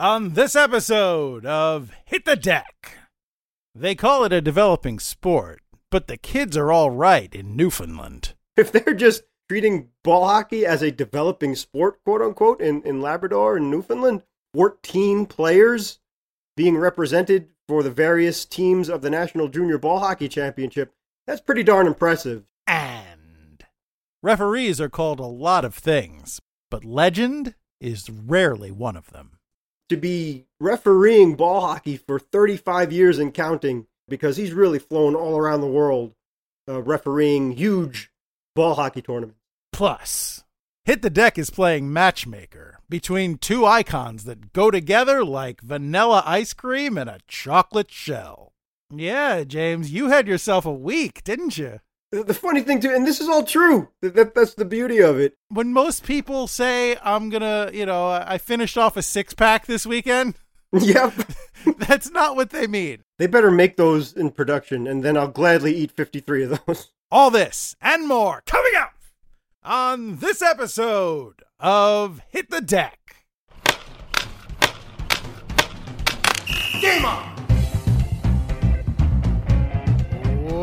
On 0.00 0.32
this 0.32 0.56
episode 0.56 1.44
of 1.44 1.92
Hit 2.06 2.24
the 2.24 2.34
Deck, 2.34 2.96
they 3.74 3.94
call 3.94 4.24
it 4.24 4.32
a 4.32 4.40
developing 4.40 4.98
sport, 4.98 5.60
but 5.90 6.06
the 6.06 6.16
kids 6.16 6.56
are 6.56 6.72
all 6.72 6.90
right 6.90 7.34
in 7.34 7.54
Newfoundland. 7.54 8.32
If 8.56 8.72
they're 8.72 8.94
just 8.94 9.24
treating 9.50 9.90
ball 10.02 10.26
hockey 10.26 10.64
as 10.64 10.80
a 10.80 10.90
developing 10.90 11.54
sport, 11.54 12.02
quote 12.02 12.22
unquote, 12.22 12.62
in, 12.62 12.80
in 12.84 13.02
Labrador 13.02 13.58
and 13.58 13.70
Newfoundland, 13.70 14.22
14 14.54 15.26
players 15.26 15.98
being 16.56 16.78
represented 16.78 17.50
for 17.68 17.82
the 17.82 17.90
various 17.90 18.46
teams 18.46 18.88
of 18.88 19.02
the 19.02 19.10
National 19.10 19.48
Junior 19.48 19.76
Ball 19.76 19.98
Hockey 19.98 20.30
Championship, 20.30 20.94
that's 21.26 21.42
pretty 21.42 21.62
darn 21.62 21.86
impressive. 21.86 22.44
And 22.66 23.66
referees 24.22 24.80
are 24.80 24.88
called 24.88 25.20
a 25.20 25.26
lot 25.26 25.66
of 25.66 25.74
things, 25.74 26.40
but 26.70 26.86
legend 26.86 27.54
is 27.82 28.08
rarely 28.08 28.70
one 28.70 28.96
of 28.96 29.10
them. 29.10 29.32
To 29.90 29.96
be 29.96 30.46
refereeing 30.60 31.34
ball 31.34 31.62
hockey 31.62 31.96
for 31.96 32.20
35 32.20 32.92
years 32.92 33.18
and 33.18 33.34
counting, 33.34 33.86
because 34.08 34.36
he's 34.36 34.52
really 34.52 34.78
flown 34.78 35.16
all 35.16 35.36
around 35.36 35.60
the 35.60 35.66
world 35.66 36.14
uh, 36.68 36.80
refereeing 36.80 37.50
huge 37.52 38.12
ball 38.54 38.74
hockey 38.74 39.02
tournaments. 39.02 39.40
Plus, 39.72 40.44
Hit 40.84 41.02
the 41.02 41.10
Deck 41.10 41.38
is 41.38 41.50
playing 41.50 41.92
matchmaker 41.92 42.78
between 42.88 43.36
two 43.36 43.66
icons 43.66 44.24
that 44.24 44.52
go 44.52 44.70
together 44.70 45.24
like 45.24 45.60
vanilla 45.60 46.22
ice 46.24 46.52
cream 46.52 46.96
and 46.96 47.10
a 47.10 47.18
chocolate 47.26 47.90
shell. 47.90 48.52
Yeah, 48.94 49.42
James, 49.42 49.92
you 49.92 50.08
had 50.08 50.28
yourself 50.28 50.64
a 50.64 50.72
week, 50.72 51.24
didn't 51.24 51.58
you? 51.58 51.80
The 52.12 52.34
funny 52.34 52.62
thing 52.62 52.80
too, 52.80 52.90
and 52.92 53.06
this 53.06 53.20
is 53.20 53.28
all 53.28 53.44
true. 53.44 53.88
That, 54.02 54.16
that, 54.16 54.34
that's 54.34 54.54
the 54.54 54.64
beauty 54.64 54.98
of 54.98 55.20
it. 55.20 55.34
When 55.48 55.72
most 55.72 56.02
people 56.04 56.48
say, 56.48 56.96
I'm 57.04 57.30
gonna, 57.30 57.70
you 57.72 57.86
know, 57.86 58.08
I 58.08 58.36
finished 58.38 58.76
off 58.76 58.96
a 58.96 59.02
six 59.02 59.32
pack 59.32 59.66
this 59.66 59.86
weekend, 59.86 60.34
Yep. 60.72 61.12
that's 61.78 62.10
not 62.10 62.34
what 62.34 62.50
they 62.50 62.66
mean. 62.66 63.02
they 63.18 63.28
better 63.28 63.50
make 63.52 63.76
those 63.76 64.12
in 64.12 64.30
production, 64.32 64.88
and 64.88 65.04
then 65.04 65.16
I'll 65.16 65.28
gladly 65.28 65.72
eat 65.74 65.92
53 65.92 66.44
of 66.44 66.66
those. 66.66 66.90
All 67.12 67.30
this 67.30 67.76
and 67.80 68.08
more 68.08 68.42
coming 68.44 68.72
up 68.76 68.94
on 69.62 70.16
this 70.16 70.42
episode 70.42 71.42
of 71.60 72.20
Hit 72.30 72.50
the 72.50 72.60
Deck. 72.60 72.96
Game 76.80 77.04
on! 77.04 77.39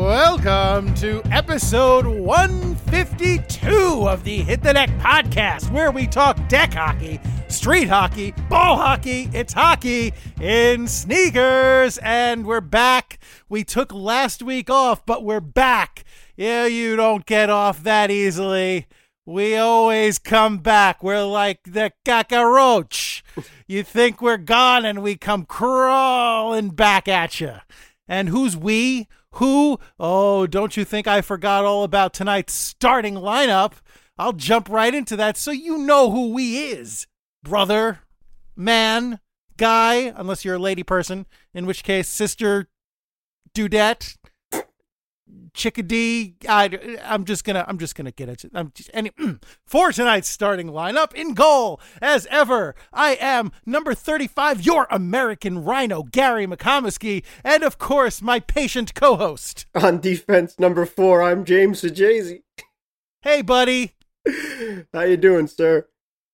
Welcome 0.08 0.94
to 0.94 1.20
episode 1.30 2.06
152 2.06 4.08
of 4.08 4.24
the 4.24 4.38
Hit 4.38 4.62
the 4.62 4.72
Deck 4.72 4.88
podcast, 5.00 5.70
where 5.70 5.90
we 5.90 6.06
talk 6.06 6.38
deck 6.48 6.72
hockey, 6.72 7.20
street 7.48 7.90
hockey, 7.90 8.32
ball 8.48 8.78
hockey. 8.78 9.28
It's 9.34 9.52
hockey 9.52 10.14
in 10.40 10.86
sneakers, 10.86 11.98
and 11.98 12.46
we're 12.46 12.62
back. 12.62 13.18
We 13.50 13.64
took 13.64 13.92
last 13.92 14.42
week 14.42 14.70
off, 14.70 15.04
but 15.04 15.24
we're 15.24 15.40
back. 15.40 16.04
Yeah, 16.38 16.64
you 16.64 16.96
don't 16.96 17.26
get 17.26 17.50
off 17.50 17.82
that 17.82 18.10
easily. 18.10 18.86
We 19.26 19.58
always 19.58 20.18
come 20.18 20.56
back. 20.56 21.02
We're 21.02 21.24
like 21.24 21.60
the 21.64 21.92
cockroach. 22.06 23.22
You 23.66 23.82
think 23.82 24.22
we're 24.22 24.38
gone, 24.38 24.86
and 24.86 25.02
we 25.02 25.16
come 25.16 25.44
crawling 25.44 26.70
back 26.70 27.08
at 27.08 27.38
you. 27.38 27.56
And 28.08 28.30
who's 28.30 28.56
we? 28.56 29.06
Who? 29.34 29.78
Oh, 29.98 30.46
don't 30.46 30.76
you 30.76 30.84
think 30.84 31.06
I 31.06 31.20
forgot 31.20 31.64
all 31.64 31.84
about 31.84 32.12
tonight's 32.12 32.52
starting 32.52 33.14
lineup? 33.14 33.74
I'll 34.18 34.32
jump 34.32 34.68
right 34.68 34.94
into 34.94 35.16
that 35.16 35.36
so 35.36 35.50
you 35.50 35.78
know 35.78 36.10
who 36.10 36.32
we 36.32 36.58
is. 36.58 37.06
Brother, 37.44 38.00
man, 38.56 39.20
guy, 39.56 40.12
unless 40.16 40.44
you're 40.44 40.56
a 40.56 40.60
lady 40.60 40.82
person, 40.82 41.26
in 41.54 41.66
which 41.66 41.84
case 41.84 42.08
sister, 42.08 42.68
dudette, 43.54 44.17
chickadee. 45.54 46.34
I, 46.48 46.98
I'm 47.04 47.24
just 47.24 47.44
gonna, 47.44 47.64
I'm 47.66 47.78
just 47.78 47.94
gonna 47.94 48.12
get 48.12 48.28
it. 48.28 48.44
I'm 48.54 48.72
just, 48.74 48.90
any 48.92 49.10
for 49.66 49.92
tonight's 49.92 50.28
starting 50.28 50.68
lineup 50.68 51.14
in 51.14 51.34
goal, 51.34 51.80
as 52.00 52.26
ever. 52.30 52.74
I 52.92 53.16
am 53.20 53.52
number 53.66 53.94
35, 53.94 54.64
your 54.64 54.86
American 54.90 55.64
Rhino, 55.64 56.02
Gary 56.02 56.46
McComiskey, 56.46 57.24
and 57.44 57.62
of 57.62 57.78
course 57.78 58.22
my 58.22 58.40
patient 58.40 58.94
co-host. 58.94 59.66
On 59.74 60.00
defense, 60.00 60.58
number 60.58 60.86
four, 60.86 61.22
I'm 61.22 61.44
James 61.44 61.82
Sajazi. 61.82 62.42
Hey, 63.22 63.42
buddy, 63.42 63.96
How 64.92 65.02
you 65.02 65.16
doing, 65.16 65.46
sir? 65.46 65.86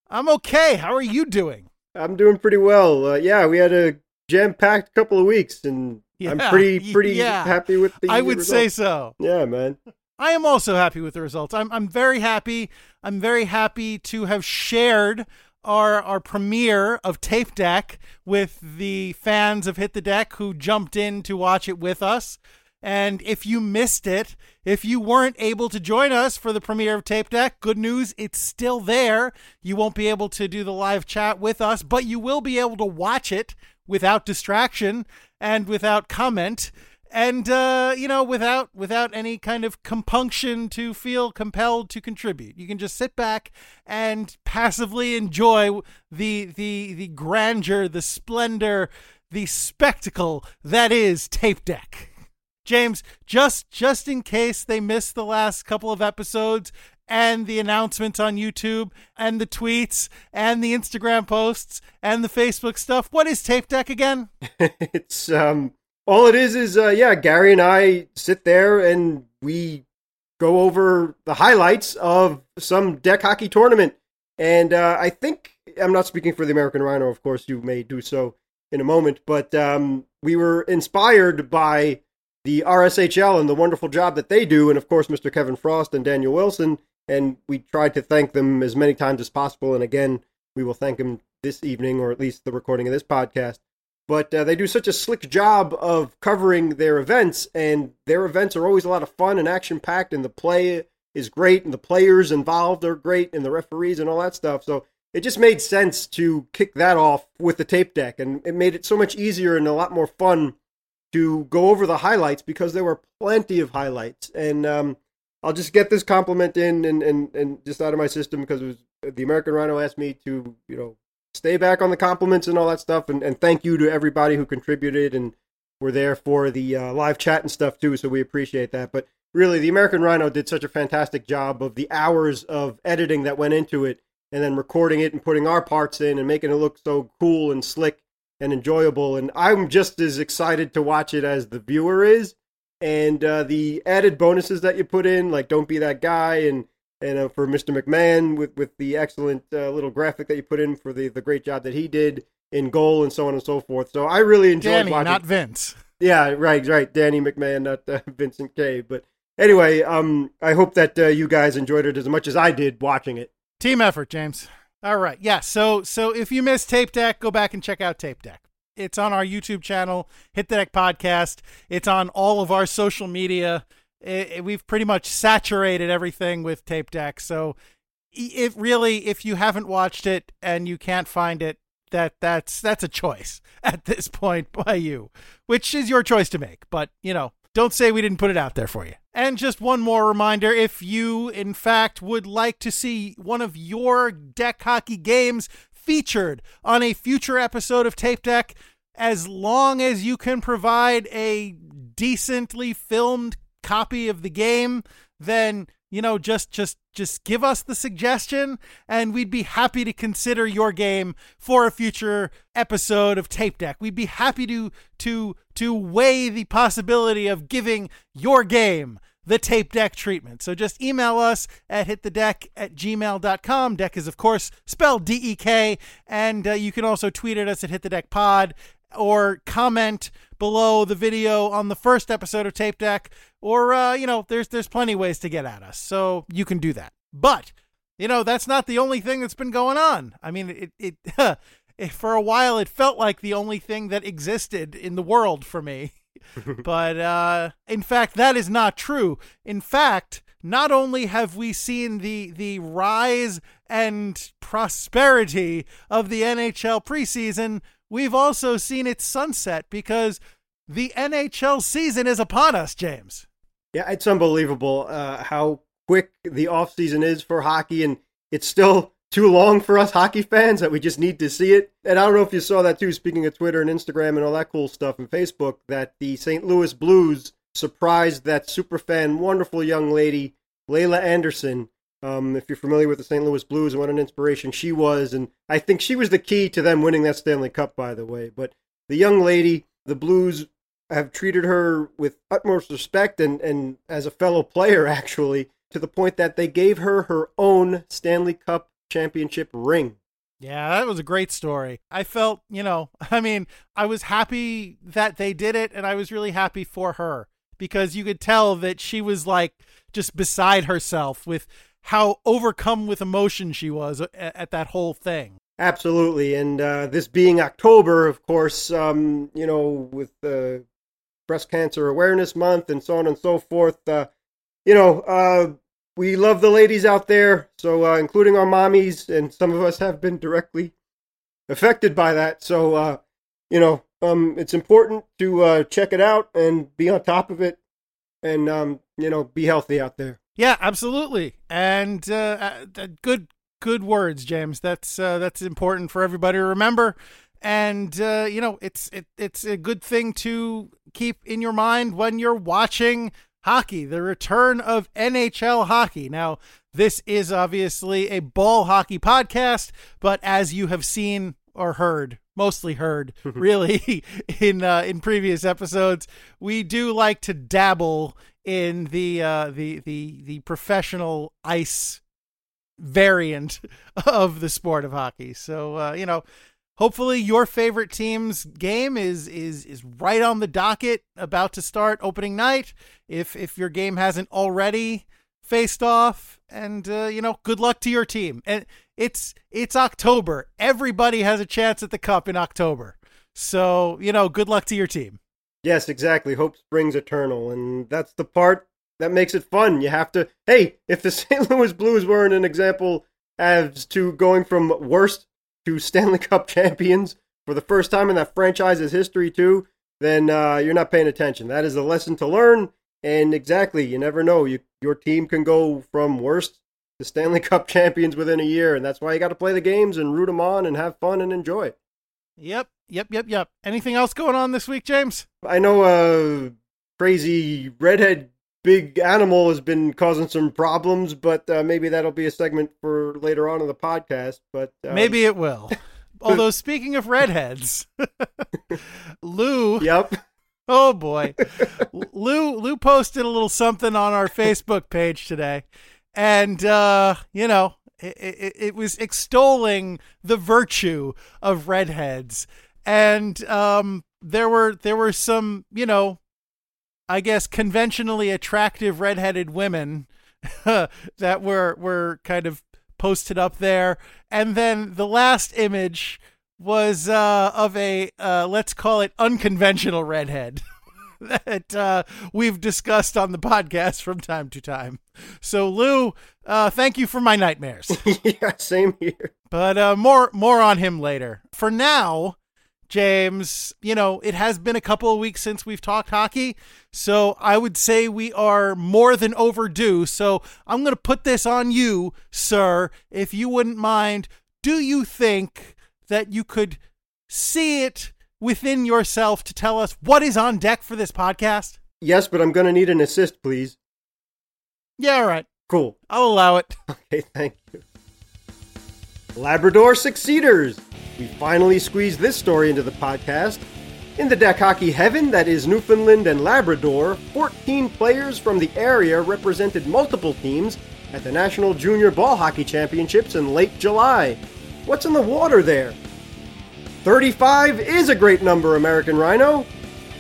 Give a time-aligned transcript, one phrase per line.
[0.09, 0.77] I'm okay.
[0.77, 1.69] How are you doing?
[1.95, 3.07] I'm doing pretty well.
[3.07, 3.97] Uh, yeah, we had a
[4.29, 7.45] jam-packed couple of weeks, and I'm pretty, pretty yeah.
[7.45, 9.15] happy with the I would say so.
[9.19, 9.79] Yeah, man.
[10.19, 11.55] I am also happy with the results.
[11.55, 12.71] I'm I'm very happy.
[13.03, 15.27] I'm very happy to have shared
[15.65, 20.97] our our premiere of Tape Deck with the fans of Hit the Deck who jumped
[20.97, 22.39] in to watch it with us.
[22.81, 26.97] And if you missed it, if you weren't able to join us for the premiere
[26.97, 29.33] of Tape Deck, good news, it's still there.
[29.63, 32.59] You won't be able to do the live chat with us, but you will be
[32.59, 33.55] able to watch it
[33.87, 35.07] without distraction
[35.45, 36.73] and without comment
[37.11, 42.57] and uh, you know without without any kind of compunction to feel compelled to contribute.
[42.57, 43.53] You can just sit back
[43.87, 48.89] and passively enjoy the the the grandeur the splendor
[49.31, 52.09] the spectacle that is tape deck.
[52.65, 56.73] James just just in case they missed the last couple of episodes
[57.09, 62.79] and the announcements on YouTube and the tweets and the Instagram posts and the Facebook
[62.79, 63.09] stuff.
[63.11, 64.29] What is Tape Deck again?
[64.59, 65.73] it's um
[66.07, 69.85] all it is is uh yeah gary and i sit there and we
[70.39, 73.95] go over the highlights of some deck hockey tournament
[74.39, 77.83] and uh i think i'm not speaking for the american rhino of course you may
[77.83, 78.35] do so
[78.73, 82.01] in a moment but um we were inspired by
[82.45, 85.95] the rshl and the wonderful job that they do and of course mr kevin frost
[85.95, 86.79] and daniel wilson
[87.09, 89.75] and we tried to thank them as many times as possible.
[89.75, 90.21] And again
[90.57, 93.59] we will thank them this evening or at least the recording of this podcast.
[94.07, 98.55] But uh, they do such a slick job of covering their events and their events
[98.55, 101.73] are always a lot of fun and action packed and the play is great and
[101.73, 104.65] the players involved are great and the referees and all that stuff.
[104.65, 108.55] So it just made sense to kick that off with the tape deck and it
[108.55, 110.55] made it so much easier and a lot more fun
[111.13, 114.31] to go over the highlights because there were plenty of highlights.
[114.35, 114.97] And um,
[115.45, 118.63] i'll just get this compliment in and, and, and just out of my system because
[118.63, 120.97] was the american rhino asked me to you know
[121.35, 123.09] stay back on the compliments and all that stuff.
[123.09, 125.35] And, and thank you to everybody who contributed and
[125.81, 127.97] were there for the uh, live chat and stuff too.
[127.97, 128.93] So we appreciate that.
[128.93, 133.25] But really, the American Rhino did such a fantastic job of the hours of editing
[133.25, 134.01] that went into it
[134.33, 137.51] and then recording it and putting our parts in and making it look so cool
[137.53, 138.01] and slick
[138.41, 139.17] and enjoyable.
[139.17, 142.35] And I'm just as excited to watch it as the viewer is.
[142.81, 146.67] And uh, the added bonuses that you put in, like don't be that guy and
[147.01, 147.77] and uh, for Mr.
[147.77, 151.21] McMahon with with the excellent uh, little graphic that you put in for the the
[151.21, 153.91] great job that he did in goal and so on and so forth.
[153.93, 155.05] So I really enjoyed Danny, watching.
[155.05, 155.75] not Vince.
[156.01, 156.93] Yeah, right, right.
[156.93, 158.81] Danny McMahon, not uh, Vincent K.
[158.81, 159.05] But
[159.39, 162.81] anyway, um, I hope that uh, you guys enjoyed it as much as I did
[162.83, 163.33] watching it.
[163.61, 164.49] Team effort, James.
[164.83, 165.19] All right.
[165.21, 165.41] Yeah.
[165.41, 168.43] So so if you missed Tape Deck, go back and check out Tape Deck.
[168.77, 171.41] It's on our YouTube channel, Hit the Deck Podcast.
[171.69, 173.65] It's on all of our social media.
[174.01, 177.21] It, it, we've pretty much saturated everything with Tape Deck.
[177.21, 177.57] So
[178.13, 181.59] if really, if you haven't watched it and you can't find it,
[181.91, 185.11] that that's that's a choice at this point by you,
[185.47, 186.65] which is your choice to make.
[186.71, 188.95] But you know, don't say we didn't put it out there for you.
[189.13, 193.57] And just one more reminder if you, in fact, would like to see one of
[193.57, 195.49] your deck hockey games
[195.85, 198.55] featured on a future episode of Tape Deck,
[198.95, 201.53] as long as you can provide a
[201.97, 204.83] decently filmed copy of the game,
[205.19, 208.59] then you know just just just give us the suggestion
[208.89, 213.77] and we'd be happy to consider your game for a future episode of tape deck.
[213.81, 219.73] We'd be happy to to to weigh the possibility of giving your game the tape
[219.73, 220.43] deck treatment.
[220.43, 223.77] So just email us at hitthedeck at gmail.com.
[223.77, 225.79] Deck is, of course, spelled D E K.
[226.07, 228.53] And uh, you can also tweet at us at hitthedeckpod
[228.97, 233.11] or comment below the video on the first episode of Tape Deck.
[233.41, 235.79] Or, uh, you know, there's, there's plenty ways to get at us.
[235.79, 236.93] So you can do that.
[237.13, 237.53] But,
[237.99, 240.15] you know, that's not the only thing that's been going on.
[240.23, 241.39] I mean, it, it,
[241.91, 245.63] for a while, it felt like the only thing that existed in the world for
[245.63, 245.93] me.
[246.65, 249.19] but uh, in fact, that is not true.
[249.45, 256.85] In fact, not only have we seen the the rise and prosperity of the NHL
[256.85, 260.21] preseason, we've also seen its sunset because
[260.69, 263.27] the NHL season is upon us, James.
[263.73, 267.99] Yeah, it's unbelievable uh, how quick the off season is for hockey, and
[268.31, 271.73] it's still too long for us hockey fans that we just need to see it.
[271.85, 274.25] And I don't know if you saw that too, speaking of Twitter and Instagram and
[274.25, 276.45] all that cool stuff and Facebook, that the St.
[276.45, 280.35] Louis Blues surprised that super fan, wonderful young lady,
[280.67, 281.69] Laila Anderson.
[282.03, 283.25] Um, if you're familiar with the St.
[283.25, 286.49] Louis Blues and what an inspiration she was, and I think she was the key
[286.49, 288.33] to them winning that Stanley Cup, by the way.
[288.35, 288.53] But
[288.89, 290.49] the young lady, the Blues
[290.91, 295.87] have treated her with utmost respect and, and as a fellow player, actually, to the
[295.87, 299.97] point that they gave her her own Stanley Cup championship ring.
[300.41, 301.81] Yeah, that was a great story.
[301.91, 303.47] I felt, you know, I mean,
[303.77, 307.29] I was happy that they did it and I was really happy for her
[307.59, 309.55] because you could tell that she was like
[309.93, 311.47] just beside herself with
[311.83, 315.39] how overcome with emotion she was at, at that whole thing.
[315.59, 316.35] Absolutely.
[316.35, 320.65] And uh, this being October, of course, um, you know, with uh,
[321.29, 324.09] Breast Cancer Awareness Month and so on and so forth, uh,
[324.65, 325.53] you know, uh,
[325.97, 329.79] we love the ladies out there, so uh, including our mommies, and some of us
[329.79, 330.73] have been directly
[331.49, 332.43] affected by that.
[332.43, 332.97] So, uh,
[333.51, 337.41] you know, um, it's important to uh, check it out and be on top of
[337.41, 337.59] it,
[338.23, 340.21] and um, you know, be healthy out there.
[340.37, 343.29] Yeah, absolutely, and uh, uh, good,
[343.61, 344.61] good words, James.
[344.61, 346.97] That's uh, that's important for everybody to remember.
[347.41, 352.19] And you know, it's it, it's a good thing to keep in your mind when
[352.19, 353.13] you're watching
[353.45, 356.09] hockey, the return of NHL hockey.
[356.09, 356.39] Now,
[356.73, 359.71] this is obviously a ball hockey podcast,
[360.01, 364.03] but as you have seen or heard, mostly heard, really,
[364.41, 366.09] in uh, in previous episodes,
[366.41, 372.01] we do like to dabble in the uh, the the the professional ice
[372.79, 373.61] variant
[374.07, 375.35] of the sport of hockey.
[375.35, 376.25] So uh, you know,
[376.77, 381.99] hopefully your favorite team's game is is is right on the docket about to start
[382.03, 382.75] opening night.
[383.09, 385.07] If if your game hasn't already
[385.43, 388.43] faced off and uh, you know good luck to your team.
[388.47, 388.67] And
[388.97, 390.49] it's it's october.
[390.59, 392.97] Everybody has a chance at the cup in october.
[393.35, 395.21] So you know good luck to your team.
[395.63, 396.35] Yes exactly.
[396.35, 397.51] Hope springs eternal.
[397.51, 398.69] And that's the part
[399.01, 399.81] that makes it fun.
[399.81, 403.07] You have to hey if the st louis blues weren't an example
[403.39, 405.27] as to going from worst
[405.67, 407.17] to Stanley Cup champions
[407.47, 409.67] for the first time in that franchise's history, too,
[410.01, 411.49] then uh, you're not paying attention.
[411.49, 412.71] That is a lesson to learn.
[413.03, 414.45] And exactly, you never know.
[414.45, 416.61] You, your team can go from worst
[416.99, 418.75] to Stanley Cup champions within a year.
[418.75, 420.99] And that's why you got to play the games and root them on and have
[420.99, 421.75] fun and enjoy.
[422.37, 423.51] Yep, yep, yep, yep.
[423.63, 425.27] Anything else going on this week, James?
[425.47, 426.53] I know a
[426.99, 428.31] crazy redhead
[428.65, 433.15] big animal has been causing some problems, but uh, maybe that'll be a segment for
[433.21, 434.41] later on in the podcast.
[434.53, 434.95] But um...
[434.95, 435.71] maybe it will.
[436.21, 437.87] Although speaking of redheads,
[439.23, 439.81] Lou.
[439.81, 440.17] Yep.
[440.67, 441.35] Oh boy,
[441.93, 442.57] Lou.
[442.57, 445.65] Lou posted a little something on our Facebook page today,
[446.15, 452.47] and uh, you know, it, it, it, was extolling the virtue of redheads,
[452.87, 456.19] and um, there were there were some, you know,
[457.15, 460.09] I guess conventionally attractive redheaded women
[460.65, 462.61] that were were kind of
[462.99, 463.99] posted up there,
[464.33, 466.21] and then the last image
[466.59, 470.63] was uh, of a uh, let's call it unconventional redhead.
[471.21, 472.03] that uh,
[472.33, 474.99] we've discussed on the podcast from time to time.
[475.41, 477.97] So, Lou, uh, thank you for my nightmares.
[478.25, 479.35] yeah, same here.
[479.51, 481.43] But uh, more more on him later.
[481.53, 482.39] For now,
[482.89, 486.57] James, you know, it has been a couple of weeks since we've talked hockey,
[486.93, 490.07] so I would say we are more than overdue.
[490.07, 494.29] So I'm going to put this on you, sir, if you wouldn't mind.
[494.63, 495.77] Do you think
[496.09, 496.79] that you could
[497.29, 501.79] see it within yourself to tell us what is on deck for this podcast?
[502.01, 503.77] Yes, but I'm going to need an assist, please.
[504.99, 505.47] Yeah, all right.
[505.69, 505.97] Cool.
[506.11, 506.77] I'll allow it.
[506.91, 507.81] Okay, thank you.
[509.37, 510.81] Labrador Succeeders.
[511.19, 513.59] We finally squeezed this story into the podcast.
[514.17, 519.21] In the deck hockey heaven that is Newfoundland and Labrador, 14 players from the area
[519.21, 520.79] represented multiple teams
[521.13, 524.39] at the National Junior Ball Hockey Championships in late July.
[524.87, 525.93] What's in the water there?
[527.03, 529.67] 35 is a great number, American Rhino.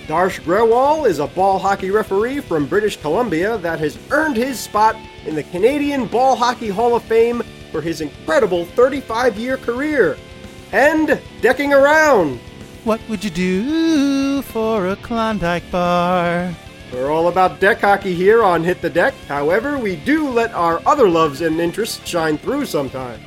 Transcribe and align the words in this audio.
Darsh 0.09 0.41
Grewal 0.41 1.09
is 1.09 1.21
a 1.21 1.29
ball 1.29 1.61
hockey 1.61 1.93
referee 1.93 2.41
from 2.41 2.67
British 2.67 2.97
Columbia 2.97 3.59
that 3.59 3.79
has 3.79 3.97
earned 4.11 4.37
his 4.37 4.59
spot 4.59 4.97
in 5.25 5.37
the 5.37 5.45
Canadian 5.45 6.07
Ball 6.07 6.35
Hockey 6.35 6.69
Hall 6.69 6.97
of 6.97 7.03
Fame 7.05 7.43
for 7.75 7.83
his 7.83 8.01
incredible 8.01 8.65
35 8.65 9.37
year 9.37 9.57
career. 9.57 10.17
And 10.71 11.21
decking 11.41 11.73
around. 11.73 12.39
What 12.85 13.01
would 13.09 13.25
you 13.25 13.31
do 13.31 14.43
for 14.43 14.87
a 14.87 14.97
Klondike 14.97 15.69
bar? 15.73 16.55
We're 16.93 17.11
all 17.11 17.27
about 17.27 17.59
deck 17.59 17.81
hockey 17.81 18.15
here 18.15 18.45
on 18.45 18.63
Hit 18.63 18.81
the 18.81 18.91
Deck. 18.91 19.13
However, 19.27 19.77
we 19.77 19.97
do 19.97 20.29
let 20.29 20.55
our 20.55 20.81
other 20.87 21.09
loves 21.09 21.41
and 21.41 21.59
interests 21.59 22.09
shine 22.09 22.39
through 22.39 22.67
sometimes. 22.67 23.25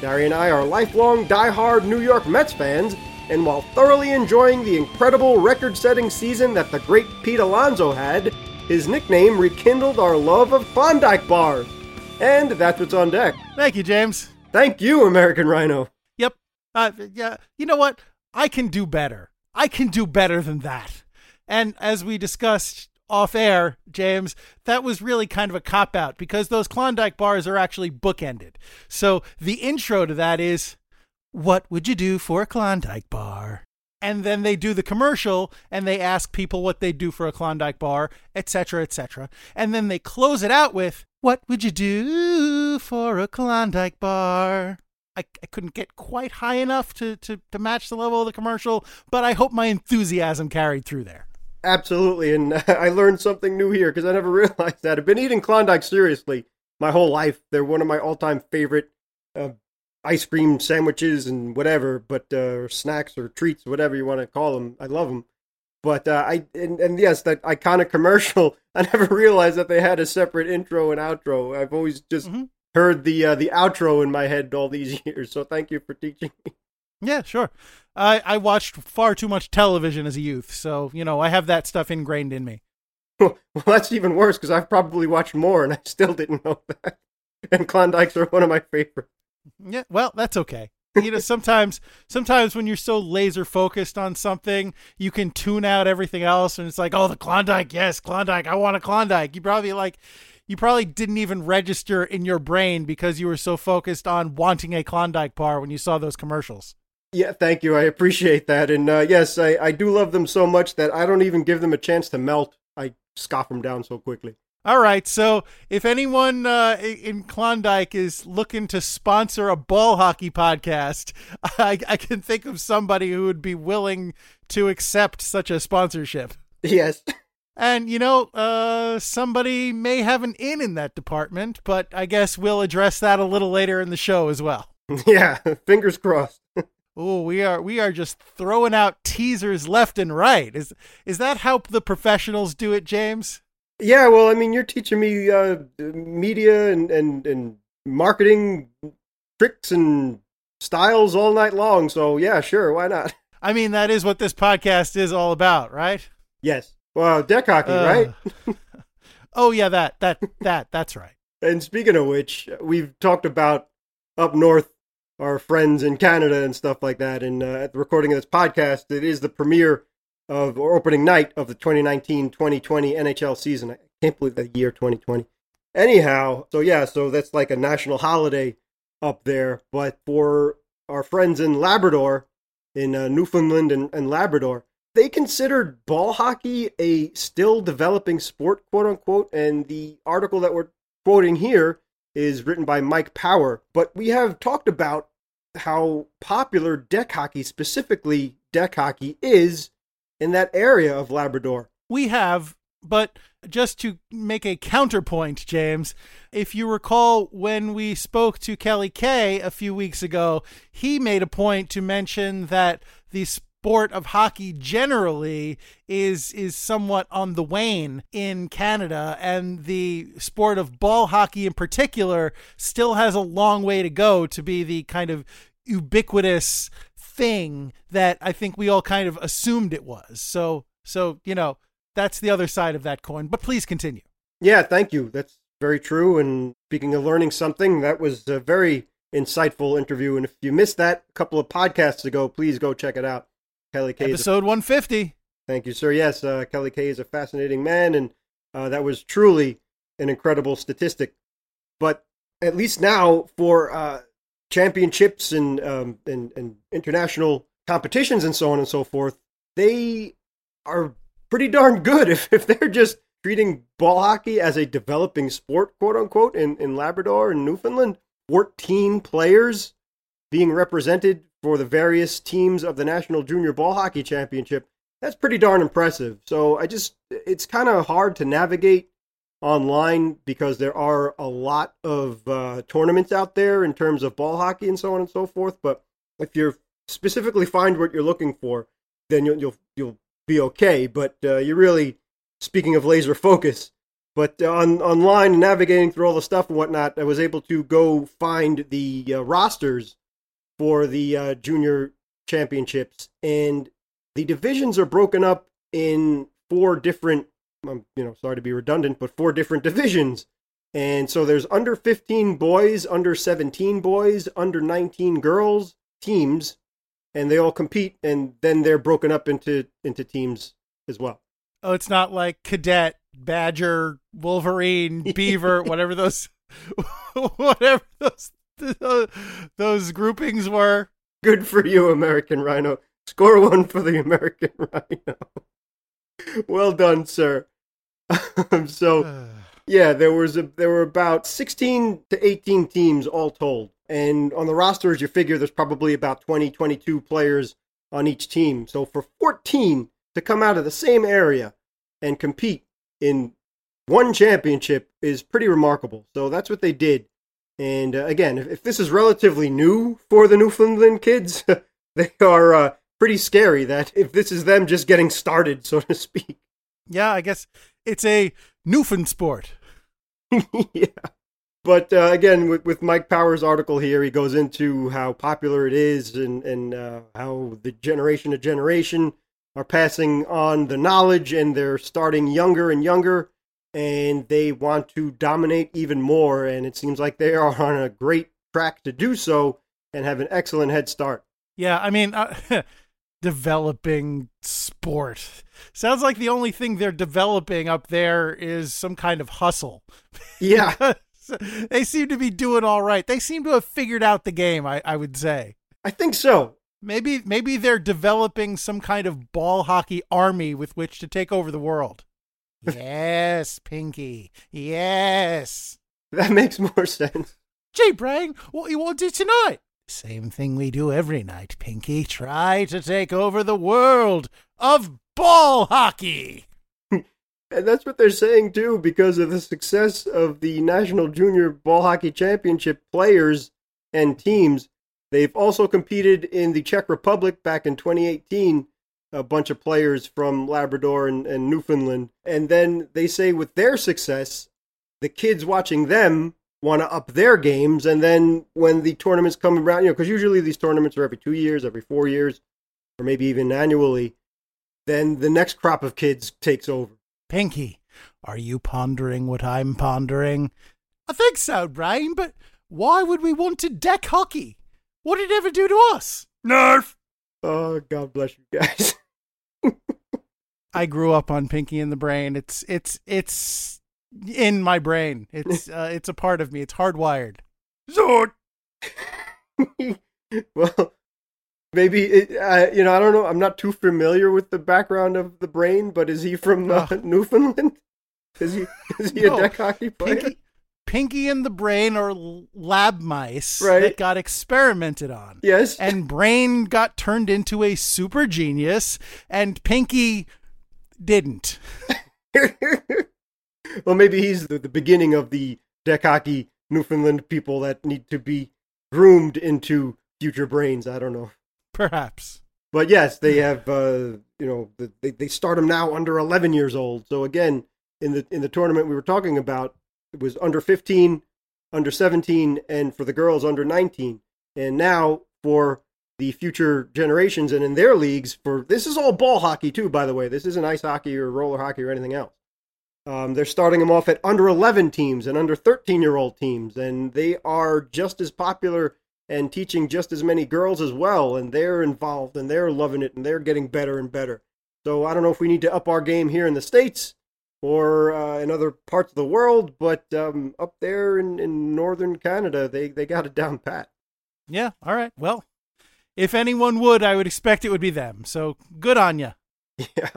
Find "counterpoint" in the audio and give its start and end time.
204.56-205.46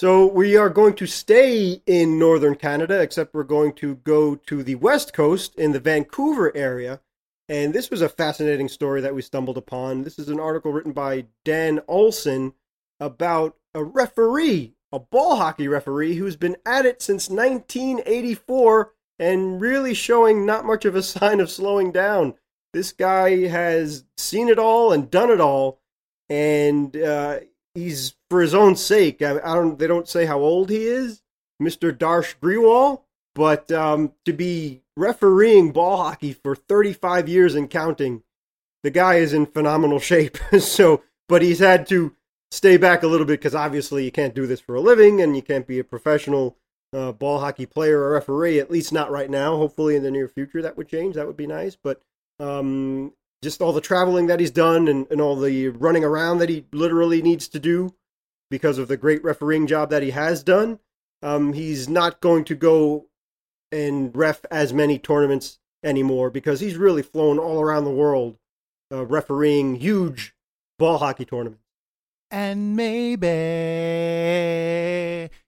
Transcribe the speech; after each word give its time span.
So 0.00 0.24
we 0.24 0.56
are 0.56 0.70
going 0.70 0.94
to 0.94 1.06
stay 1.06 1.82
in 1.84 2.18
northern 2.18 2.54
Canada, 2.54 3.02
except 3.02 3.34
we're 3.34 3.42
going 3.42 3.74
to 3.74 3.96
go 3.96 4.34
to 4.34 4.62
the 4.62 4.76
west 4.76 5.12
coast 5.12 5.54
in 5.56 5.72
the 5.72 5.78
Vancouver 5.78 6.56
area. 6.56 7.02
And 7.50 7.74
this 7.74 7.90
was 7.90 8.00
a 8.00 8.08
fascinating 8.08 8.68
story 8.68 9.02
that 9.02 9.14
we 9.14 9.20
stumbled 9.20 9.58
upon. 9.58 10.04
This 10.04 10.18
is 10.18 10.30
an 10.30 10.40
article 10.40 10.72
written 10.72 10.92
by 10.92 11.26
Dan 11.44 11.80
Olson 11.86 12.54
about 12.98 13.58
a 13.74 13.84
referee, 13.84 14.72
a 14.90 14.98
ball 14.98 15.36
hockey 15.36 15.68
referee 15.68 16.14
who's 16.14 16.36
been 16.36 16.56
at 16.64 16.86
it 16.86 17.02
since 17.02 17.28
1984 17.28 18.94
and 19.18 19.60
really 19.60 19.92
showing 19.92 20.46
not 20.46 20.64
much 20.64 20.86
of 20.86 20.96
a 20.96 21.02
sign 21.02 21.40
of 21.40 21.50
slowing 21.50 21.92
down. 21.92 22.36
This 22.72 22.92
guy 22.92 23.48
has 23.48 24.06
seen 24.16 24.48
it 24.48 24.58
all 24.58 24.94
and 24.94 25.10
done 25.10 25.28
it 25.28 25.42
all, 25.42 25.78
and 26.30 26.96
uh, 26.96 27.40
he's 27.74 28.14
for 28.30 28.40
his 28.40 28.54
own 28.54 28.76
sake. 28.76 29.20
I, 29.20 29.38
I 29.40 29.54
don't. 29.54 29.78
They 29.78 29.88
don't 29.88 30.08
say 30.08 30.24
how 30.24 30.38
old 30.38 30.70
he 30.70 30.86
is, 30.86 31.22
Mister 31.58 31.92
Darsh 31.92 32.36
Grewal, 32.40 33.02
but 33.34 33.70
um, 33.72 34.12
to 34.24 34.32
be 34.32 34.82
refereeing 34.96 35.72
ball 35.72 35.96
hockey 35.98 36.32
for 36.32 36.54
35 36.54 37.28
years 37.28 37.54
and 37.54 37.68
counting, 37.68 38.22
the 38.82 38.90
guy 38.90 39.16
is 39.16 39.32
in 39.32 39.46
phenomenal 39.46 39.98
shape. 39.98 40.38
so, 40.60 41.02
but 41.28 41.42
he's 41.42 41.58
had 41.58 41.86
to 41.88 42.14
stay 42.50 42.76
back 42.76 43.02
a 43.02 43.06
little 43.06 43.26
bit 43.26 43.40
because 43.40 43.54
obviously 43.54 44.04
you 44.04 44.12
can't 44.12 44.34
do 44.34 44.46
this 44.46 44.60
for 44.60 44.76
a 44.76 44.80
living, 44.80 45.20
and 45.20 45.36
you 45.36 45.42
can't 45.42 45.66
be 45.66 45.80
a 45.80 45.84
professional 45.84 46.56
uh, 46.92 47.12
ball 47.12 47.40
hockey 47.40 47.66
player 47.66 48.00
or 48.00 48.12
referee. 48.12 48.60
At 48.60 48.70
least 48.70 48.92
not 48.92 49.10
right 49.10 49.28
now. 49.28 49.56
Hopefully, 49.56 49.96
in 49.96 50.04
the 50.04 50.10
near 50.10 50.28
future, 50.28 50.62
that 50.62 50.76
would 50.76 50.88
change. 50.88 51.16
That 51.16 51.26
would 51.26 51.36
be 51.36 51.48
nice, 51.48 51.76
but. 51.76 52.00
Um, 52.38 53.12
just 53.42 53.62
all 53.62 53.72
the 53.72 53.80
traveling 53.80 54.26
that 54.26 54.38
he's 54.38 54.50
done 54.50 54.86
and, 54.86 55.06
and 55.10 55.18
all 55.18 55.34
the 55.34 55.68
running 55.68 56.04
around 56.04 56.38
that 56.38 56.50
he 56.50 56.66
literally 56.72 57.22
needs 57.22 57.48
to 57.48 57.58
do 57.58 57.94
because 58.50 58.78
of 58.78 58.88
the 58.88 58.96
great 58.96 59.22
refereeing 59.22 59.66
job 59.66 59.90
that 59.90 60.02
he 60.02 60.10
has 60.10 60.42
done. 60.42 60.80
Um, 61.22 61.52
he's 61.52 61.88
not 61.88 62.20
going 62.20 62.44
to 62.44 62.54
go 62.54 63.06
and 63.70 64.14
ref 64.16 64.44
as 64.50 64.72
many 64.72 64.98
tournaments 64.98 65.58
anymore 65.82 66.30
because 66.30 66.60
he's 66.60 66.76
really 66.76 67.02
flown 67.02 67.38
all 67.38 67.60
around 67.60 67.84
the 67.84 67.90
world 67.90 68.36
uh, 68.92 69.06
refereeing 69.06 69.76
huge 69.76 70.34
ball 70.78 70.98
hockey 70.98 71.24
tournaments. 71.24 71.62
And 72.30 72.76
maybe 72.76 73.26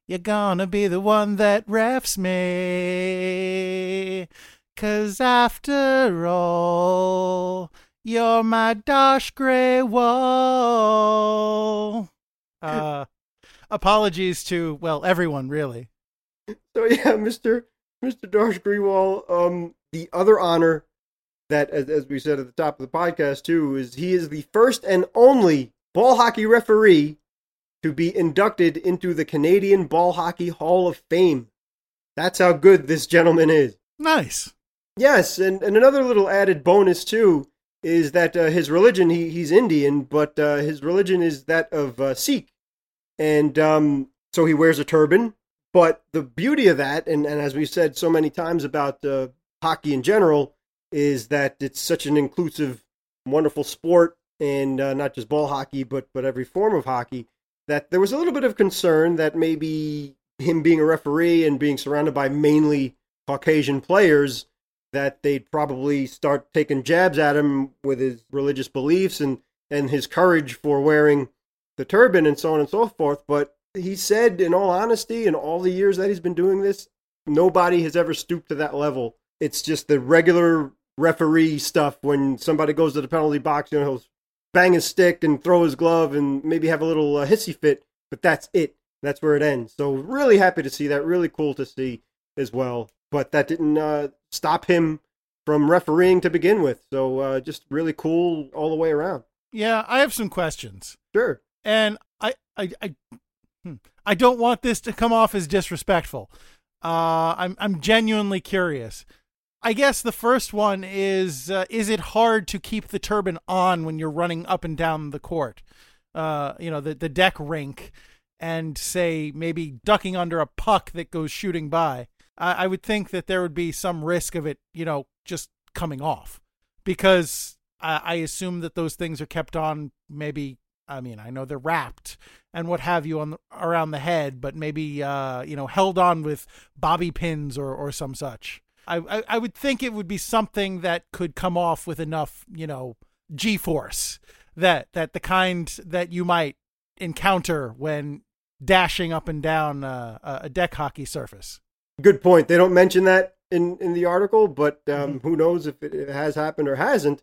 you're 0.08 0.18
gonna 0.18 0.66
be 0.66 0.88
the 0.88 1.00
one 1.00 1.36
that 1.36 1.66
refs 1.66 2.18
me. 2.18 3.18
Cause 4.76 5.20
after 5.20 6.26
all, 6.26 7.70
you're 8.04 8.42
my 8.42 8.74
Dosh 8.74 9.30
Grey 9.30 9.80
Wall. 9.82 10.12
Uh, 12.62 13.06
apologies 13.70 14.44
to, 14.44 14.78
well, 14.80 15.04
everyone, 15.04 15.48
really. 15.48 15.88
So 16.76 16.84
yeah, 16.84 17.16
Mister 17.16 17.66
Mister 18.00 18.26
Darsh 18.26 18.60
Greenwall. 18.60 19.28
Um, 19.30 19.74
the 19.92 20.08
other 20.12 20.40
honor 20.40 20.84
that, 21.50 21.70
as, 21.70 21.88
as 21.90 22.06
we 22.06 22.18
said 22.18 22.40
at 22.40 22.46
the 22.46 22.52
top 22.52 22.80
of 22.80 22.90
the 22.90 22.98
podcast 22.98 23.42
too, 23.42 23.76
is 23.76 23.94
he 23.94 24.12
is 24.12 24.28
the 24.28 24.46
first 24.52 24.84
and 24.84 25.04
only 25.14 25.72
ball 25.92 26.16
hockey 26.16 26.46
referee 26.46 27.18
to 27.82 27.92
be 27.92 28.16
inducted 28.16 28.76
into 28.76 29.12
the 29.12 29.24
Canadian 29.24 29.86
Ball 29.86 30.12
Hockey 30.12 30.48
Hall 30.48 30.88
of 30.88 31.02
Fame. 31.10 31.48
That's 32.16 32.38
how 32.38 32.52
good 32.52 32.86
this 32.86 33.06
gentleman 33.06 33.50
is. 33.50 33.76
Nice. 33.98 34.52
Yes, 34.96 35.38
and, 35.38 35.62
and 35.62 35.76
another 35.76 36.04
little 36.04 36.28
added 36.28 36.62
bonus 36.62 37.04
too 37.04 37.48
is 37.82 38.12
that 38.12 38.36
uh, 38.36 38.44
his 38.44 38.70
religion 38.70 39.10
he, 39.10 39.30
he's 39.30 39.50
Indian, 39.50 40.02
but 40.02 40.38
uh, 40.38 40.56
his 40.56 40.82
religion 40.82 41.22
is 41.22 41.44
that 41.44 41.72
of 41.72 42.00
uh, 42.00 42.14
Sikh, 42.14 42.51
and 43.22 43.56
um, 43.56 44.08
so 44.32 44.46
he 44.46 44.52
wears 44.52 44.80
a 44.80 44.84
turban. 44.84 45.34
But 45.72 46.02
the 46.12 46.22
beauty 46.22 46.66
of 46.66 46.76
that, 46.78 47.06
and, 47.06 47.24
and 47.24 47.40
as 47.40 47.54
we've 47.54 47.68
said 47.68 47.96
so 47.96 48.10
many 48.10 48.30
times 48.30 48.64
about 48.64 49.02
uh, 49.04 49.28
hockey 49.62 49.94
in 49.94 50.02
general, 50.02 50.54
is 50.90 51.28
that 51.28 51.56
it's 51.60 51.80
such 51.80 52.04
an 52.04 52.16
inclusive, 52.16 52.84
wonderful 53.24 53.62
sport, 53.62 54.18
and 54.40 54.80
uh, 54.80 54.92
not 54.92 55.14
just 55.14 55.28
ball 55.28 55.46
hockey, 55.46 55.84
but 55.84 56.08
but 56.12 56.24
every 56.24 56.44
form 56.44 56.74
of 56.74 56.84
hockey. 56.84 57.28
That 57.68 57.92
there 57.92 58.00
was 58.00 58.12
a 58.12 58.18
little 58.18 58.32
bit 58.32 58.44
of 58.44 58.56
concern 58.56 59.16
that 59.16 59.36
maybe 59.36 60.16
him 60.38 60.62
being 60.62 60.80
a 60.80 60.84
referee 60.84 61.46
and 61.46 61.60
being 61.60 61.78
surrounded 61.78 62.12
by 62.12 62.28
mainly 62.28 62.96
Caucasian 63.28 63.80
players 63.80 64.46
that 64.92 65.22
they'd 65.22 65.50
probably 65.50 66.06
start 66.06 66.52
taking 66.52 66.82
jabs 66.82 67.18
at 67.18 67.36
him 67.36 67.70
with 67.84 68.00
his 68.00 68.24
religious 68.32 68.68
beliefs 68.68 69.20
and, 69.20 69.38
and 69.70 69.90
his 69.90 70.06
courage 70.08 70.54
for 70.54 70.82
wearing 70.82 71.28
the 71.76 71.84
turban 71.84 72.26
and 72.26 72.38
so 72.38 72.54
on 72.54 72.60
and 72.60 72.68
so 72.68 72.88
forth. 72.88 73.24
But 73.26 73.54
he 73.74 73.96
said, 73.96 74.40
in 74.40 74.54
all 74.54 74.70
honesty, 74.70 75.26
in 75.26 75.34
all 75.34 75.60
the 75.60 75.70
years 75.70 75.96
that 75.96 76.08
he's 76.08 76.20
been 76.20 76.34
doing 76.34 76.60
this, 76.60 76.88
nobody 77.26 77.82
has 77.82 77.96
ever 77.96 78.14
stooped 78.14 78.48
to 78.48 78.54
that 78.56 78.74
level. 78.74 79.16
It's 79.40 79.62
just 79.62 79.88
the 79.88 79.98
regular 80.00 80.72
referee 80.98 81.58
stuff 81.58 81.98
when 82.02 82.38
somebody 82.38 82.72
goes 82.72 82.92
to 82.94 83.00
the 83.00 83.08
penalty 83.08 83.38
box, 83.38 83.72
you 83.72 83.80
know, 83.80 83.84
he'll 83.84 84.02
bang 84.52 84.74
his 84.74 84.84
stick 84.84 85.24
and 85.24 85.42
throw 85.42 85.64
his 85.64 85.74
glove 85.74 86.14
and 86.14 86.44
maybe 86.44 86.68
have 86.68 86.82
a 86.82 86.86
little 86.86 87.16
uh, 87.16 87.26
hissy 87.26 87.56
fit, 87.56 87.84
but 88.10 88.22
that's 88.22 88.48
it. 88.52 88.76
That's 89.02 89.20
where 89.20 89.34
it 89.34 89.42
ends. 89.42 89.74
So 89.76 89.94
really 89.94 90.38
happy 90.38 90.62
to 90.62 90.70
see 90.70 90.86
that. 90.88 91.04
Really 91.04 91.28
cool 91.28 91.54
to 91.54 91.66
see 91.66 92.02
as 92.36 92.52
well. 92.52 92.90
But 93.10 93.32
that 93.32 93.48
didn't 93.48 93.76
uh, 93.76 94.08
stop 94.30 94.66
him 94.66 95.00
from 95.44 95.70
refereeing 95.70 96.20
to 96.20 96.30
begin 96.30 96.62
with. 96.62 96.86
So 96.92 97.18
uh, 97.18 97.40
just 97.40 97.64
really 97.68 97.92
cool 97.92 98.48
all 98.54 98.70
the 98.70 98.76
way 98.76 98.90
around. 98.92 99.24
Yeah, 99.52 99.84
I 99.88 99.98
have 100.00 100.14
some 100.14 100.28
questions. 100.28 100.96
Sure. 101.14 101.40
And 101.64 101.98
I 102.20 102.34
I 102.56 102.70
I, 102.80 102.94
hmm, 103.64 103.74
I 104.04 104.14
don't 104.14 104.38
want 104.38 104.62
this 104.62 104.80
to 104.82 104.92
come 104.92 105.12
off 105.12 105.34
as 105.34 105.46
disrespectful. 105.46 106.30
Uh, 106.82 107.34
I'm 107.36 107.56
I'm 107.58 107.80
genuinely 107.80 108.40
curious. 108.40 109.04
I 109.62 109.72
guess 109.72 110.02
the 110.02 110.12
first 110.12 110.52
one 110.52 110.84
is: 110.84 111.50
uh, 111.50 111.64
Is 111.70 111.88
it 111.88 112.00
hard 112.00 112.48
to 112.48 112.58
keep 112.58 112.88
the 112.88 112.98
turban 112.98 113.38
on 113.46 113.84
when 113.84 113.98
you're 113.98 114.10
running 114.10 114.44
up 114.46 114.64
and 114.64 114.76
down 114.76 115.10
the 115.10 115.20
court? 115.20 115.62
Uh, 116.14 116.54
you 116.58 116.70
know, 116.70 116.80
the 116.80 116.94
the 116.94 117.08
deck 117.08 117.36
rink, 117.38 117.92
and 118.40 118.76
say 118.76 119.32
maybe 119.34 119.78
ducking 119.84 120.16
under 120.16 120.40
a 120.40 120.46
puck 120.46 120.90
that 120.92 121.10
goes 121.10 121.30
shooting 121.30 121.68
by. 121.68 122.08
I, 122.36 122.64
I 122.64 122.66
would 122.66 122.82
think 122.82 123.10
that 123.10 123.28
there 123.28 123.40
would 123.42 123.54
be 123.54 123.70
some 123.70 124.04
risk 124.04 124.34
of 124.34 124.46
it, 124.46 124.58
you 124.74 124.84
know, 124.84 125.06
just 125.24 125.48
coming 125.74 126.02
off, 126.02 126.40
because 126.84 127.56
I, 127.80 128.00
I 128.04 128.14
assume 128.14 128.60
that 128.60 128.74
those 128.74 128.96
things 128.96 129.20
are 129.20 129.26
kept 129.26 129.54
on 129.54 129.92
maybe 130.10 130.58
I 130.88 131.00
mean, 131.00 131.18
I 131.18 131.30
know 131.30 131.44
they're 131.44 131.58
wrapped 131.58 132.16
and 132.52 132.68
what 132.68 132.80
have 132.80 133.06
you 133.06 133.20
on 133.20 133.30
the, 133.30 133.38
around 133.52 133.90
the 133.90 133.98
head, 133.98 134.40
but 134.40 134.54
maybe 134.54 135.02
uh, 135.02 135.42
you 135.42 135.56
know 135.56 135.66
held 135.66 135.98
on 135.98 136.22
with 136.22 136.46
bobby 136.76 137.10
pins 137.10 137.56
or 137.56 137.74
or 137.74 137.92
some 137.92 138.14
such. 138.14 138.62
I, 138.86 138.98
I 138.98 139.22
I 139.28 139.38
would 139.38 139.54
think 139.54 139.82
it 139.82 139.92
would 139.92 140.08
be 140.08 140.18
something 140.18 140.80
that 140.80 141.04
could 141.12 141.34
come 141.34 141.56
off 141.56 141.86
with 141.86 142.00
enough 142.00 142.44
you 142.52 142.66
know 142.66 142.96
g 143.34 143.56
force 143.56 144.18
that 144.56 144.88
that 144.92 145.12
the 145.12 145.20
kind 145.20 145.68
that 145.84 146.12
you 146.12 146.24
might 146.24 146.56
encounter 146.98 147.74
when 147.76 148.22
dashing 148.64 149.12
up 149.12 149.28
and 149.28 149.42
down 149.42 149.84
uh, 149.84 150.18
a 150.22 150.48
deck 150.48 150.74
hockey 150.74 151.04
surface. 151.04 151.60
Good 152.00 152.22
point. 152.22 152.48
They 152.48 152.56
don't 152.56 152.74
mention 152.74 153.04
that 153.04 153.36
in 153.50 153.76
in 153.78 153.92
the 153.92 154.04
article, 154.04 154.48
but 154.48 154.82
um, 154.88 155.20
who 155.20 155.36
knows 155.36 155.66
if 155.66 155.82
it 155.82 156.08
has 156.08 156.34
happened 156.34 156.68
or 156.68 156.76
hasn't. 156.76 157.22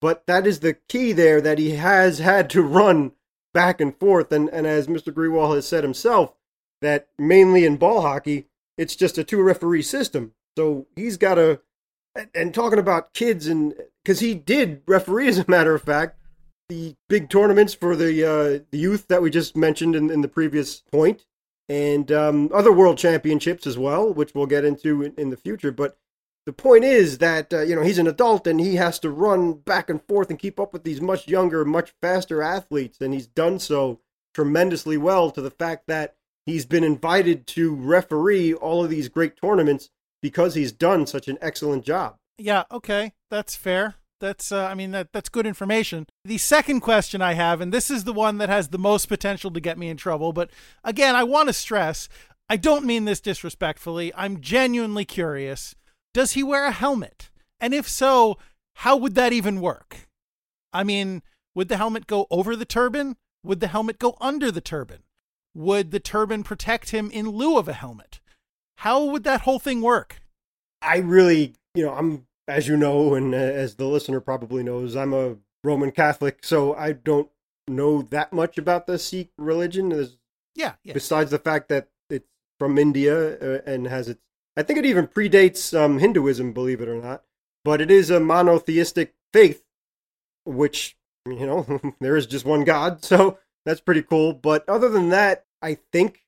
But 0.00 0.26
that 0.26 0.46
is 0.46 0.60
the 0.60 0.74
key 0.88 1.12
there 1.12 1.40
that 1.40 1.58
he 1.58 1.72
has 1.72 2.18
had 2.18 2.48
to 2.50 2.62
run 2.62 3.12
back 3.52 3.80
and 3.80 3.96
forth, 3.96 4.32
and 4.32 4.48
and 4.48 4.66
as 4.66 4.86
Mr. 4.86 5.12
Grewal 5.12 5.54
has 5.54 5.66
said 5.66 5.84
himself, 5.84 6.34
that 6.80 7.08
mainly 7.18 7.64
in 7.64 7.76
ball 7.76 8.00
hockey, 8.00 8.46
it's 8.78 8.96
just 8.96 9.18
a 9.18 9.24
two 9.24 9.42
referee 9.42 9.82
system. 9.82 10.32
So 10.56 10.86
he's 10.96 11.16
got 11.16 11.34
to, 11.34 11.60
and 12.34 12.54
talking 12.54 12.78
about 12.78 13.12
kids, 13.12 13.46
and 13.46 13.74
because 14.02 14.20
he 14.20 14.34
did 14.34 14.82
referee, 14.86 15.28
as 15.28 15.38
a 15.38 15.44
matter 15.48 15.74
of 15.74 15.82
fact, 15.82 16.16
the 16.68 16.94
big 17.08 17.28
tournaments 17.28 17.74
for 17.74 17.96
the 17.96 18.24
uh, 18.24 18.64
the 18.70 18.78
youth 18.78 19.08
that 19.08 19.22
we 19.22 19.30
just 19.30 19.56
mentioned 19.56 19.94
in, 19.94 20.10
in 20.10 20.20
the 20.22 20.28
previous 20.28 20.82
point, 20.92 21.26
and 21.68 22.10
um, 22.10 22.50
other 22.54 22.72
world 22.72 22.96
championships 22.96 23.66
as 23.66 23.76
well, 23.76 24.12
which 24.12 24.34
we'll 24.34 24.46
get 24.46 24.64
into 24.64 25.02
in, 25.02 25.14
in 25.18 25.30
the 25.30 25.36
future. 25.36 25.72
But 25.72 25.96
the 26.50 26.54
point 26.54 26.82
is 26.82 27.18
that 27.18 27.54
uh, 27.54 27.60
you 27.60 27.76
know 27.76 27.82
he's 27.82 27.98
an 27.98 28.08
adult 28.08 28.44
and 28.44 28.60
he 28.60 28.74
has 28.74 28.98
to 28.98 29.08
run 29.08 29.52
back 29.52 29.88
and 29.88 30.02
forth 30.08 30.30
and 30.30 30.38
keep 30.38 30.58
up 30.58 30.72
with 30.72 30.82
these 30.82 31.00
much 31.00 31.28
younger, 31.28 31.64
much 31.64 31.94
faster 32.02 32.42
athletes, 32.42 33.00
and 33.00 33.14
he's 33.14 33.28
done 33.28 33.60
so 33.60 34.00
tremendously 34.34 34.96
well. 34.96 35.30
To 35.30 35.40
the 35.40 35.52
fact 35.52 35.84
that 35.86 36.16
he's 36.46 36.66
been 36.66 36.82
invited 36.82 37.46
to 37.48 37.72
referee 37.72 38.52
all 38.52 38.82
of 38.82 38.90
these 38.90 39.08
great 39.08 39.40
tournaments 39.40 39.90
because 40.20 40.56
he's 40.56 40.72
done 40.72 41.06
such 41.06 41.28
an 41.28 41.38
excellent 41.40 41.84
job. 41.84 42.16
Yeah, 42.36 42.64
okay, 42.72 43.12
that's 43.30 43.54
fair. 43.54 43.94
That's 44.18 44.50
uh, 44.50 44.66
I 44.66 44.74
mean 44.74 44.90
that 44.90 45.12
that's 45.12 45.28
good 45.28 45.46
information. 45.46 46.08
The 46.24 46.38
second 46.38 46.80
question 46.80 47.22
I 47.22 47.34
have 47.34 47.60
and 47.60 47.72
this 47.72 47.92
is 47.92 48.02
the 48.02 48.12
one 48.12 48.38
that 48.38 48.48
has 48.48 48.70
the 48.70 48.76
most 48.78 49.06
potential 49.06 49.52
to 49.52 49.60
get 49.60 49.78
me 49.78 49.88
in 49.88 49.96
trouble, 49.96 50.32
but 50.32 50.50
again, 50.82 51.14
I 51.14 51.22
want 51.22 51.48
to 51.48 51.52
stress 51.52 52.08
I 52.50 52.56
don't 52.56 52.84
mean 52.84 53.04
this 53.04 53.20
disrespectfully. 53.20 54.12
I'm 54.16 54.40
genuinely 54.40 55.04
curious. 55.04 55.76
Does 56.12 56.32
he 56.32 56.42
wear 56.42 56.66
a 56.66 56.72
helmet? 56.72 57.30
And 57.60 57.74
if 57.74 57.88
so, 57.88 58.38
how 58.76 58.96
would 58.96 59.14
that 59.14 59.32
even 59.32 59.60
work? 59.60 60.08
I 60.72 60.84
mean, 60.84 61.22
would 61.54 61.68
the 61.68 61.76
helmet 61.76 62.06
go 62.06 62.26
over 62.30 62.56
the 62.56 62.64
turban? 62.64 63.16
Would 63.44 63.60
the 63.60 63.68
helmet 63.68 63.98
go 63.98 64.16
under 64.20 64.50
the 64.50 64.60
turban? 64.60 65.02
Would 65.54 65.90
the 65.90 66.00
turban 66.00 66.42
protect 66.42 66.90
him 66.90 67.10
in 67.10 67.28
lieu 67.28 67.58
of 67.58 67.68
a 67.68 67.72
helmet? 67.72 68.20
How 68.78 69.04
would 69.04 69.24
that 69.24 69.42
whole 69.42 69.58
thing 69.58 69.80
work? 69.82 70.20
I 70.80 70.98
really, 70.98 71.54
you 71.74 71.84
know, 71.84 71.92
I'm, 71.92 72.26
as 72.48 72.66
you 72.66 72.76
know, 72.76 73.14
and 73.14 73.34
as 73.34 73.74
the 73.74 73.86
listener 73.86 74.20
probably 74.20 74.62
knows, 74.62 74.96
I'm 74.96 75.12
a 75.12 75.36
Roman 75.62 75.90
Catholic, 75.90 76.38
so 76.42 76.74
I 76.74 76.92
don't 76.92 77.28
know 77.68 78.02
that 78.02 78.32
much 78.32 78.56
about 78.56 78.86
the 78.86 78.98
Sikh 78.98 79.30
religion. 79.36 79.90
There's, 79.90 80.16
yeah, 80.54 80.74
yeah. 80.82 80.94
Besides 80.94 81.30
the 81.30 81.38
fact 81.38 81.68
that 81.68 81.88
it's 82.08 82.28
from 82.58 82.78
India 82.78 83.36
uh, 83.38 83.60
and 83.66 83.86
has 83.86 84.08
its, 84.08 84.22
I 84.56 84.62
think 84.62 84.78
it 84.78 84.86
even 84.86 85.06
predates 85.06 85.78
um, 85.78 85.98
Hinduism, 85.98 86.52
believe 86.52 86.80
it 86.80 86.88
or 86.88 87.00
not. 87.00 87.22
But 87.64 87.80
it 87.80 87.90
is 87.90 88.10
a 88.10 88.20
monotheistic 88.20 89.14
faith, 89.32 89.64
which 90.44 90.96
you 91.26 91.46
know 91.46 91.80
there 92.00 92.16
is 92.16 92.26
just 92.26 92.44
one 92.44 92.64
God, 92.64 93.04
so 93.04 93.38
that's 93.64 93.80
pretty 93.80 94.02
cool. 94.02 94.32
But 94.32 94.68
other 94.68 94.88
than 94.88 95.10
that, 95.10 95.44
I 95.62 95.78
think 95.92 96.26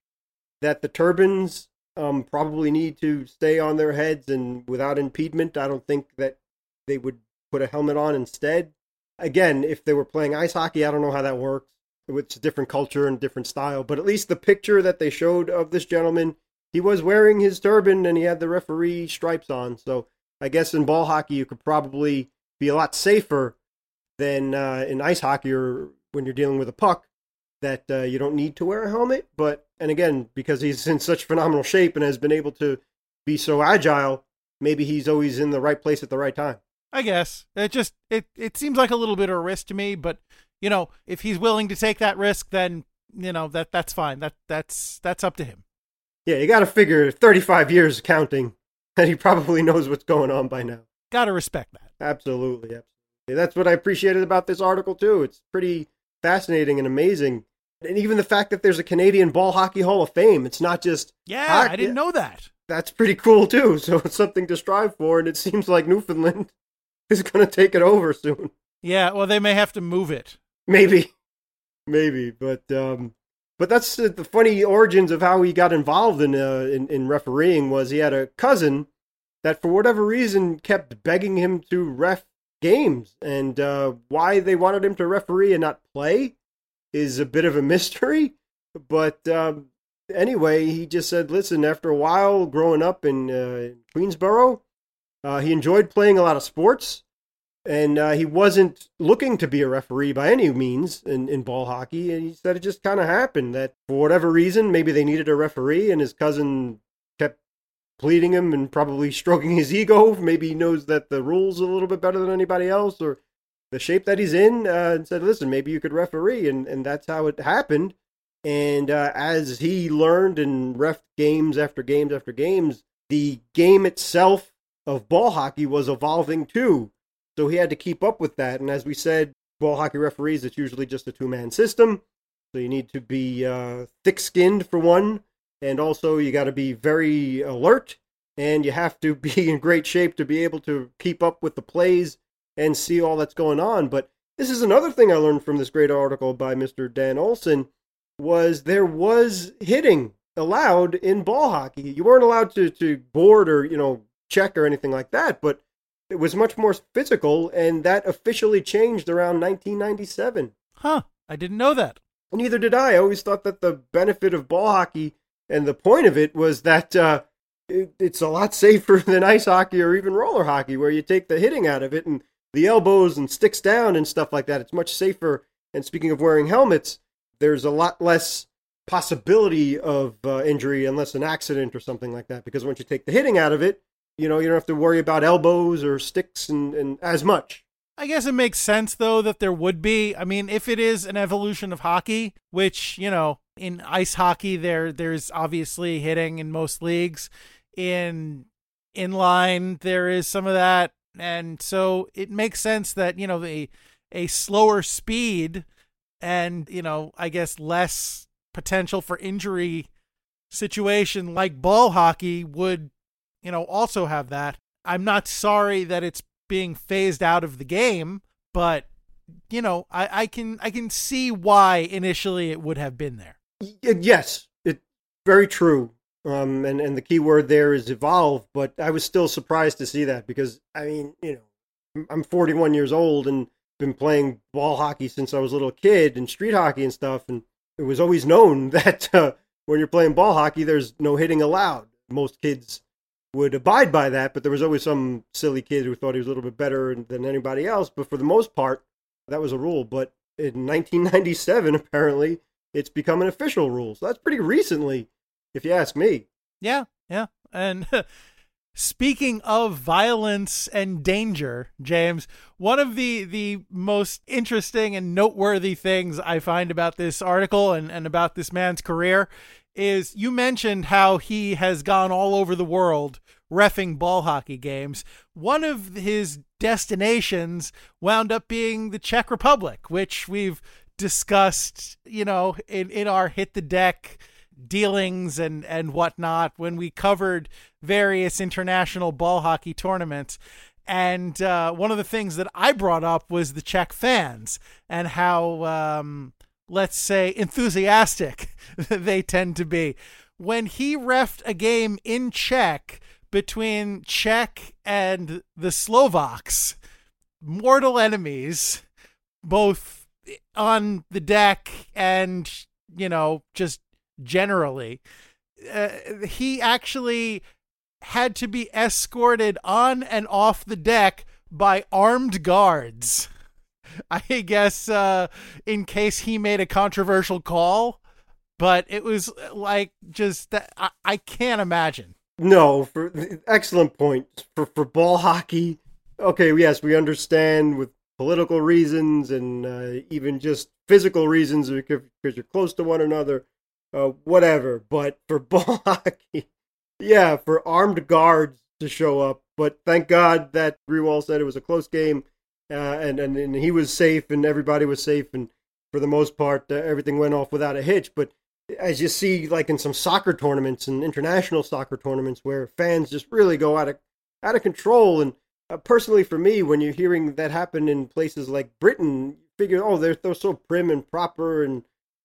that 0.61 0.83
the 0.83 0.89
turbans 0.89 1.69
um, 1.97 2.23
probably 2.23 2.71
need 2.71 3.01
to 3.01 3.27
stay 3.27 3.59
on 3.59 3.77
their 3.77 3.93
heads 3.93 4.29
and 4.29 4.69
without 4.69 4.99
impediment. 4.99 5.57
I 5.57 5.69
don't 5.69 5.87
think 5.87 6.07
that 6.17 6.39
they 6.87 6.99
would 6.99 7.19
put 7.51 7.63
a 7.63 7.67
helmet 7.67 7.97
on 7.97 8.15
instead. 8.15 8.73
Again, 9.19 9.63
if 9.63 9.85
they 9.85 9.93
were 9.93 10.05
playing 10.05 10.35
ice 10.35 10.55
hockey, 10.55 10.85
I 10.85 10.91
don't 10.91 11.03
know 11.03 11.13
how 11.13 11.23
that 11.23 11.39
works. 11.39 11.67
It's 12.09 12.37
a 12.37 12.41
different 12.41 12.69
culture 12.69 13.07
and 13.07 13.21
different 13.21 13.47
style, 13.47 13.85
but 13.85 13.99
at 13.99 14.05
least 14.05 14.29
the 14.29 14.37
picture 14.37 14.83
that 14.83 14.99
they 14.99 15.11
showed 15.11 15.49
of 15.49 15.71
this 15.71 15.85
gentleman, 15.85 16.37
he 16.73 16.81
was 16.81 17.03
wearing 17.03 17.41
his 17.41 17.61
turban 17.61 18.07
and 18.07 18.17
he 18.17 18.25
had 18.25 18.41
the 18.41 18.49
referee 18.49 19.07
stripes 19.07 19.51
on. 19.51 19.77
So 19.77 20.07
I 20.41 20.49
guess 20.49 20.75
in 20.75 20.85
ball 20.85 21.05
hockey, 21.05 21.35
you 21.35 21.45
could 21.45 21.63
probably 21.63 22.31
be 22.59 22.69
a 22.69 22.75
lot 22.75 22.95
safer 22.95 23.57
than 24.19 24.55
uh, 24.55 24.85
in 24.89 25.01
ice 25.01 25.21
hockey 25.21 25.53
or 25.53 25.89
when 26.13 26.25
you're 26.25 26.35
dealing 26.35 26.59
with 26.59 26.69
a 26.69 26.73
puck 26.73 27.07
that 27.61 27.85
uh, 27.91 28.03
you 28.03 28.19
don't 28.19 28.35
need 28.35 28.57
to 28.57 28.65
wear 28.65 28.85
a 28.85 28.91
helmet. 28.91 29.29
But 29.37 29.67
and 29.79 29.91
again, 29.91 30.29
because 30.35 30.61
he's 30.61 30.87
in 30.87 31.01
such 31.01 31.25
phenomenal 31.25 31.63
shape 31.63 31.97
and 31.97 32.05
has 32.05 32.19
been 32.19 32.33
able 32.33 32.53
to 32.53 32.79
be 33.27 33.37
so 33.37 33.63
agile, 33.63 34.25
maybe 34.61 34.85
he's 34.85 35.09
always 35.09 35.39
in 35.39 35.51
the 35.51 35.61
right 35.61 35.81
place 35.81 36.03
at 36.03 36.11
the 36.11 36.19
right 36.19 36.35
time. 36.35 36.59
I 36.93 37.03
guess 37.03 37.47
it 37.57 37.73
just 37.73 37.95
it 38.11 38.27
it 38.37 38.57
seems 38.57 38.77
like 38.77 38.91
a 38.91 38.97
little 38.97 39.17
bit 39.17 39.31
of 39.31 39.37
a 39.37 39.41
risk 39.41 39.67
to 39.69 39.75
me, 39.75 39.95
but 39.95 40.19
you 40.61 40.69
know, 40.69 40.91
if 41.07 41.23
he's 41.23 41.39
willing 41.39 41.69
to 41.69 41.77
take 41.77 41.99
that 41.99 42.19
risk, 42.19 42.51
then 42.51 42.85
you 43.17 43.33
know 43.33 43.49
that 43.49 43.73
that's 43.73 43.93
fine. 43.93 44.21
That 44.21 44.35
that's 44.47 44.99
that's 45.03 45.25
up 45.25 45.37
to 45.37 45.45
him. 45.45 45.65
Yeah, 46.27 46.37
you 46.37 46.47
got 46.47 46.61
to 46.61 46.67
figure 46.67 47.11
35 47.11 47.71
years 47.71 48.01
counting 48.01 48.55
that 48.97 49.09
he 49.09 49.15
probably 49.15 49.63
knows 49.63 49.89
what's 49.89 50.05
going 50.05 50.31
on 50.31 50.49
by 50.49 50.63
now. 50.63 50.81
Got 51.11 51.27
to 51.27 51.33
respect 51.33 51.73
that. 51.73 51.93
Absolutely, 52.01 52.69
absolutely. 52.77 52.83
That's 53.29 53.57
what 53.57 53.69
I 53.69 53.73
appreciated 53.73 54.23
about 54.23 54.47
this 54.47 54.61
article 54.61 54.95
too. 54.95 55.23
It's 55.23 55.41
pretty 55.53 55.89
fascinating 56.23 56.79
and 56.79 56.87
amazing 56.87 57.45
and 57.85 57.99
even 57.99 58.17
the 58.17 58.25
fact 58.25 58.51
that 58.51 58.63
there's 58.63 58.79
a 58.79 58.85
Canadian 58.85 59.31
Ball 59.31 59.53
Hockey 59.53 59.81
Hall 59.81 60.03
of 60.03 60.11
Fame. 60.11 60.47
It's 60.47 60.61
not 60.61 60.83
just 60.83 61.13
yeah, 61.27 61.47
hockey. 61.47 61.73
I 61.73 61.77
didn't 61.77 61.95
know 61.95 62.13
that. 62.13 62.51
That's 62.69 62.91
pretty 62.91 63.15
cool 63.15 63.47
too. 63.47 63.79
So 63.83 63.99
it's 64.05 64.17
something 64.17 64.47
to 64.47 64.57
strive 64.57 64.97
for, 64.97 65.19
and 65.19 65.29
it 65.29 65.37
seems 65.37 65.69
like 65.69 65.87
Newfoundland 65.87 66.53
is 67.11 67.23
going 67.23 67.45
to 67.45 67.51
take 67.51 67.75
it 67.75 67.83
over 67.83 68.13
soon. 68.13 68.51
Yeah, 68.83 69.13
well, 69.13 69.27
they 69.27 69.39
may 69.39 69.55
have 69.55 69.73
to 69.75 69.81
move 69.81 70.11
it. 70.11 70.39
Maybe, 70.67 71.13
maybe, 71.87 72.31
but 72.31 72.71
um, 72.71 73.15
but 73.59 73.69
that's 73.69 73.99
uh, 73.99 74.09
the 74.09 74.25
funny 74.25 74.63
origins 74.63 75.11
of 75.11 75.21
how 75.21 75.43
he 75.43 75.53
got 75.53 75.73
involved 75.73 76.21
in, 76.21 76.35
uh, 76.35 76.69
in 76.73 76.89
in 76.89 77.09
refereeing. 77.09 77.71
Was 77.71 77.91
he 77.91 77.99
had 77.99 78.13
a 78.13 78.29
cousin 78.29 78.87
that 79.43 79.61
for 79.61 79.69
whatever 79.69 80.05
reason 80.05 80.59
kept 80.59 81.03
begging 81.03 81.37
him 81.37 81.61
to 81.71 81.85
ref 81.85 82.25
games, 82.61 83.17
and 83.21 83.59
uh, 83.61 83.95
why 84.09 84.41
they 84.41 84.57
wanted 84.57 84.85
him 84.85 84.95
to 84.95 85.07
referee 85.07 85.53
and 85.53 85.61
not 85.61 85.81
play 85.95 86.35
is 86.93 87.19
a 87.19 87.27
bit 87.27 87.45
of 87.45 87.57
a 87.57 87.63
mystery. 87.75 88.35
But 88.89 89.27
um, 89.29 89.67
anyway, 90.15 90.67
he 90.67 90.87
just 90.87 91.09
said, 91.09 91.31
listen, 91.31 91.65
after 91.65 91.91
a 91.91 91.97
while 91.97 92.47
growing 92.47 92.83
up 92.83 93.05
in 93.05 93.31
uh, 93.31 93.71
Queensboro, 93.95 94.61
uh, 95.25 95.41
he 95.41 95.53
enjoyed 95.53 95.91
playing 95.91 96.19
a 96.19 96.23
lot 96.23 96.37
of 96.37 96.43
sports. 96.43 97.05
And 97.65 97.97
uh, 97.97 98.11
he 98.13 98.25
wasn't 98.25 98.89
looking 98.99 99.39
to 99.39 99.47
be 99.47 99.63
a 99.63 99.69
referee 99.69 100.13
by 100.13 100.33
any 100.33 100.51
means 100.51 101.03
in, 101.05 101.29
in 101.29 101.43
ball 101.43 101.67
hockey. 101.67 102.13
And 102.13 102.23
he 102.23 102.35
said 102.35 102.57
it 102.57 102.61
just 102.61 102.83
kind 102.83 102.99
of 102.99 103.07
happened 103.07 103.55
that 103.55 103.75
for 103.87 104.01
whatever 104.01 104.33
reason, 104.33 104.73
maybe 104.73 104.91
they 104.91 105.05
needed 105.05 105.29
a 105.29 105.37
referee, 105.37 105.91
and 105.91 106.01
his 106.01 106.13
cousin 106.13 106.81
kept 107.21 107.39
pleading 108.01 108.33
him 108.33 108.53
and 108.53 108.73
probably 108.73 109.13
stroking 109.13 109.57
his 109.57 109.73
ego. 109.73 110.17
Maybe 110.17 110.49
he 110.49 110.55
knows 110.55 110.87
that 110.87 111.09
the 111.09 111.23
rules 111.23 111.61
a 111.61 111.67
little 111.67 111.89
bit 111.89 112.01
better 112.01 112.19
than 112.19 112.31
anybody 112.31 112.69
else, 112.69 113.01
or 113.01 113.21
the 113.71 113.79
shape 113.79 114.05
that 114.07 114.19
he's 114.19 114.35
in 114.35 114.67
uh, 114.67 114.93
and 114.97 115.07
said, 115.09 115.23
listen, 115.23 115.49
maybe 115.49 115.71
you 115.71 115.81
could 115.81 115.93
referee. 115.93 116.49
And, 116.49 116.67
and 116.67 116.85
that's 116.85 117.07
how 117.07 117.27
it 117.27 117.39
happened. 117.41 117.95
And 118.45 118.91
uh, 118.91 119.13
as 119.15 119.61
he 119.61 119.89
learned 119.89 120.39
and 120.39 120.79
ref 120.79 121.03
games 121.17 121.57
after 121.57 121.83
games 121.83 122.13
after 122.13 122.33
games, 122.33 122.83
the 123.09 123.41
game 123.55 123.87
itself 123.87 124.53
of 124.87 125.09
ball 125.09 125.31
hockey 125.31 125.67
was 125.67 125.89
evolving 125.89 126.47
too. 126.47 126.91
So 127.39 127.49
he 127.49 127.57
had 127.57 127.71
to 127.71 127.77
keep 127.77 128.03
up 128.05 128.21
with 128.21 128.37
that. 128.37 128.61
And 128.61 128.71
as 128.71 128.85
we 128.85 128.95
said, 128.95 129.33
ball 129.61 129.77
hockey 129.77 129.99
referees, 129.99 130.45
it's 130.45 130.59
usually 130.59 130.87
just 130.87 131.09
a 131.09 131.13
two 131.13 131.29
man 131.29 131.51
system. 131.51 132.03
So 132.55 132.61
you 132.61 132.69
need 132.69 132.93
to 132.93 133.01
be 133.01 133.47
uh, 133.47 133.87
thick 134.05 134.21
skinned 134.21 134.67
for 134.67 134.79
one. 134.79 135.23
And 135.63 135.79
also, 135.79 136.19
you 136.19 136.33
got 136.33 136.45
to 136.45 136.53
be 136.53 136.73
very 136.73 137.41
alert 137.43 137.97
and 138.37 138.65
you 138.65 138.73
have 138.73 138.99
to 139.01 139.15
be 139.15 139.51
in 139.51 139.59
great 139.59 139.87
shape 139.87 140.17
to 140.17 140.25
be 140.25 140.45
able 140.45 140.61
to 140.61 140.91
keep 140.99 141.23
up 141.23 141.43
with 141.43 141.55
the 141.55 141.63
plays 141.63 142.19
and 142.57 142.77
see 142.77 143.01
all 143.01 143.17
that's 143.17 143.35
going 143.35 143.61
on. 143.61 143.89
But 143.89 144.11
this 144.39 144.51
is 144.51 144.63
another 144.63 144.91
thing 144.91 145.11
I 145.11 145.17
learned 145.17 145.45
from 145.45 145.57
this 145.57 145.71
great 145.71 145.91
article 145.91 146.35
by 146.35 146.55
Mr. 146.55 146.93
Dan 146.93 147.19
Olson 147.19 147.69
was 148.19 148.65
there 148.65 148.85
was 148.85 149.53
hitting 149.61 150.13
allowed 150.37 150.95
in 150.97 151.23
ball 151.23 151.51
hockey. 151.51 151.83
You 151.83 152.05
weren't 152.05 152.25
allowed 152.25 152.55
to, 152.55 152.71
to 152.71 152.99
board 152.99 153.49
or, 153.49 153.65
you 153.65 153.77
know, 153.77 154.03
check 154.31 154.57
or 154.57 154.67
anything 154.67 154.91
like 154.91 155.11
that, 155.11 155.41
but 155.41 155.61
it 156.13 156.19
was 156.19 156.37
much 156.37 156.59
more 156.59 156.75
physical 156.93 157.49
and 157.51 157.85
that 157.85 158.07
officially 158.07 158.61
changed 158.61 159.09
around 159.09 159.41
1997. 159.41 160.53
Huh. 160.75 161.03
I 161.27 161.37
didn't 161.37 161.57
know 161.57 161.73
that. 161.73 162.01
Neither 162.31 162.59
did 162.59 162.75
I. 162.75 162.93
I 162.93 162.99
always 162.99 163.23
thought 163.23 163.45
that 163.45 163.63
the 163.63 163.81
benefit 163.93 164.35
of 164.35 164.47
ball 164.47 164.71
hockey 164.71 165.15
and 165.49 165.67
the 165.67 165.75
point 165.75 166.07
of 166.07 166.19
it 166.19 166.35
was 166.35 166.63
that 166.63 166.95
uh, 166.95 167.23
it, 167.67 167.95
it's 167.99 168.21
a 168.21 168.29
lot 168.29 168.55
safer 168.55 168.99
than 169.07 169.25
ice 169.25 169.47
hockey 169.47 169.81
or 169.81 169.97
even 169.97 170.13
roller 170.13 170.45
hockey, 170.45 170.77
where 170.77 170.91
you 170.91 171.01
take 171.01 171.29
the 171.29 171.41
hitting 171.41 171.67
out 171.67 171.83
of 171.83 171.95
it 171.95 172.05
and 172.05 172.23
the 172.53 172.67
elbows 172.67 173.17
and 173.17 173.31
sticks 173.31 173.63
down 173.63 173.97
and 173.97 174.07
stuff 174.07 174.33
like 174.33 174.47
that. 174.47 174.61
It's 174.61 174.73
much 174.73 174.95
safer. 174.95 175.47
And 175.73 175.85
speaking 175.85 176.11
of 176.11 176.21
wearing 176.21 176.49
helmets, 176.49 176.99
there's 177.41 177.65
a 177.65 177.71
lot 177.71 178.03
less 178.03 178.47
possibility 178.87 179.79
of 179.79 180.17
uh, 180.25 180.45
injury 180.45 180.85
unless 180.85 181.15
an 181.15 181.23
accident 181.23 181.75
or 181.75 181.81
something 181.81 182.13
like 182.13 182.29
that. 182.29 182.45
Because 182.45 182.67
once 182.67 182.79
you 182.79 182.85
take 182.85 183.07
the 183.07 183.13
hitting 183.13 183.39
out 183.39 183.53
of 183.53 183.63
it, 183.63 183.81
you 184.19 184.29
know, 184.29 184.39
you 184.39 184.49
don't 184.49 184.55
have 184.55 184.67
to 184.67 184.75
worry 184.75 184.99
about 184.99 185.25
elbows 185.25 185.83
or 185.85 185.99
sticks 185.99 186.49
and, 186.49 186.75
and 186.75 186.99
as 187.03 187.25
much. 187.25 187.65
I 187.99 188.07
guess 188.07 188.27
it 188.27 188.33
makes 188.33 188.59
sense 188.59 188.95
though 188.95 189.23
that 189.23 189.39
there 189.39 189.53
would 189.53 189.83
be. 189.83 190.15
I 190.17 190.25
mean, 190.25 190.49
if 190.49 190.69
it 190.69 190.79
is 190.79 191.05
an 191.05 191.17
evolution 191.17 191.73
of 191.73 191.81
hockey, 191.81 192.35
which, 192.51 192.99
you 192.99 193.11
know, 193.11 193.39
in 193.57 193.83
ice 193.83 194.15
hockey 194.15 194.57
there 194.57 194.93
there's 194.93 195.31
obviously 195.31 196.01
hitting 196.01 196.39
in 196.39 196.51
most 196.51 196.83
leagues. 196.83 197.31
In 197.77 198.47
in 198.95 199.13
line 199.13 199.79
there 199.81 200.09
is 200.09 200.27
some 200.27 200.47
of 200.47 200.55
that 200.55 200.93
and 201.19 201.61
so 201.61 202.09
it 202.15 202.31
makes 202.31 202.61
sense 202.61 202.93
that 202.93 203.19
you 203.19 203.27
know 203.27 203.39
the 203.39 203.69
a 204.13 204.27
slower 204.27 204.83
speed 204.83 205.65
and 206.21 206.69
you 206.69 206.83
know 206.83 207.13
i 207.17 207.29
guess 207.29 207.59
less 207.59 208.27
potential 208.53 209.01
for 209.01 209.17
injury 209.19 209.87
situation 210.51 211.35
like 211.35 211.63
ball 211.63 211.91
hockey 211.91 212.45
would 212.45 212.91
you 213.43 213.51
know 213.51 213.65
also 213.65 214.07
have 214.07 214.29
that 214.29 214.59
i'm 214.85 215.05
not 215.05 215.27
sorry 215.29 215.85
that 215.85 216.03
it's 216.03 216.23
being 216.49 216.75
phased 216.75 217.23
out 217.23 217.45
of 217.45 217.59
the 217.59 217.65
game 217.65 218.23
but 218.53 218.87
you 219.51 219.63
know 219.63 219.87
i, 219.91 220.09
I 220.23 220.27
can 220.27 220.59
i 220.63 220.71
can 220.71 220.91
see 220.91 221.31
why 221.31 221.79
initially 221.79 222.51
it 222.51 222.61
would 222.61 222.79
have 222.79 222.97
been 222.97 223.17
there 223.17 223.37
yes 223.83 224.49
it 224.65 224.81
very 225.25 225.47
true 225.47 225.93
um, 226.25 226.65
and 226.65 226.81
and 226.81 226.97
the 226.97 227.03
key 227.03 227.19
word 227.19 227.49
there 227.49 227.75
is 227.75 227.91
evolve. 227.91 228.47
But 228.55 228.75
I 228.79 228.91
was 228.91 229.05
still 229.05 229.29
surprised 229.29 229.79
to 229.79 229.87
see 229.87 230.05
that 230.05 230.27
because 230.27 230.61
I 230.75 230.85
mean, 230.87 231.15
you 231.23 231.41
know, 231.97 232.07
I'm 232.11 232.25
41 232.25 232.75
years 232.75 232.93
old 232.93 233.27
and 233.27 233.49
been 233.79 233.95
playing 233.95 234.41
ball 234.53 234.77
hockey 234.77 235.09
since 235.09 235.35
I 235.35 235.39
was 235.39 235.53
a 235.53 235.57
little 235.57 235.73
kid 235.73 236.17
and 236.17 236.29
street 236.29 236.55
hockey 236.55 236.85
and 236.85 236.93
stuff, 236.93 237.25
and 237.29 237.43
it 237.79 237.83
was 237.83 238.01
always 238.01 238.25
known 238.25 238.71
that 238.71 239.13
uh, 239.15 239.33
when 239.67 239.79
you're 239.79 239.89
playing 239.89 240.15
ball 240.15 240.35
hockey, 240.35 240.65
there's 240.65 240.95
no 240.99 241.17
hitting 241.17 241.43
allowed. 241.43 241.89
Most 242.09 242.41
kids 242.41 242.83
would 243.35 243.55
abide 243.55 243.91
by 243.91 244.11
that, 244.11 244.35
but 244.35 244.43
there 244.43 244.53
was 244.53 244.63
always 244.63 244.83
some 244.83 245.25
silly 245.33 245.63
kid 245.63 245.85
who 245.85 245.95
thought 245.95 246.15
he 246.15 246.19
was 246.19 246.27
a 246.27 246.31
little 246.31 246.43
bit 246.43 246.57
better 246.57 246.95
than 246.95 247.25
anybody 247.25 247.67
else. 247.67 247.91
But 247.91 248.09
for 248.09 248.17
the 248.17 248.25
most 248.25 248.55
part, 248.55 248.85
that 249.29 249.41
was 249.41 249.53
a 249.53 249.59
rule. 249.59 249.85
But 249.85 250.13
in 250.39 250.67
1997, 250.67 251.75
apparently, 251.75 252.41
it's 252.75 252.91
become 252.91 253.23
an 253.23 253.29
official 253.29 253.71
rule. 253.71 253.95
So 253.95 254.07
that's 254.07 254.19
pretty 254.19 254.41
recently 254.41 255.09
if 255.55 255.65
you 255.65 255.73
ask 255.73 255.97
me. 255.97 256.27
Yeah, 256.61 256.85
yeah. 257.09 257.27
And 257.53 257.87
speaking 258.75 259.41
of 259.43 259.77
violence 259.77 260.69
and 260.69 261.03
danger, 261.03 261.71
James, 261.81 262.29
one 262.57 262.79
of 262.79 262.97
the 262.97 263.25
the 263.25 263.65
most 263.71 264.23
interesting 264.27 264.95
and 264.95 265.15
noteworthy 265.15 265.75
things 265.75 266.19
I 266.19 266.39
find 266.39 266.71
about 266.71 266.97
this 266.97 267.21
article 267.21 267.73
and, 267.73 267.91
and 267.91 268.07
about 268.07 268.35
this 268.35 268.53
man's 268.53 268.81
career 268.81 269.29
is 269.75 270.15
you 270.15 270.31
mentioned 270.31 270.87
how 270.87 271.19
he 271.19 271.55
has 271.55 271.83
gone 271.83 272.13
all 272.13 272.35
over 272.35 272.55
the 272.55 272.65
world 272.65 273.21
refing 273.51 273.99
ball 273.99 274.23
hockey 274.23 274.57
games. 274.57 275.05
One 275.35 275.65
of 275.65 275.95
his 275.95 276.41
destinations 276.59 277.73
wound 278.01 278.33
up 278.33 278.49
being 278.49 278.91
the 278.91 278.99
Czech 278.99 279.31
Republic, 279.31 279.91
which 279.91 280.29
we've 280.29 280.63
discussed, 280.97 281.97
you 282.05 282.25
know, 282.25 282.57
in, 282.69 282.91
in 282.91 283.09
our 283.09 283.29
hit 283.29 283.55
the 283.55 283.63
deck 283.63 284.19
dealings 284.69 285.39
and 285.39 285.65
and 285.65 285.93
whatnot 285.93 286.53
when 286.57 286.77
we 286.77 286.89
covered 286.91 287.49
various 287.83 288.41
international 288.41 289.11
ball 289.11 289.41
hockey 289.41 289.75
tournaments. 289.75 290.39
And 290.87 291.41
uh, 291.41 291.73
one 291.73 291.91
of 291.91 291.97
the 291.97 292.05
things 292.05 292.37
that 292.37 292.49
I 292.55 292.73
brought 292.73 293.05
up 293.05 293.31
was 293.31 293.53
the 293.53 293.63
Czech 293.63 293.93
fans 293.93 294.59
and 294.89 295.09
how, 295.09 295.65
um, 295.65 296.33
let's 296.73 296.97
say, 296.97 297.35
enthusiastic 297.37 298.57
they 298.89 299.21
tend 299.21 299.55
to 299.57 299.65
be. 299.67 299.95
When 300.39 300.65
he 300.65 300.97
refed 300.97 301.43
a 301.45 301.53
game 301.53 301.99
in 302.03 302.31
Czech 302.31 302.99
between 303.31 304.03
Czech 304.07 304.73
and 304.85 305.43
the 305.55 305.71
Slovaks, 305.71 306.77
mortal 307.43 307.99
enemies, 307.99 308.83
both 309.45 310.07
on 310.57 311.05
the 311.11 311.21
deck 311.21 311.71
and, 311.95 312.51
you 312.97 313.09
know, 313.09 313.43
just 313.53 313.81
generally. 314.23 315.01
Uh, 315.73 315.91
he 316.27 316.61
actually 316.61 317.43
had 318.03 318.35
to 318.37 318.49
be 318.49 318.71
escorted 318.75 319.59
on 319.63 320.03
and 320.03 320.27
off 320.29 320.65
the 320.65 320.77
deck 320.77 321.27
by 321.51 321.85
armed 321.93 322.43
guards. 322.43 323.29
I 324.11 324.21
guess 324.43 324.89
uh, 324.89 325.29
in 325.67 325.85
case 325.85 326.21
he 326.21 326.39
made 326.39 326.61
a 326.61 326.67
controversial 326.67 327.41
call, 327.41 328.01
but 328.59 328.85
it 328.89 329.05
was 329.05 329.33
like 329.53 329.93
just 330.11 330.51
that 330.51 330.73
I, 330.77 330.91
I 331.05 331.17
can't 331.17 331.61
imagine. 331.61 332.15
No, 332.39 332.85
for 332.85 333.13
excellent 333.47 333.99
point 333.99 334.47
for 334.55 334.67
for 334.67 334.85
ball 334.85 335.19
hockey. 335.19 335.79
Okay, 336.19 336.55
yes, 336.57 336.83
we 336.83 336.97
understand 336.97 337.79
with 337.79 337.91
political 338.19 338.61
reasons 338.61 339.31
and 339.31 339.67
uh, 339.67 340.05
even 340.11 340.39
just 340.39 340.69
physical 340.89 341.27
reasons 341.29 341.71
because 341.71 342.37
you're 342.37 342.45
close 342.45 342.73
to 342.75 342.85
one 342.85 343.01
another 343.01 343.47
uh, 343.93 344.09
whatever. 344.25 344.85
But 344.89 345.19
for 345.29 345.39
ball 345.41 345.83
hockey, 345.85 346.49
yeah, 346.99 347.37
for 347.37 347.67
armed 347.67 348.07
guards 348.07 348.61
to 348.81 348.89
show 348.89 349.21
up. 349.21 349.43
But 349.57 349.79
thank 349.85 350.09
God 350.09 350.53
that 350.53 350.79
Grewal 350.89 351.23
said 351.23 351.41
it 351.41 351.45
was 351.45 351.57
a 351.57 351.61
close 351.61 351.89
game, 351.89 352.25
uh, 352.73 352.99
and, 352.99 353.21
and 353.21 353.37
and 353.37 353.55
he 353.55 353.71
was 353.71 353.93
safe, 353.93 354.31
and 354.31 354.45
everybody 354.45 354.85
was 354.85 355.03
safe, 355.03 355.33
and 355.35 355.51
for 355.93 356.01
the 356.01 356.07
most 356.07 356.37
part, 356.37 356.67
uh, 356.71 356.77
everything 356.77 357.19
went 357.19 357.35
off 357.35 357.53
without 357.53 357.77
a 357.77 357.83
hitch. 357.83 358.15
But 358.15 358.33
as 358.79 359.01
you 359.01 359.09
see, 359.09 359.47
like 359.47 359.69
in 359.69 359.79
some 359.79 359.95
soccer 359.95 360.33
tournaments 360.33 360.89
and 360.89 361.05
international 361.05 361.63
soccer 361.63 361.97
tournaments, 361.97 362.41
where 362.43 362.67
fans 362.67 363.11
just 363.11 363.27
really 363.31 363.57
go 363.57 363.79
out 363.79 363.89
of 363.89 363.99
out 364.43 364.57
of 364.57 364.63
control, 364.63 365.21
and 365.21 365.35
uh, 365.71 365.77
personally 365.77 366.25
for 366.25 366.39
me, 366.39 366.63
when 366.63 366.81
you're 366.81 366.93
hearing 366.93 367.35
that 367.35 367.51
happen 367.51 367.89
in 367.89 368.09
places 368.09 368.49
like 368.49 368.79
Britain, 368.81 369.31
you 369.31 369.37
figure, 369.59 369.85
oh, 369.85 369.99
they're 369.99 370.15
they're 370.15 370.35
so 370.35 370.55
prim 370.55 370.91
and 370.91 371.11
proper 371.11 371.63
and 371.63 371.85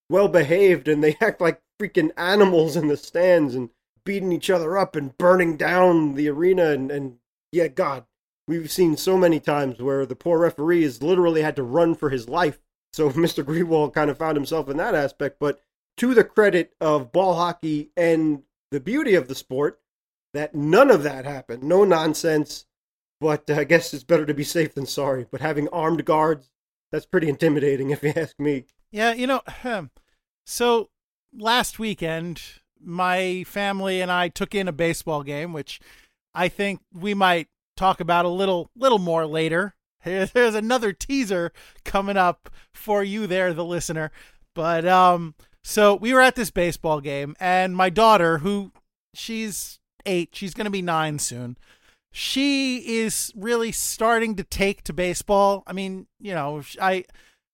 well 0.09 0.27
behaved 0.27 0.87
and 0.87 1.03
they 1.03 1.17
act 1.21 1.41
like 1.41 1.61
freaking 1.79 2.11
animals 2.17 2.75
in 2.75 2.87
the 2.87 2.97
stands 2.97 3.55
and 3.55 3.69
beating 4.03 4.31
each 4.31 4.49
other 4.49 4.77
up 4.77 4.95
and 4.95 5.17
burning 5.17 5.57
down 5.57 6.15
the 6.15 6.29
arena 6.29 6.71
and, 6.71 6.89
and 6.91 7.17
yeah 7.51 7.67
god 7.67 8.05
we've 8.47 8.71
seen 8.71 8.97
so 8.97 9.17
many 9.17 9.39
times 9.39 9.79
where 9.81 10.05
the 10.05 10.15
poor 10.15 10.39
referee 10.39 10.83
has 10.83 11.03
literally 11.03 11.41
had 11.41 11.55
to 11.57 11.63
run 11.63 11.95
for 11.95 12.09
his 12.09 12.29
life. 12.29 12.59
So 12.93 13.09
mr 13.11 13.43
Grewal 13.43 13.93
kind 13.93 14.09
of 14.09 14.17
found 14.17 14.37
himself 14.37 14.69
in 14.69 14.77
that 14.77 14.95
aspect. 14.95 15.37
But 15.39 15.61
to 15.97 16.13
the 16.13 16.23
credit 16.23 16.73
of 16.79 17.11
ball 17.11 17.35
hockey 17.35 17.91
and 17.97 18.43
the 18.71 18.79
beauty 18.79 19.15
of 19.15 19.27
the 19.27 19.35
sport 19.35 19.79
that 20.33 20.53
none 20.53 20.91
of 20.91 21.03
that 21.03 21.25
happened. 21.25 21.63
No 21.63 21.83
nonsense. 21.83 22.65
But 23.19 23.49
uh, 23.49 23.55
i 23.55 23.63
guess 23.63 23.93
it's 23.93 24.03
better 24.03 24.25
to 24.25 24.33
be 24.33 24.43
safe 24.43 24.75
than 24.75 24.85
sorry. 24.85 25.25
But 25.29 25.41
having 25.41 25.67
armed 25.69 26.05
guards 26.05 26.49
that's 26.91 27.05
pretty 27.05 27.29
intimidating 27.29 27.89
if 27.91 28.03
you 28.03 28.13
ask 28.15 28.39
me. 28.39 28.65
Yeah, 28.91 29.13
you 29.13 29.27
know, 29.27 29.41
so 30.45 30.89
last 31.35 31.77
weekend, 31.77 32.41
my 32.79 33.43
family 33.45 34.01
and 34.01 34.11
I 34.11 34.29
took 34.29 34.55
in 34.55 34.67
a 34.67 34.71
baseball 34.71 35.23
game, 35.23 35.51
which 35.51 35.81
I 36.33 36.47
think 36.47 36.79
we 36.93 37.13
might 37.13 37.49
talk 37.77 37.99
about 37.99 38.25
a 38.25 38.29
little 38.29 38.69
little 38.75 38.99
more 38.99 39.25
later. 39.25 39.75
There's 40.03 40.55
another 40.55 40.93
teaser 40.93 41.51
coming 41.85 42.17
up 42.17 42.49
for 42.73 43.03
you 43.03 43.27
there, 43.27 43.53
the 43.53 43.65
listener. 43.65 44.11
But 44.53 44.87
um, 44.87 45.35
so 45.63 45.95
we 45.95 46.13
were 46.13 46.21
at 46.21 46.35
this 46.35 46.51
baseball 46.51 47.01
game, 47.01 47.35
and 47.39 47.75
my 47.75 47.89
daughter, 47.89 48.39
who 48.39 48.71
she's 49.13 49.79
eight, 50.05 50.29
she's 50.33 50.53
going 50.53 50.65
to 50.65 50.71
be 50.71 50.81
nine 50.81 51.19
soon. 51.19 51.57
She 52.11 52.99
is 52.99 53.31
really 53.35 53.71
starting 53.71 54.35
to 54.37 54.43
take 54.43 54.83
to 54.83 54.93
baseball. 54.93 55.63
I 55.67 55.73
mean, 55.73 56.07
you 56.19 56.33
know, 56.33 56.63
I 56.81 57.03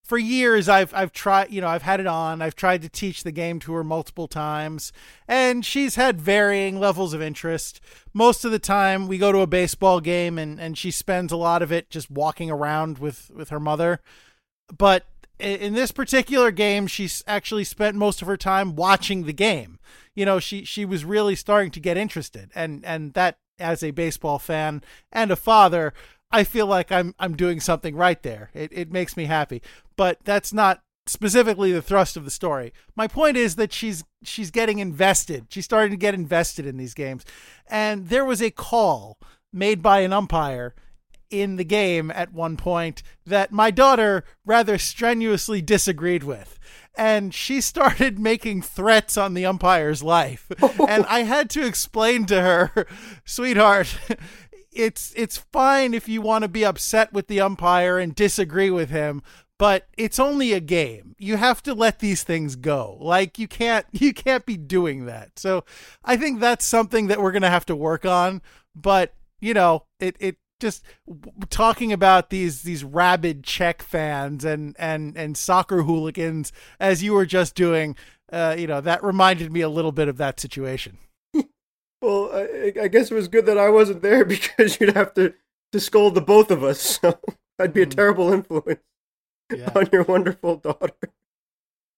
for 0.04 0.18
years 0.18 0.68
I've 0.68 0.92
I've 0.94 1.12
tried 1.12 1.50
you 1.50 1.60
know 1.60 1.68
I've 1.68 1.82
had 1.82 1.98
it 1.98 2.06
on. 2.06 2.42
I've 2.42 2.54
tried 2.54 2.82
to 2.82 2.88
teach 2.88 3.24
the 3.24 3.32
game 3.32 3.58
to 3.60 3.72
her 3.72 3.82
multiple 3.82 4.28
times 4.28 4.92
and 5.26 5.64
she's 5.64 5.96
had 5.96 6.20
varying 6.20 6.78
levels 6.78 7.14
of 7.14 7.22
interest. 7.22 7.80
Most 8.12 8.44
of 8.44 8.52
the 8.52 8.58
time 8.58 9.08
we 9.08 9.18
go 9.18 9.32
to 9.32 9.40
a 9.40 9.46
baseball 9.46 10.00
game 10.00 10.38
and 10.38 10.60
and 10.60 10.78
she 10.78 10.90
spends 10.90 11.32
a 11.32 11.36
lot 11.36 11.62
of 11.62 11.72
it 11.72 11.90
just 11.90 12.10
walking 12.10 12.50
around 12.50 12.98
with 12.98 13.30
with 13.34 13.48
her 13.48 13.60
mother. 13.60 14.00
But 14.76 15.06
in 15.38 15.72
this 15.72 15.90
particular 15.90 16.50
game 16.50 16.86
she's 16.86 17.24
actually 17.26 17.64
spent 17.64 17.96
most 17.96 18.22
of 18.22 18.28
her 18.28 18.36
time 18.36 18.76
watching 18.76 19.24
the 19.24 19.32
game. 19.32 19.78
You 20.14 20.26
know 20.26 20.38
she 20.38 20.64
she 20.64 20.84
was 20.84 21.04
really 21.04 21.34
starting 21.34 21.70
to 21.72 21.80
get 21.80 21.96
interested 21.96 22.50
and 22.54 22.84
and 22.84 23.14
that 23.14 23.38
as 23.58 23.82
a 23.82 23.92
baseball 23.92 24.38
fan 24.38 24.82
and 25.12 25.30
a 25.30 25.36
father 25.36 25.94
I 26.30 26.44
feel 26.44 26.66
like 26.66 26.90
I'm 26.90 27.14
I'm 27.18 27.36
doing 27.36 27.60
something 27.60 27.94
right 27.94 28.22
there. 28.22 28.50
It 28.54 28.72
it 28.72 28.92
makes 28.92 29.16
me 29.16 29.24
happy. 29.24 29.62
But 29.96 30.18
that's 30.24 30.52
not 30.52 30.82
specifically 31.06 31.70
the 31.70 31.82
thrust 31.82 32.16
of 32.16 32.24
the 32.24 32.30
story. 32.30 32.72
My 32.96 33.06
point 33.06 33.36
is 33.36 33.56
that 33.56 33.72
she's 33.72 34.04
she's 34.22 34.50
getting 34.50 34.78
invested. 34.78 35.46
She's 35.50 35.64
starting 35.64 35.90
to 35.92 35.96
get 35.96 36.14
invested 36.14 36.66
in 36.66 36.76
these 36.76 36.94
games. 36.94 37.24
And 37.66 38.08
there 38.08 38.24
was 38.24 38.42
a 38.42 38.50
call 38.50 39.18
made 39.52 39.82
by 39.82 40.00
an 40.00 40.12
umpire 40.12 40.74
in 41.30 41.56
the 41.56 41.64
game 41.64 42.10
at 42.10 42.32
one 42.32 42.56
point 42.56 43.02
that 43.26 43.52
my 43.52 43.70
daughter 43.70 44.24
rather 44.44 44.78
strenuously 44.78 45.60
disagreed 45.60 46.22
with. 46.22 46.58
And 46.96 47.34
she 47.34 47.60
started 47.60 48.18
making 48.20 48.62
threats 48.62 49.16
on 49.16 49.34
the 49.34 49.46
umpire's 49.46 50.02
life. 50.02 50.50
and 50.88 51.04
I 51.06 51.20
had 51.20 51.50
to 51.50 51.66
explain 51.66 52.26
to 52.26 52.40
her, 52.40 52.86
sweetheart, 53.24 53.98
it's 54.74 55.12
it's 55.16 55.38
fine 55.38 55.94
if 55.94 56.08
you 56.08 56.20
want 56.20 56.42
to 56.42 56.48
be 56.48 56.64
upset 56.64 57.12
with 57.12 57.28
the 57.28 57.40
umpire 57.40 57.98
and 57.98 58.14
disagree 58.14 58.70
with 58.70 58.90
him, 58.90 59.22
but 59.58 59.86
it's 59.96 60.18
only 60.18 60.52
a 60.52 60.60
game. 60.60 61.14
You 61.18 61.36
have 61.36 61.62
to 61.62 61.74
let 61.74 62.00
these 62.00 62.22
things 62.22 62.56
go. 62.56 62.98
Like 63.00 63.38
you 63.38 63.48
can't 63.48 63.86
you 63.92 64.12
can't 64.12 64.46
be 64.46 64.56
doing 64.56 65.06
that. 65.06 65.38
So 65.38 65.64
I 66.04 66.16
think 66.16 66.40
that's 66.40 66.64
something 66.64 67.06
that 67.08 67.20
we're 67.20 67.32
going 67.32 67.42
to 67.42 67.50
have 67.50 67.66
to 67.66 67.76
work 67.76 68.04
on, 68.04 68.42
but 68.74 69.14
you 69.40 69.54
know, 69.54 69.84
it 70.00 70.16
it 70.18 70.36
just 70.60 70.84
talking 71.50 71.92
about 71.92 72.30
these 72.30 72.62
these 72.62 72.84
rabid 72.84 73.44
Czech 73.44 73.82
fans 73.82 74.44
and 74.44 74.74
and 74.78 75.16
and 75.16 75.36
soccer 75.36 75.82
hooligans 75.82 76.52
as 76.80 77.02
you 77.02 77.12
were 77.12 77.26
just 77.26 77.54
doing. 77.54 77.96
Uh, 78.32 78.56
you 78.58 78.66
know, 78.66 78.80
that 78.80 79.04
reminded 79.04 79.52
me 79.52 79.60
a 79.60 79.68
little 79.68 79.92
bit 79.92 80.08
of 80.08 80.16
that 80.16 80.40
situation. 80.40 80.98
Well, 82.04 82.30
I, 82.32 82.72
I, 82.82 82.88
guess 82.88 83.10
it 83.10 83.14
was 83.14 83.28
good 83.28 83.46
that 83.46 83.58
I 83.58 83.70
wasn't 83.70 84.02
there 84.02 84.24
because 84.36 84.80
you'd 84.80 84.94
have 84.94 85.14
to 85.14 85.34
to 85.72 85.80
scold 85.80 86.14
the 86.14 86.20
both 86.20 86.50
of 86.50 86.62
us. 86.62 86.80
So 86.80 87.18
I'd 87.58 87.72
be 87.72 87.82
a 87.82 87.86
mm. 87.86 87.94
terrible 87.94 88.32
influence 88.32 88.80
yeah. 89.52 89.70
on 89.74 89.88
your 89.92 90.04
wonderful 90.04 90.56
daughter. 90.56 90.94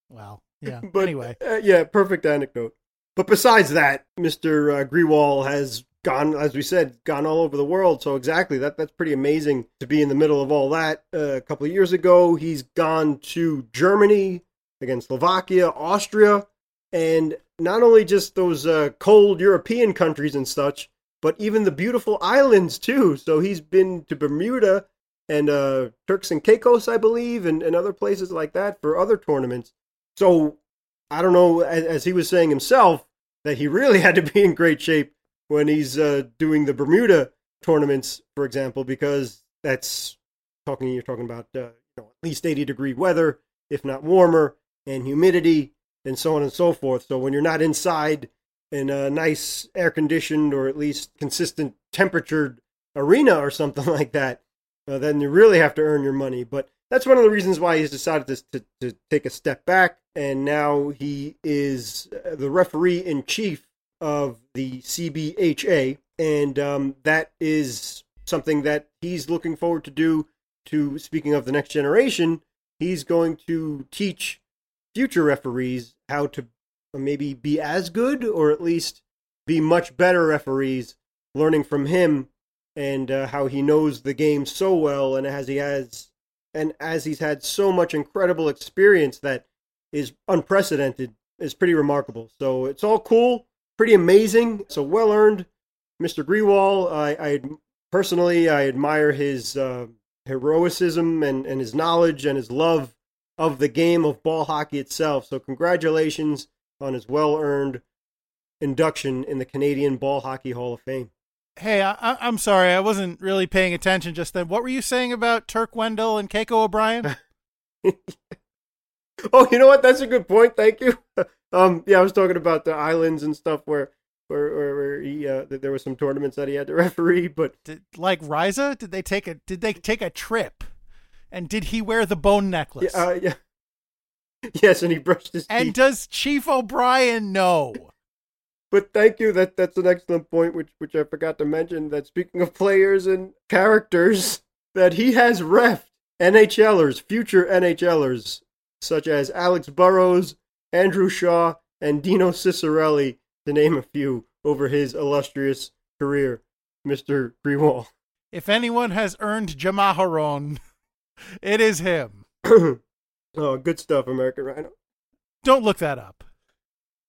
Well, 0.08 0.42
yeah. 0.62 0.80
but 0.92 1.00
anyway, 1.00 1.36
uh, 1.46 1.60
yeah, 1.62 1.84
perfect 1.84 2.26
anecdote. 2.26 2.74
But 3.14 3.26
besides 3.26 3.70
that, 3.70 4.06
Mister 4.16 4.70
uh, 4.70 4.84
Grewal 4.84 5.46
has 5.46 5.84
gone, 6.04 6.36
as 6.36 6.54
we 6.54 6.62
said, 6.62 6.96
gone 7.04 7.26
all 7.26 7.40
over 7.40 7.56
the 7.56 7.64
world. 7.64 8.02
So 8.02 8.14
exactly 8.14 8.58
that 8.58 8.76
that's 8.76 8.92
pretty 8.92 9.12
amazing 9.12 9.66
to 9.80 9.86
be 9.86 10.02
in 10.02 10.08
the 10.08 10.14
middle 10.14 10.40
of 10.40 10.52
all 10.52 10.70
that. 10.70 11.04
Uh, 11.12 11.18
a 11.18 11.40
couple 11.40 11.66
of 11.66 11.72
years 11.72 11.92
ago, 11.92 12.36
he's 12.36 12.62
gone 12.62 13.18
to 13.18 13.66
Germany 13.72 14.42
against 14.80 15.08
Slovakia, 15.08 15.68
Austria, 15.70 16.46
and 16.92 17.36
not 17.58 17.82
only 17.82 18.04
just 18.04 18.34
those 18.34 18.66
uh, 18.66 18.90
cold 18.98 19.40
European 19.40 19.92
countries 19.92 20.34
and 20.34 20.46
such, 20.46 20.90
but 21.22 21.36
even 21.38 21.64
the 21.64 21.70
beautiful 21.70 22.18
islands 22.20 22.78
too. 22.78 23.16
So 23.16 23.40
he's 23.40 23.60
been 23.60 24.04
to 24.04 24.16
Bermuda 24.16 24.86
and 25.28 25.50
uh, 25.50 25.90
Turks 26.06 26.30
and 26.30 26.42
Caicos, 26.42 26.88
I 26.88 26.98
believe, 26.98 27.46
and, 27.46 27.62
and 27.62 27.74
other 27.74 27.92
places 27.92 28.30
like 28.30 28.52
that 28.52 28.80
for 28.80 28.98
other 28.98 29.16
tournaments. 29.16 29.72
So 30.16 30.58
I 31.10 31.22
don't 31.22 31.32
know, 31.32 31.60
as, 31.60 31.84
as 31.84 32.04
he 32.04 32.12
was 32.12 32.28
saying 32.28 32.50
himself, 32.50 33.06
that 33.44 33.58
he 33.58 33.68
really 33.68 34.00
had 34.06 34.14
to 34.16 34.22
be 34.22 34.44
in 34.44 34.54
great 34.54 34.80
shape 34.80 35.12
when 35.48 35.68
he's 35.68 35.98
uh, 35.98 36.24
doing 36.38 36.64
the 36.64 36.74
Bermuda 36.74 37.30
tournaments, 37.62 38.20
for 38.34 38.44
example, 38.44 38.84
because 38.84 39.42
that's 39.62 40.18
talking 40.66 40.88
you're 40.88 41.02
talking 41.02 41.24
about 41.24 41.46
uh, 41.54 41.60
you 41.60 41.98
know, 41.98 42.10
at 42.22 42.28
least 42.28 42.44
80 42.44 42.64
degree 42.64 42.92
weather, 42.92 43.40
if 43.70 43.84
not 43.84 44.02
warmer, 44.02 44.56
and 44.86 45.04
humidity, 45.04 45.72
and 46.06 46.18
so 46.18 46.36
on 46.36 46.42
and 46.42 46.52
so 46.52 46.72
forth. 46.72 47.06
So 47.08 47.18
when 47.18 47.32
you're 47.32 47.42
not 47.42 47.60
inside 47.60 48.28
in 48.72 48.88
a 48.88 49.10
nice 49.10 49.68
air 49.74 49.90
conditioned 49.90 50.54
or 50.54 50.68
at 50.68 50.78
least 50.78 51.10
consistent 51.18 51.74
temperatured 51.92 52.60
arena 52.94 53.36
or 53.36 53.50
something 53.50 53.84
like 53.86 54.12
that, 54.12 54.42
uh, 54.88 54.98
then 54.98 55.20
you 55.20 55.28
really 55.28 55.58
have 55.58 55.74
to 55.74 55.82
earn 55.82 56.02
your 56.02 56.12
money. 56.12 56.44
But 56.44 56.68
that's 56.90 57.06
one 57.06 57.18
of 57.18 57.24
the 57.24 57.30
reasons 57.30 57.58
why 57.58 57.78
he's 57.78 57.90
decided 57.90 58.28
to, 58.28 58.44
to, 58.52 58.64
to 58.80 58.96
take 59.10 59.26
a 59.26 59.30
step 59.30 59.66
back, 59.66 59.98
and 60.14 60.44
now 60.44 60.90
he 60.90 61.36
is 61.42 62.08
uh, 62.24 62.36
the 62.36 62.50
referee 62.50 63.00
in 63.00 63.24
chief 63.24 63.66
of 64.00 64.38
the 64.54 64.80
CBHA, 64.82 65.98
and 66.18 66.58
um, 66.58 66.96
that 67.02 67.32
is 67.40 68.04
something 68.24 68.62
that 68.62 68.88
he's 69.00 69.28
looking 69.28 69.56
forward 69.56 69.84
to 69.84 69.90
do. 69.90 70.26
To 70.66 70.98
speaking 70.98 71.32
of 71.32 71.44
the 71.44 71.52
next 71.52 71.68
generation, 71.68 72.42
he's 72.80 73.04
going 73.04 73.36
to 73.46 73.86
teach 73.92 74.40
future 74.96 75.24
referees 75.24 75.94
how 76.08 76.26
to 76.26 76.46
maybe 76.94 77.34
be 77.34 77.60
as 77.60 77.90
good 77.90 78.24
or 78.24 78.50
at 78.50 78.62
least 78.62 79.02
be 79.46 79.60
much 79.60 79.94
better 79.94 80.26
referees, 80.26 80.96
learning 81.34 81.62
from 81.62 81.84
him 81.84 82.30
and 82.74 83.10
uh, 83.10 83.26
how 83.26 83.46
he 83.46 83.60
knows 83.60 84.00
the 84.00 84.14
game 84.14 84.46
so 84.46 84.74
well, 84.74 85.14
and 85.14 85.26
as 85.26 85.48
he 85.48 85.56
has, 85.56 86.08
and 86.54 86.72
as 86.80 87.04
he's 87.04 87.18
had 87.18 87.42
so 87.42 87.70
much 87.70 87.92
incredible 87.92 88.48
experience 88.48 89.18
that 89.18 89.44
is 89.92 90.14
unprecedented, 90.28 91.14
is 91.38 91.52
pretty 91.52 91.74
remarkable. 91.74 92.30
So 92.38 92.64
it's 92.64 92.82
all 92.82 92.98
cool 92.98 93.46
pretty 93.76 93.92
amazing. 93.92 94.64
So 94.68 94.82
well 94.82 95.12
earned, 95.12 95.44
Mr. 96.02 96.24
Grewal. 96.24 96.90
I, 96.90 97.10
I 97.20 97.40
personally 97.92 98.48
I 98.48 98.66
admire 98.66 99.12
his 99.12 99.58
uh, 99.58 99.88
and, 100.26 101.22
and 101.22 101.60
his 101.60 101.74
knowledge 101.74 102.24
and 102.24 102.38
his 102.38 102.50
love 102.50 102.95
of 103.38 103.58
the 103.58 103.68
game 103.68 104.04
of 104.04 104.22
ball 104.22 104.44
hockey 104.44 104.78
itself. 104.78 105.26
So 105.26 105.38
congratulations 105.38 106.48
on 106.80 106.94
his 106.94 107.08
well 107.08 107.36
earned 107.36 107.82
induction 108.60 109.24
in 109.24 109.38
the 109.38 109.44
Canadian 109.44 109.96
Ball 109.96 110.20
Hockey 110.20 110.52
Hall 110.52 110.74
of 110.74 110.80
Fame. 110.80 111.10
Hey, 111.58 111.80
I, 111.82 112.16
am 112.20 112.36
sorry, 112.36 112.70
I 112.70 112.80
wasn't 112.80 113.20
really 113.20 113.46
paying 113.46 113.72
attention 113.72 114.14
just 114.14 114.34
then. 114.34 114.48
What 114.48 114.62
were 114.62 114.68
you 114.68 114.82
saying 114.82 115.12
about 115.12 115.48
Turk 115.48 115.74
Wendell 115.74 116.18
and 116.18 116.28
Keiko 116.28 116.64
O'Brien? 116.64 117.16
oh, 119.32 119.48
you 119.50 119.58
know 119.58 119.66
what? 119.66 119.82
That's 119.82 120.02
a 120.02 120.06
good 120.06 120.28
point. 120.28 120.56
Thank 120.56 120.80
you. 120.80 120.98
Um, 121.52 121.84
yeah, 121.86 122.00
I 122.00 122.02
was 122.02 122.12
talking 122.12 122.36
about 122.36 122.64
the 122.64 122.72
islands 122.72 123.22
and 123.22 123.34
stuff 123.34 123.62
where 123.66 123.92
where 124.26 124.54
where, 124.54 124.74
where 124.74 125.00
he 125.00 125.28
uh, 125.28 125.44
there 125.48 125.70
were 125.70 125.78
some 125.78 125.94
tournaments 125.94 126.36
that 126.36 126.48
he 126.48 126.54
had 126.54 126.66
to 126.66 126.74
referee, 126.74 127.28
but 127.28 127.54
did, 127.64 127.82
like 127.96 128.20
Risa, 128.20 128.76
did 128.76 128.90
they 128.90 129.00
take 129.00 129.26
a 129.26 129.34
did 129.46 129.60
they 129.60 129.72
take 129.72 130.02
a 130.02 130.10
trip? 130.10 130.64
And 131.30 131.48
did 131.48 131.64
he 131.64 131.82
wear 131.82 132.06
the 132.06 132.16
bone 132.16 132.50
necklace? 132.50 132.92
Yeah, 132.94 133.04
uh, 133.04 133.18
yeah. 133.22 133.34
Yes, 134.62 134.82
and 134.82 134.92
he 134.92 134.98
brushed 134.98 135.32
his 135.32 135.46
And 135.48 135.74
does 135.74 136.06
Chief 136.06 136.46
O'Brien 136.46 137.32
know? 137.32 137.74
But 138.70 138.92
thank 138.92 139.18
you. 139.18 139.32
That 139.32 139.56
that's 139.56 139.76
an 139.76 139.86
excellent 139.86 140.30
point, 140.30 140.54
which 140.54 140.68
which 140.78 140.94
I 140.94 141.04
forgot 141.04 141.38
to 141.38 141.44
mention. 141.44 141.90
That 141.90 142.06
speaking 142.06 142.42
of 142.42 142.54
players 142.54 143.06
and 143.06 143.32
characters, 143.48 144.42
that 144.74 144.94
he 144.94 145.12
has 145.12 145.42
ref 145.42 145.90
NHLers, 146.20 147.02
future 147.02 147.44
NHLers, 147.44 148.42
such 148.80 149.06
as 149.06 149.30
Alex 149.30 149.68
Burrows, 149.68 150.36
Andrew 150.72 151.08
Shaw, 151.08 151.54
and 151.80 152.02
Dino 152.02 152.30
Ciccarelli, 152.30 153.18
to 153.46 153.52
name 153.52 153.76
a 153.76 153.82
few, 153.82 154.26
over 154.44 154.68
his 154.68 154.94
illustrious 154.94 155.72
career, 156.00 156.42
Mr. 156.86 157.34
Grewal. 157.44 157.88
If 158.32 158.48
anyone 158.48 158.90
has 158.90 159.16
earned 159.20 159.56
Jamaharon, 159.56 160.58
it 161.42 161.60
is 161.60 161.80
him. 161.80 162.24
oh, 162.44 163.56
good 163.56 163.78
stuff, 163.78 164.06
American 164.06 164.44
Rhino. 164.44 164.70
Don't 165.44 165.64
look 165.64 165.78
that 165.78 165.98
up. 165.98 166.24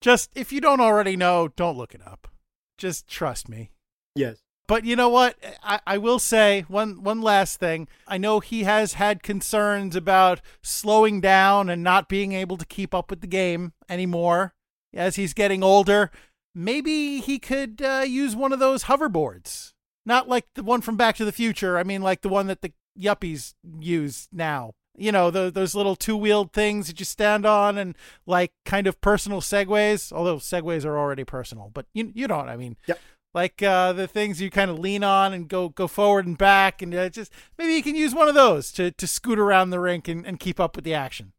Just, 0.00 0.30
if 0.34 0.52
you 0.52 0.60
don't 0.60 0.80
already 0.80 1.16
know, 1.16 1.48
don't 1.56 1.76
look 1.76 1.94
it 1.94 2.06
up. 2.06 2.28
Just 2.76 3.08
trust 3.08 3.48
me. 3.48 3.72
Yes. 4.14 4.42
But 4.68 4.84
you 4.84 4.96
know 4.96 5.08
what? 5.08 5.36
I, 5.62 5.80
I 5.86 5.98
will 5.98 6.18
say 6.18 6.66
one 6.68 7.02
one 7.02 7.22
last 7.22 7.58
thing. 7.58 7.88
I 8.06 8.18
know 8.18 8.38
he 8.38 8.64
has 8.64 8.92
had 8.92 9.22
concerns 9.22 9.96
about 9.96 10.42
slowing 10.62 11.22
down 11.22 11.70
and 11.70 11.82
not 11.82 12.08
being 12.08 12.32
able 12.32 12.58
to 12.58 12.66
keep 12.66 12.94
up 12.94 13.08
with 13.08 13.22
the 13.22 13.26
game 13.26 13.72
anymore 13.88 14.52
as 14.92 15.16
he's 15.16 15.32
getting 15.32 15.62
older. 15.62 16.10
Maybe 16.54 17.20
he 17.20 17.38
could 17.38 17.80
uh, 17.80 18.04
use 18.06 18.36
one 18.36 18.52
of 18.52 18.58
those 18.58 18.84
hoverboards. 18.84 19.72
Not 20.08 20.28
like 20.28 20.46
the 20.54 20.62
one 20.62 20.80
from 20.80 20.96
Back 20.96 21.16
to 21.16 21.24
the 21.24 21.32
Future. 21.32 21.78
I 21.78 21.84
mean, 21.84 22.02
like 22.02 22.22
the 22.22 22.28
one 22.28 22.46
that 22.48 22.62
the 22.62 22.72
yuppies 22.98 23.54
use 23.78 24.28
now. 24.32 24.72
You 24.96 25.12
know, 25.12 25.30
the, 25.30 25.48
those 25.48 25.76
little 25.76 25.94
two 25.94 26.16
wheeled 26.16 26.52
things 26.52 26.88
that 26.88 26.98
you 26.98 27.04
stand 27.04 27.46
on 27.46 27.78
and 27.78 27.94
like 28.26 28.50
kind 28.64 28.88
of 28.88 29.00
personal 29.00 29.40
segways. 29.40 30.12
Although 30.12 30.38
segways 30.38 30.84
are 30.84 30.98
already 30.98 31.22
personal, 31.22 31.70
but 31.72 31.86
you, 31.94 32.10
you 32.14 32.26
know 32.26 32.38
what 32.38 32.48
I 32.48 32.56
mean. 32.56 32.76
Yep 32.86 32.98
like 33.34 33.62
uh, 33.62 33.92
the 33.92 34.08
things 34.08 34.40
you 34.40 34.50
kind 34.50 34.70
of 34.70 34.78
lean 34.78 35.04
on 35.04 35.32
and 35.32 35.48
go 35.48 35.68
go 35.68 35.86
forward 35.86 36.26
and 36.26 36.38
back, 36.38 36.82
and 36.82 36.94
uh, 36.94 37.08
just 37.08 37.32
maybe 37.56 37.74
you 37.74 37.82
can 37.82 37.94
use 37.94 38.14
one 38.14 38.28
of 38.28 38.34
those 38.34 38.72
to 38.72 38.90
to 38.92 39.06
scoot 39.06 39.38
around 39.38 39.70
the 39.70 39.80
rink 39.80 40.08
and, 40.08 40.26
and 40.26 40.40
keep 40.40 40.58
up 40.58 40.76
with 40.76 40.84
the 40.84 40.94
action. 40.94 41.32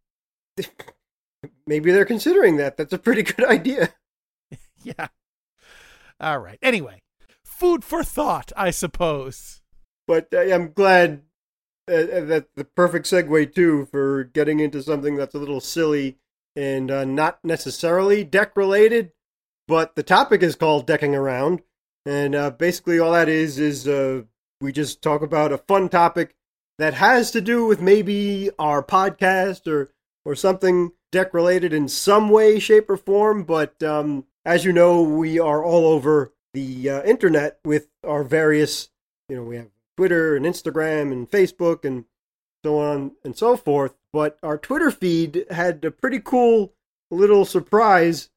maybe 1.67 1.91
they're 1.91 2.05
considering 2.05 2.57
that. 2.57 2.77
That's 2.77 2.93
a 2.93 2.97
pretty 2.97 3.23
good 3.23 3.45
idea. 3.45 3.93
yeah. 4.83 5.07
All 6.19 6.39
right. 6.39 6.59
Anyway, 6.61 7.01
food 7.59 7.83
for 7.83 8.03
thought, 8.03 8.51
I 8.55 8.71
suppose. 8.71 9.61
But 10.07 10.29
uh, 10.33 10.39
I'm 10.39 10.71
glad 10.71 11.23
uh, 11.89 11.93
uh, 11.93 12.25
that 12.25 12.47
the 12.55 12.63
perfect 12.63 13.05
segue 13.05 13.53
too 13.53 13.87
for 13.91 14.23
getting 14.23 14.59
into 14.59 14.81
something 14.81 15.15
that's 15.15 15.35
a 15.35 15.39
little 15.39 15.59
silly 15.59 16.17
and 16.55 16.89
uh, 16.89 17.05
not 17.05 17.43
necessarily 17.43 18.23
deck 18.23 18.55
related, 18.55 19.11
but 19.67 19.95
the 19.95 20.03
topic 20.03 20.41
is 20.41 20.55
called 20.55 20.87
decking 20.87 21.15
around. 21.15 21.61
And 22.05 22.33
uh, 22.33 22.51
basically, 22.51 22.97
all 22.97 23.11
that 23.11 23.29
is 23.29 23.59
is 23.59 23.87
uh, 23.87 24.23
we 24.61 24.71
just 24.71 25.01
talk 25.01 25.21
about 25.21 25.51
a 25.51 25.57
fun 25.57 25.89
topic 25.89 26.35
that 26.79 26.95
has 26.95 27.29
to 27.31 27.41
do 27.41 27.65
with 27.65 27.81
maybe 27.81 28.49
our 28.57 28.81
podcast 28.81 29.67
or 29.67 29.91
or 30.25 30.33
something 30.33 30.91
deck 31.11 31.33
related 31.33 31.73
in 31.73 31.87
some 31.87 32.29
way, 32.29 32.59
shape, 32.59 32.89
or 32.89 32.97
form. 32.97 33.43
But 33.43 33.81
um, 33.83 34.25
as 34.45 34.63
you 34.63 34.71
know, 34.71 35.01
we 35.01 35.39
are 35.39 35.63
all 35.63 35.85
over 35.85 36.33
the 36.53 36.89
uh, 36.89 37.03
internet 37.03 37.59
with 37.63 37.87
our 38.05 38.23
various, 38.23 38.89
you 39.27 39.35
know, 39.35 39.43
we 39.43 39.57
have 39.57 39.69
Twitter 39.97 40.35
and 40.35 40.45
Instagram 40.45 41.11
and 41.11 41.29
Facebook 41.29 41.85
and 41.85 42.05
so 42.63 42.79
on 42.79 43.11
and 43.23 43.37
so 43.37 43.55
forth. 43.55 43.95
But 44.11 44.37
our 44.41 44.57
Twitter 44.57 44.91
feed 44.91 45.45
had 45.51 45.83
a 45.85 45.91
pretty 45.91 46.19
cool 46.19 46.73
little 47.11 47.45
surprise 47.45 48.29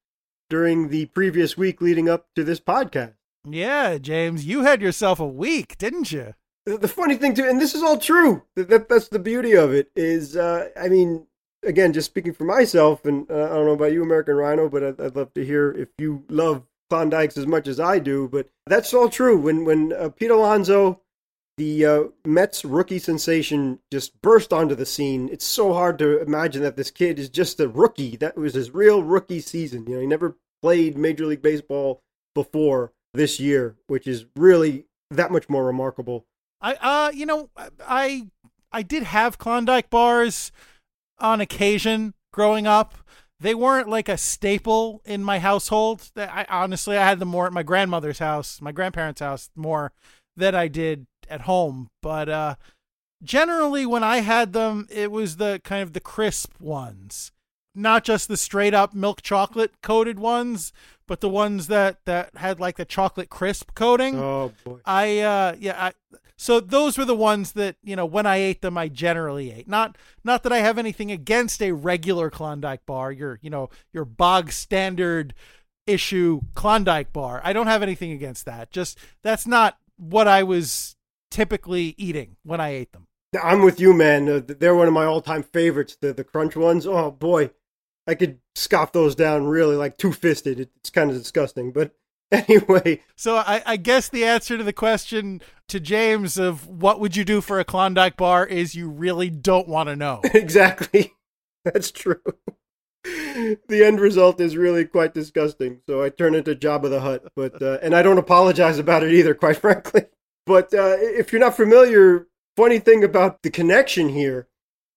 during 0.51 0.89
the 0.89 1.07
previous 1.07 1.57
week 1.57 1.81
leading 1.81 2.09
up 2.09 2.27
to 2.35 2.45
this 2.45 2.61
podcast. 2.61 3.15
Yeah, 3.49 3.99
James, 3.99 4.45
you 4.45 4.63
had 4.63 4.83
yourself 4.83 5.19
a 5.19 5.27
week, 5.27 5.79
didn't 5.79 6.13
you? 6.13 6.35
The 6.65 6.87
funny 6.89 7.17
thing 7.17 7.35
too, 7.35 7.49
and 7.49 7.61
this 7.61 7.75
is 7.75 7.83
all 7.83 7.99
true. 7.99 8.43
That, 8.55 8.69
that 8.69 8.89
that's 8.89 9.09
the 9.09 9.19
beauty 9.19 9.55
of 9.55 9.73
it. 9.73 9.91
Is 9.97 10.37
uh, 10.37 10.69
I 10.81 10.89
mean, 10.89 11.27
again, 11.65 11.93
just 11.93 12.07
speaking 12.07 12.35
for 12.35 12.45
myself, 12.45 13.05
and 13.05 13.29
uh, 13.29 13.35
I 13.35 13.49
don't 13.49 13.67
know 13.67 13.73
about 13.73 13.93
you, 13.93 14.03
American 14.03 14.37
Rhino, 14.37 14.69
but 14.69 14.85
I'd, 14.85 15.01
I'd 15.01 15.17
love 15.17 15.35
to 15.35 15.45
hear 15.45 15.73
if 15.73 15.89
you 15.99 16.25
love 16.29 16.63
Klondikes 16.93 17.39
as 17.39 17.47
much 17.47 17.69
as 17.69 17.81
I 17.81 17.99
do, 17.99 18.29
but 18.29 18.51
that's 18.67 18.93
all 18.93 19.09
true. 19.09 19.39
When 19.39 19.65
when 19.65 19.95
uh, 19.95 20.11
Pete 20.11 20.31
Alonso, 20.31 21.01
the 21.57 21.87
uh, 21.87 22.03
Mets 22.27 22.67
rookie 22.67 22.99
sensation, 22.99 23.79
just 23.91 24.21
burst 24.21 24.53
onto 24.53 24.75
the 24.75 24.85
scene, 24.85 25.31
it's 25.33 25.47
so 25.47 25.73
hard 25.73 25.99
to 26.01 26.21
imagine 26.21 26.61
that 26.61 26.77
this 26.77 26.91
kid 26.91 27.19
is 27.19 27.31
just 27.31 27.59
a 27.61 27.69
rookie. 27.69 28.17
That 28.17 28.37
was 28.37 28.53
his 28.53 28.75
real 28.75 29.03
rookie 29.03 29.41
season. 29.41 29.87
You 29.87 29.95
know, 29.95 30.01
he 30.03 30.07
never 30.07 30.37
played 30.61 30.99
Major 30.99 31.25
League 31.25 31.41
Baseball 31.41 32.03
before 32.35 32.93
this 33.15 33.41
year, 33.41 33.75
which 33.87 34.07
is 34.07 34.27
really 34.37 34.85
that 35.11 35.33
much 35.33 35.49
more 35.49 35.65
remarkable. 35.65 36.27
I 36.61 36.75
uh, 36.75 37.11
you 37.15 37.25
know, 37.25 37.49
I 37.89 38.29
I 38.71 38.83
did 38.83 39.05
have 39.05 39.39
Klondike 39.39 39.89
bars 39.89 40.53
on 41.19 41.41
occasion 41.41 42.13
growing 42.35 42.67
up. 42.67 42.95
They 43.43 43.57
weren't 43.57 43.89
like 43.89 44.09
a 44.09 44.17
staple 44.17 45.03
in 45.05 45.25
my 45.25 45.41
household. 45.41 46.13
I 46.17 46.47
honestly 46.49 46.97
I 46.97 47.09
had 47.09 47.19
them 47.19 47.29
more 47.29 47.47
at 47.47 47.53
my 47.53 47.65
grandmother's 47.65 48.21
house, 48.21 48.61
my 48.61 48.71
grandparents' 48.71 49.21
house 49.21 49.51
more 49.57 49.91
than 50.37 50.55
I 50.55 50.69
did 50.69 51.07
at 51.29 51.43
home. 51.43 51.91
But 52.03 52.29
uh 52.29 52.55
generally 53.21 53.85
when 53.85 54.05
I 54.05 54.19
had 54.19 54.53
them, 54.53 54.87
it 54.91 55.11
was 55.11 55.39
the 55.39 55.61
kind 55.65 55.83
of 55.83 55.93
the 55.93 56.01
crisp 56.01 56.53
ones. 56.61 57.33
Not 57.75 58.05
just 58.05 58.29
the 58.29 58.37
straight 58.37 58.75
up 58.75 58.93
milk 58.95 59.23
chocolate 59.23 59.81
coated 59.83 60.19
ones, 60.19 60.73
but 61.07 61.21
the 61.21 61.29
ones 61.29 61.69
that 61.69 62.05
that 62.05 62.37
had 62.37 62.61
like 62.61 62.77
the 62.77 62.85
chocolate 62.85 63.31
crisp 63.31 63.75
coating. 63.75 64.19
Oh 64.19 64.53
boy. 64.65 64.81
I 64.85 65.21
uh 65.21 65.57
yeah, 65.59 65.87
I 65.87 65.93
so 66.37 66.61
those 66.61 66.99
were 66.99 67.05
the 67.05 67.15
ones 67.15 67.53
that, 67.53 67.77
you 67.83 67.97
know, 67.97 68.05
when 68.05 68.27
I 68.27 68.37
ate 68.37 68.63
them 68.63 68.77
I 68.77 68.89
generally 68.89 69.53
ate. 69.53 69.69
Not 69.69 69.97
not 70.23 70.43
that 70.43 70.53
I 70.53 70.59
have 70.59 70.77
anything 70.77 71.11
against 71.11 71.63
a 71.63 71.73
regular 71.73 72.31
Klondike 72.31 72.85
bar, 72.85 73.11
your, 73.11 73.39
you 73.43 73.51
know, 73.51 73.71
your 73.93 74.05
bog 74.05 74.53
standard 74.53 75.35
issue 75.87 76.43
Klondike 76.55 77.13
bar. 77.13 77.41
I 77.43 77.53
don't 77.53 77.69
have 77.69 77.83
anything 77.83 78.13
against 78.13 78.45
that. 78.45 78.71
Just 78.71 78.99
that's 79.23 79.47
not 79.47 79.79
what 79.97 80.29
I 80.29 80.43
was 80.43 80.97
typically 81.31 81.95
eating 81.97 82.37
when 82.43 82.61
I 82.61 82.71
ate 82.71 82.93
them. 82.93 83.07
I'm 83.43 83.63
with 83.63 83.81
you, 83.81 83.95
man. 83.95 84.29
Uh, 84.29 84.41
they're 84.47 84.75
one 84.75 84.89
of 84.89 84.95
my 84.95 85.07
all-time 85.07 85.43
favorites. 85.43 85.97
The 86.01 86.13
the 86.13 86.25
crunch 86.25 86.55
ones. 86.55 86.87
Oh 86.87 87.11
boy, 87.11 87.51
I 88.07 88.15
could 88.15 88.39
scoff 88.55 88.93
those 88.93 89.15
down 89.15 89.47
really 89.47 89.77
like 89.77 89.97
two 89.97 90.13
fisted. 90.13 90.61
It's 90.61 90.91
kind 90.91 91.11
of 91.11 91.17
disgusting, 91.17 91.73
but 91.73 91.93
anyway. 92.33 93.01
So 93.17 93.37
I, 93.37 93.63
I, 93.65 93.77
guess 93.77 94.09
the 94.09 94.25
answer 94.25 94.57
to 94.57 94.65
the 94.65 94.73
question 94.73 95.43
to 95.69 95.79
James 95.79 96.39
of 96.39 96.67
what 96.67 96.99
would 96.99 97.15
you 97.15 97.25
do 97.25 97.41
for 97.41 97.61
a 97.61 97.65
Klondike 97.65 98.17
bar 98.17 98.47
is 98.47 98.75
you 98.75 98.89
really 98.89 99.29
don't 99.29 99.69
want 99.69 99.89
to 99.89 99.97
know. 99.97 100.21
exactly. 100.35 101.13
That's 101.65 101.91
true. 101.91 102.23
the 103.05 103.85
end 103.85 104.01
result 104.01 104.41
is 104.41 104.57
really 104.57 104.85
quite 104.85 105.15
disgusting. 105.15 105.81
So 105.87 106.03
I 106.03 106.09
turn 106.09 106.35
into 106.35 106.55
Jabba 106.55 106.89
the 106.89 107.01
Hutt, 107.01 107.25
but 107.37 107.61
uh, 107.61 107.79
and 107.83 107.95
I 107.95 108.03
don't 108.03 108.19
apologize 108.19 108.79
about 108.79 109.03
it 109.03 109.13
either, 109.13 109.35
quite 109.35 109.59
frankly. 109.59 110.07
But 110.47 110.75
uh, 110.75 110.97
if 110.99 111.33
you're 111.33 111.41
not 111.41 111.57
familiar, 111.57 112.27
funny 112.57 112.79
thing 112.79 113.05
about 113.05 113.43
the 113.43 113.51
connection 113.51 114.09
here 114.09 114.49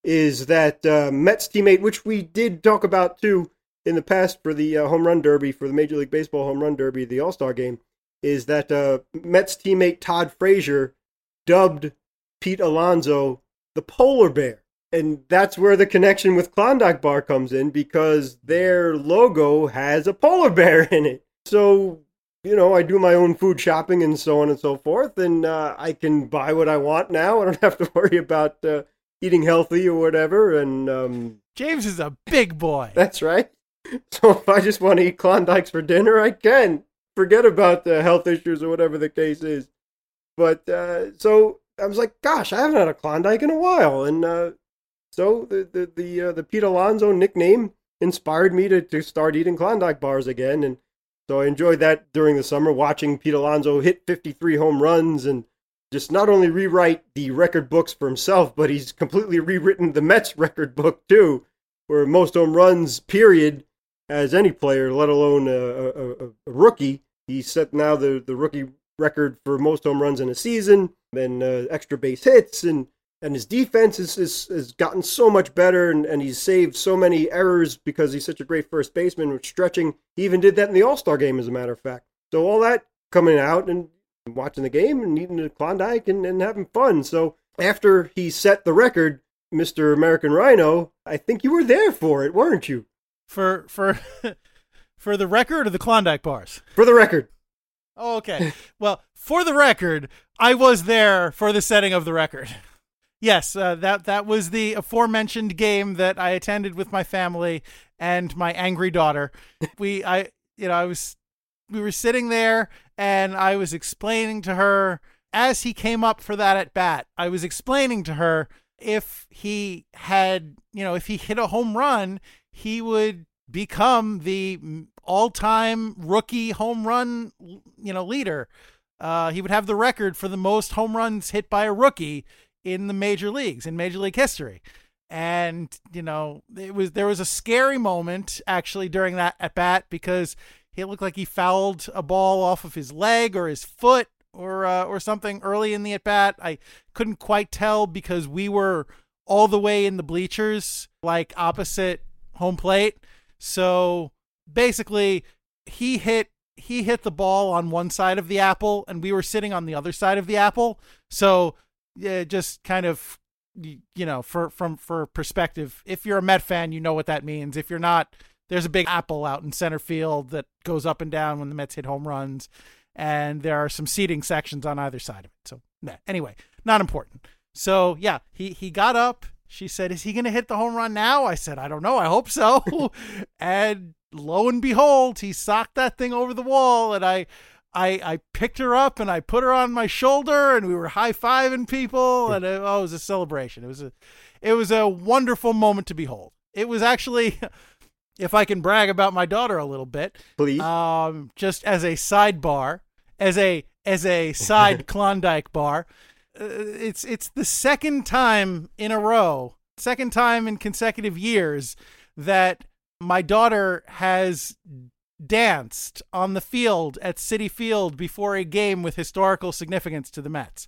is 0.06 0.46
that 0.46 0.86
uh, 0.86 1.10
Mets 1.12 1.48
teammate, 1.48 1.82
which 1.82 2.06
we 2.06 2.22
did 2.22 2.64
talk 2.64 2.84
about 2.84 3.20
too, 3.20 3.50
in 3.86 3.96
the 3.96 4.02
past 4.02 4.42
for 4.42 4.54
the 4.54 4.78
uh, 4.78 4.88
home 4.88 5.06
run 5.06 5.22
derby 5.22 5.52
for 5.52 5.68
the 5.68 5.74
Major 5.74 5.98
League 5.98 6.12
Baseball 6.12 6.46
home 6.46 6.62
run 6.62 6.76
derby, 6.76 7.06
the 7.06 7.20
All 7.20 7.32
Star 7.32 7.54
game, 7.54 7.80
is 8.22 8.46
that 8.46 8.72
uh, 8.72 9.00
Mets 9.14 9.56
teammate 9.56 10.00
Todd 10.00 10.32
Frazier 10.38 10.96
dubbed 11.46 11.92
Pete 12.40 12.60
Alonso 12.60 13.42
the 13.74 13.82
polar 13.82 14.30
bear. 14.30 14.64
And 14.92 15.24
that's 15.28 15.58
where 15.58 15.76
the 15.76 15.86
connection 15.86 16.36
with 16.36 16.52
Klondike 16.52 17.02
Bar 17.02 17.22
comes 17.22 17.52
in 17.52 17.72
because 17.72 18.38
their 18.38 18.96
logo 18.96 19.68
has 19.68 20.08
a 20.08 20.14
polar 20.14 20.50
bear 20.50 20.84
in 20.84 21.06
it. 21.06 21.26
So, 21.46 22.00
you 22.44 22.56
know, 22.56 22.74
I 22.74 22.84
do 22.84 22.98
my 22.98 23.14
own 23.14 23.36
food 23.36 23.60
shopping 23.60 24.04
and 24.04 24.18
so 24.18 24.40
on 24.42 24.50
and 24.50 24.60
so 24.60 24.78
forth, 24.78 25.18
and 25.18 25.46
uh, 25.46 25.76
I 25.78 25.94
can 25.94 26.28
buy 26.28 26.54
what 26.54 26.70
I 26.70 26.78
want 26.78 27.12
now. 27.12 27.42
I 27.42 27.46
don't 27.46 27.62
have 27.62 27.78
to 27.80 27.92
worry 27.94 28.18
about 28.18 28.64
uh, 28.64 28.84
eating 29.22 29.44
healthy 29.44 29.88
or 29.88 30.00
whatever. 30.00 30.58
And 30.58 30.90
um, 30.90 31.42
James 31.56 31.86
is 31.86 32.00
a 32.00 32.16
big 32.26 32.58
boy. 32.58 32.92
That's 32.94 33.22
right. 33.22 33.50
So 34.12 34.32
if 34.32 34.50
I 34.50 34.62
just 34.62 34.82
want 34.82 34.98
to 34.98 35.06
eat 35.06 35.20
Klondikes 35.20 35.70
for 35.70 35.82
dinner, 35.82 36.20
I 36.20 36.32
can. 36.32 36.84
Forget 37.16 37.46
about 37.46 37.86
the 37.86 38.02
health 38.02 38.26
issues 38.26 38.64
or 38.64 38.70
whatever 38.70 38.98
the 38.98 39.10
case 39.10 39.44
is. 39.44 39.70
But 40.36 40.68
uh, 40.68 41.16
so 41.18 41.60
I 41.80 41.86
was 41.86 41.98
like, 41.98 42.20
gosh, 42.22 42.52
I 42.52 42.58
haven't 42.58 42.78
had 42.78 42.88
a 42.88 42.94
Klondike 42.94 43.44
in 43.44 43.50
a 43.50 43.60
while, 43.60 44.04
and 44.04 44.26
uh, 44.26 44.52
so 45.12 45.46
the 45.50 45.68
the 45.72 45.92
the 45.96 46.22
uh, 46.22 46.32
the 46.32 46.44
Pete 46.44 46.64
Alonso 46.64 47.12
nickname 47.12 47.74
inspired 48.02 48.54
me 48.54 48.68
to 48.68 48.82
to 48.82 49.02
start 49.02 49.36
eating 49.36 49.56
Klondike 49.56 50.00
bars 50.00 50.28
again, 50.28 50.64
and 50.64 50.78
so 51.30 51.42
I 51.42 51.48
enjoyed 51.48 51.80
that 51.80 52.12
during 52.14 52.36
the 52.36 52.44
summer, 52.44 52.72
watching 52.72 53.18
Pete 53.18 53.34
Alonso 53.34 53.80
hit 53.80 54.04
53 54.06 54.58
home 54.58 54.82
runs 54.82 55.26
and 55.26 55.46
just 55.96 56.12
not 56.12 56.28
only 56.28 56.50
rewrite 56.50 57.06
the 57.14 57.32
record 57.32 57.70
books 57.70 57.94
for 57.94 58.06
himself, 58.06 58.54
but 58.54 58.70
he's 58.70 58.92
completely 58.92 59.40
rewritten 59.40 59.94
the 59.94 60.02
Mets 60.02 60.38
record 60.38 60.76
book 60.76 61.08
too, 61.08 61.46
where 61.88 62.06
most 62.06 62.34
home 62.34 62.54
runs 62.54 63.00
period 63.00 63.64
as 64.10 64.34
any 64.34 64.52
player, 64.52 64.92
let 64.92 65.08
alone 65.08 65.48
a, 65.48 65.52
a, 65.52 66.12
a, 66.26 66.32
rookie. 66.48 67.02
He 67.28 67.42
set 67.42 67.74
now 67.74 67.96
the, 67.96 68.22
the 68.28 68.36
rookie 68.36 68.66
record 69.00 69.38
for 69.46 69.58
most 69.58 69.86
home 69.86 70.02
runs 70.02 70.20
in 70.20 70.28
a 70.28 70.36
season, 70.36 70.90
then 71.14 71.42
uh, 71.42 71.64
extra 71.70 71.98
base 71.98 72.26
hits, 72.26 72.66
and, 72.66 72.88
and 73.22 73.34
his 73.34 73.46
defense 73.46 73.98
is, 73.98 74.18
is, 74.18 74.48
has 74.48 74.74
gotten 74.74 75.02
so 75.02 75.30
much 75.30 75.56
better, 75.56 75.92
and, 75.92 76.06
and 76.06 76.22
he's 76.22 76.42
saved 76.42 76.76
so 76.76 76.98
many 76.98 77.32
errors 77.32 77.78
because 77.78 78.12
he's 78.12 78.26
such 78.26 78.42
a 78.42 78.46
great 78.46 78.70
first 78.70 78.94
baseman 78.94 79.30
with 79.30 79.46
stretching. 79.46 79.94
He 80.18 80.26
even 80.26 80.42
did 80.42 80.58
that 80.58 80.68
in 80.68 80.74
the 80.74 80.84
All 80.84 80.98
Star 80.98 81.18
game, 81.18 81.40
as 81.40 81.48
a 81.48 81.52
matter 81.52 81.72
of 81.72 81.80
fact. 81.80 82.04
So 82.34 82.46
all 82.46 82.60
that 82.60 82.86
coming 83.14 83.40
out 83.40 83.70
and 83.70 83.88
watching 84.28 84.64
the 84.64 84.70
game 84.70 85.02
and 85.02 85.18
eating 85.18 85.38
the 85.38 85.50
Klondike 85.50 86.08
and, 86.08 86.26
and 86.26 86.42
having 86.42 86.66
fun. 86.68 87.04
So 87.04 87.36
after 87.60 88.12
he 88.16 88.30
set 88.30 88.66
the 88.66 88.74
record, 88.74 89.22
Mr. 89.54 89.94
American 89.94 90.32
Rhino, 90.32 90.92
I 91.06 91.18
think 91.18 91.44
you 91.44 91.52
were 91.52 91.64
there 91.64 91.92
for 91.92 92.26
it, 92.26 92.34
weren't 92.34 92.68
you? 92.68 92.86
for 93.28 93.66
for 93.68 94.00
for 94.98 95.18
the 95.18 95.28
record 95.28 95.68
or 95.68 95.70
the 95.70 95.80
Klondike 95.80 96.22
bars? 96.22 96.62
For 96.76 96.86
the 96.86 96.94
record. 96.94 97.28
Oh, 97.98 98.18
okay. 98.18 98.52
well, 98.80 99.02
for 99.14 99.44
the 99.44 99.54
record, 99.54 100.10
I 100.38 100.54
was 100.54 100.84
there 100.84 101.32
for 101.32 101.54
the 101.54 101.62
setting 101.62 101.94
of 101.94 102.06
the 102.06 102.14
record. 102.14 102.50
Yes, 103.22 103.56
uh, 103.56 103.76
that 103.76 104.04
that 104.06 104.26
was 104.26 104.50
the 104.50 104.74
aforementioned 104.74 105.58
game 105.58 105.96
that 105.96 106.20
I 106.20 106.32
attended 106.32 106.76
with 106.76 106.92
my 106.92 107.04
family 107.04 107.64
and 107.98 108.36
my 108.36 108.52
angry 108.52 108.92
daughter. 108.92 109.32
We 109.80 110.04
I 110.04 110.30
you 110.58 110.68
know, 110.68 110.74
I 110.74 110.86
was 110.86 111.16
we 111.70 111.80
were 111.82 111.92
sitting 111.92 112.30
there 112.30 112.70
and 112.98 113.36
I 113.36 113.56
was 113.56 113.74
explaining 113.74 114.42
to 114.44 114.56
her 114.56 115.02
as 115.34 115.64
he 115.64 115.74
came 115.74 116.04
up 116.04 116.22
for 116.22 116.36
that 116.36 116.58
at 116.58 116.74
bat. 116.74 117.08
I 117.18 117.30
was 117.30 117.44
explaining 117.44 118.04
to 118.06 118.16
her 118.16 118.48
if 118.78 119.28
he 119.30 119.86
had, 119.94 120.56
you 120.74 120.84
know, 120.84 120.96
if 120.96 121.08
he 121.08 121.18
hit 121.18 121.40
a 121.40 121.48
home 121.48 121.78
run, 121.78 122.20
he 122.52 122.82
would 122.82 123.26
become 123.50 124.20
the 124.20 124.60
all-time 125.04 125.96
rookie 125.98 126.52
home 126.52 126.88
run, 126.88 127.32
you 127.40 127.94
know, 127.94 128.06
leader. 128.06 128.48
Uh, 129.00 129.32
he 129.32 129.42
would 129.42 129.52
have 129.52 129.66
the 129.66 129.76
record 129.76 130.16
for 130.16 130.28
the 130.28 130.38
most 130.38 130.74
home 130.74 130.96
runs 130.96 131.32
hit 131.32 131.50
by 131.50 131.66
a 131.66 131.74
rookie 131.74 132.26
in 132.64 132.88
the 132.88 132.94
major 132.94 133.30
leagues 133.30 133.66
in 133.66 133.76
major 133.76 134.00
league 134.00 134.16
history. 134.16 134.62
And 135.10 135.70
you 135.94 136.02
know, 136.02 136.42
it 136.58 136.74
was 136.74 136.92
there 136.92 137.06
was 137.06 137.20
a 137.20 137.26
scary 137.26 137.78
moment 137.78 138.42
actually 138.48 138.90
during 138.90 139.16
that 139.16 139.36
at 139.40 139.54
bat 139.54 139.86
because 139.90 140.36
he 140.76 140.84
looked 140.84 141.02
like 141.02 141.16
he 141.16 141.26
fouled 141.26 141.88
a 141.94 142.04
ball 142.04 142.44
off 142.44 142.64
of 142.64 142.76
his 142.76 142.92
leg 142.92 143.36
or 143.36 143.48
his 143.48 143.64
foot 143.64 144.08
or 144.34 144.66
uh, 144.66 144.84
or 144.84 145.00
something 145.00 145.40
early 145.42 145.74
in 145.74 145.84
the 145.84 145.94
at 145.94 146.04
bat. 146.04 146.36
I 146.42 146.58
couldn't 146.94 147.20
quite 147.20 147.52
tell 147.52 147.88
because 147.88 148.28
we 148.28 148.50
were 148.50 148.86
all 149.26 149.48
the 149.48 149.60
way 149.60 149.86
in 149.86 149.98
the 149.98 150.04
bleachers, 150.04 150.88
like 151.02 151.34
opposite 151.38 152.04
home 152.36 152.58
plate. 152.58 152.98
So 153.40 154.12
basically, 154.52 155.24
he 155.66 155.98
hit 155.98 156.30
he 156.58 156.84
hit 156.84 157.04
the 157.04 157.12
ball 157.12 157.52
on 157.52 157.70
one 157.70 157.90
side 157.90 158.18
of 158.18 158.28
the 158.28 158.40
apple, 158.40 158.86
and 158.88 159.02
we 159.02 159.12
were 159.12 159.24
sitting 159.24 159.54
on 159.54 159.66
the 159.66 159.76
other 159.76 159.92
side 159.92 160.18
of 160.18 160.28
the 160.28 160.38
apple. 160.38 160.80
So 161.10 161.56
yeah, 161.96 162.24
just 162.24 162.64
kind 162.64 162.86
of 162.86 163.20
you 163.62 164.06
know, 164.06 164.22
for 164.22 164.50
from 164.50 164.78
for 164.78 165.06
perspective, 165.06 165.82
if 165.86 166.06
you're 166.06 166.18
a 166.18 166.22
Met 166.22 166.42
fan, 166.42 166.72
you 166.72 166.82
know 166.82 166.94
what 166.94 167.06
that 167.06 167.24
means. 167.24 167.56
If 167.56 167.70
you're 167.70 167.80
not, 167.80 168.14
there's 168.50 168.66
a 168.66 168.70
big 168.70 168.88
apple 168.88 169.26
out 169.26 169.44
in 169.44 169.52
center 169.52 169.80
field 169.80 170.30
that 170.30 170.46
goes 170.64 170.86
up 170.86 171.02
and 171.02 171.12
down 171.12 171.40
when 171.40 171.50
the 171.50 171.56
Mets 171.56 171.76
hit 171.76 171.86
home 171.86 172.08
runs, 172.08 172.50
and 172.96 173.42
there 173.42 173.58
are 173.58 173.70
some 173.70 173.88
seating 173.88 174.22
sections 174.24 174.66
on 174.66 174.80
either 174.80 175.00
side 175.00 175.26
of 175.26 175.32
it. 175.32 175.48
So 175.48 175.62
anyway, 176.08 176.36
not 176.64 176.82
important. 176.82 177.26
So 177.54 177.98
yeah, 178.00 178.20
he 178.32 178.52
he 178.52 178.70
got 178.70 178.96
up, 178.96 179.26
she 179.48 179.68
said, 179.68 179.92
Is 179.92 180.04
he 180.04 180.14
going 180.14 180.26
to 180.26 180.32
hit 180.32 180.48
the 180.48 180.58
home 180.58 180.76
run 180.76 180.94
now? 180.94 181.26
I 181.26 181.36
said, 181.36 181.58
I 181.58 181.68
don't 181.68 181.84
know. 181.84 181.98
I 181.98 182.06
hope 182.06 182.30
so. 182.30 182.92
and 183.40 183.94
lo 184.12 184.50
and 184.50 184.62
behold, 184.62 185.20
he 185.20 185.34
socked 185.34 185.76
that 185.76 185.98
thing 185.98 186.14
over 186.14 186.34
the 186.34 186.42
wall. 186.42 186.94
And 186.94 187.06
I, 187.06 187.28
I, 187.74 188.00
I 188.04 188.20
picked 188.34 188.58
her 188.58 188.76
up 188.76 189.00
and 189.00 189.10
I 189.10 189.20
put 189.20 189.44
her 189.44 189.54
on 189.54 189.72
my 189.72 189.88
shoulder 189.88 190.56
and 190.56 190.68
we 190.68 190.76
were 190.76 190.90
high 190.90 191.14
fiving 191.14 191.68
people. 191.68 192.32
And 192.34 192.44
it, 192.44 192.62
oh, 192.62 192.80
it 192.80 192.82
was 192.82 192.94
a 192.94 193.00
celebration. 193.00 193.64
It 193.64 193.68
was 193.68 193.82
a, 193.82 193.92
it 194.42 194.54
was 194.54 194.72
a 194.72 194.88
wonderful 194.88 195.54
moment 195.54 195.88
to 195.88 195.94
behold. 195.94 196.34
It 196.54 196.68
was 196.68 196.82
actually, 196.82 197.40
if 198.20 198.34
I 198.34 198.46
can 198.46 198.62
brag 198.62 198.90
about 198.90 199.14
my 199.14 199.26
daughter 199.26 199.58
a 199.58 199.66
little 199.66 199.86
bit, 199.86 200.18
please. 200.38 200.62
Um, 200.62 201.32
just 201.36 201.64
as 201.64 201.84
a 201.84 201.94
sidebar, 201.94 202.82
as 203.20 203.38
a 203.38 203.66
as 203.86 204.06
a 204.06 204.34
side 204.34 204.88
Klondike 204.88 205.52
bar, 205.52 205.86
uh, 206.40 206.46
it's 206.46 207.04
it's 207.04 207.30
the 207.30 207.46
second 207.46 208.06
time 208.06 208.70
in 208.78 208.92
a 208.92 209.00
row, 209.00 209.56
second 209.78 210.12
time 210.12 210.48
in 210.48 210.58
consecutive 210.58 211.18
years 211.18 211.76
that 212.18 212.66
my 213.02 213.22
daughter 213.22 213.84
has 213.88 214.56
danced 215.24 216.02
on 216.12 216.34
the 216.34 216.42
field 216.42 216.98
at 217.02 217.18
Citi 217.18 217.50
Field 217.50 217.98
before 217.98 218.36
a 218.36 218.44
game 218.44 218.84
with 218.84 218.96
historical 218.96 219.52
significance 219.52 220.10
to 220.12 220.22
the 220.22 220.30
Mets. 220.30 220.68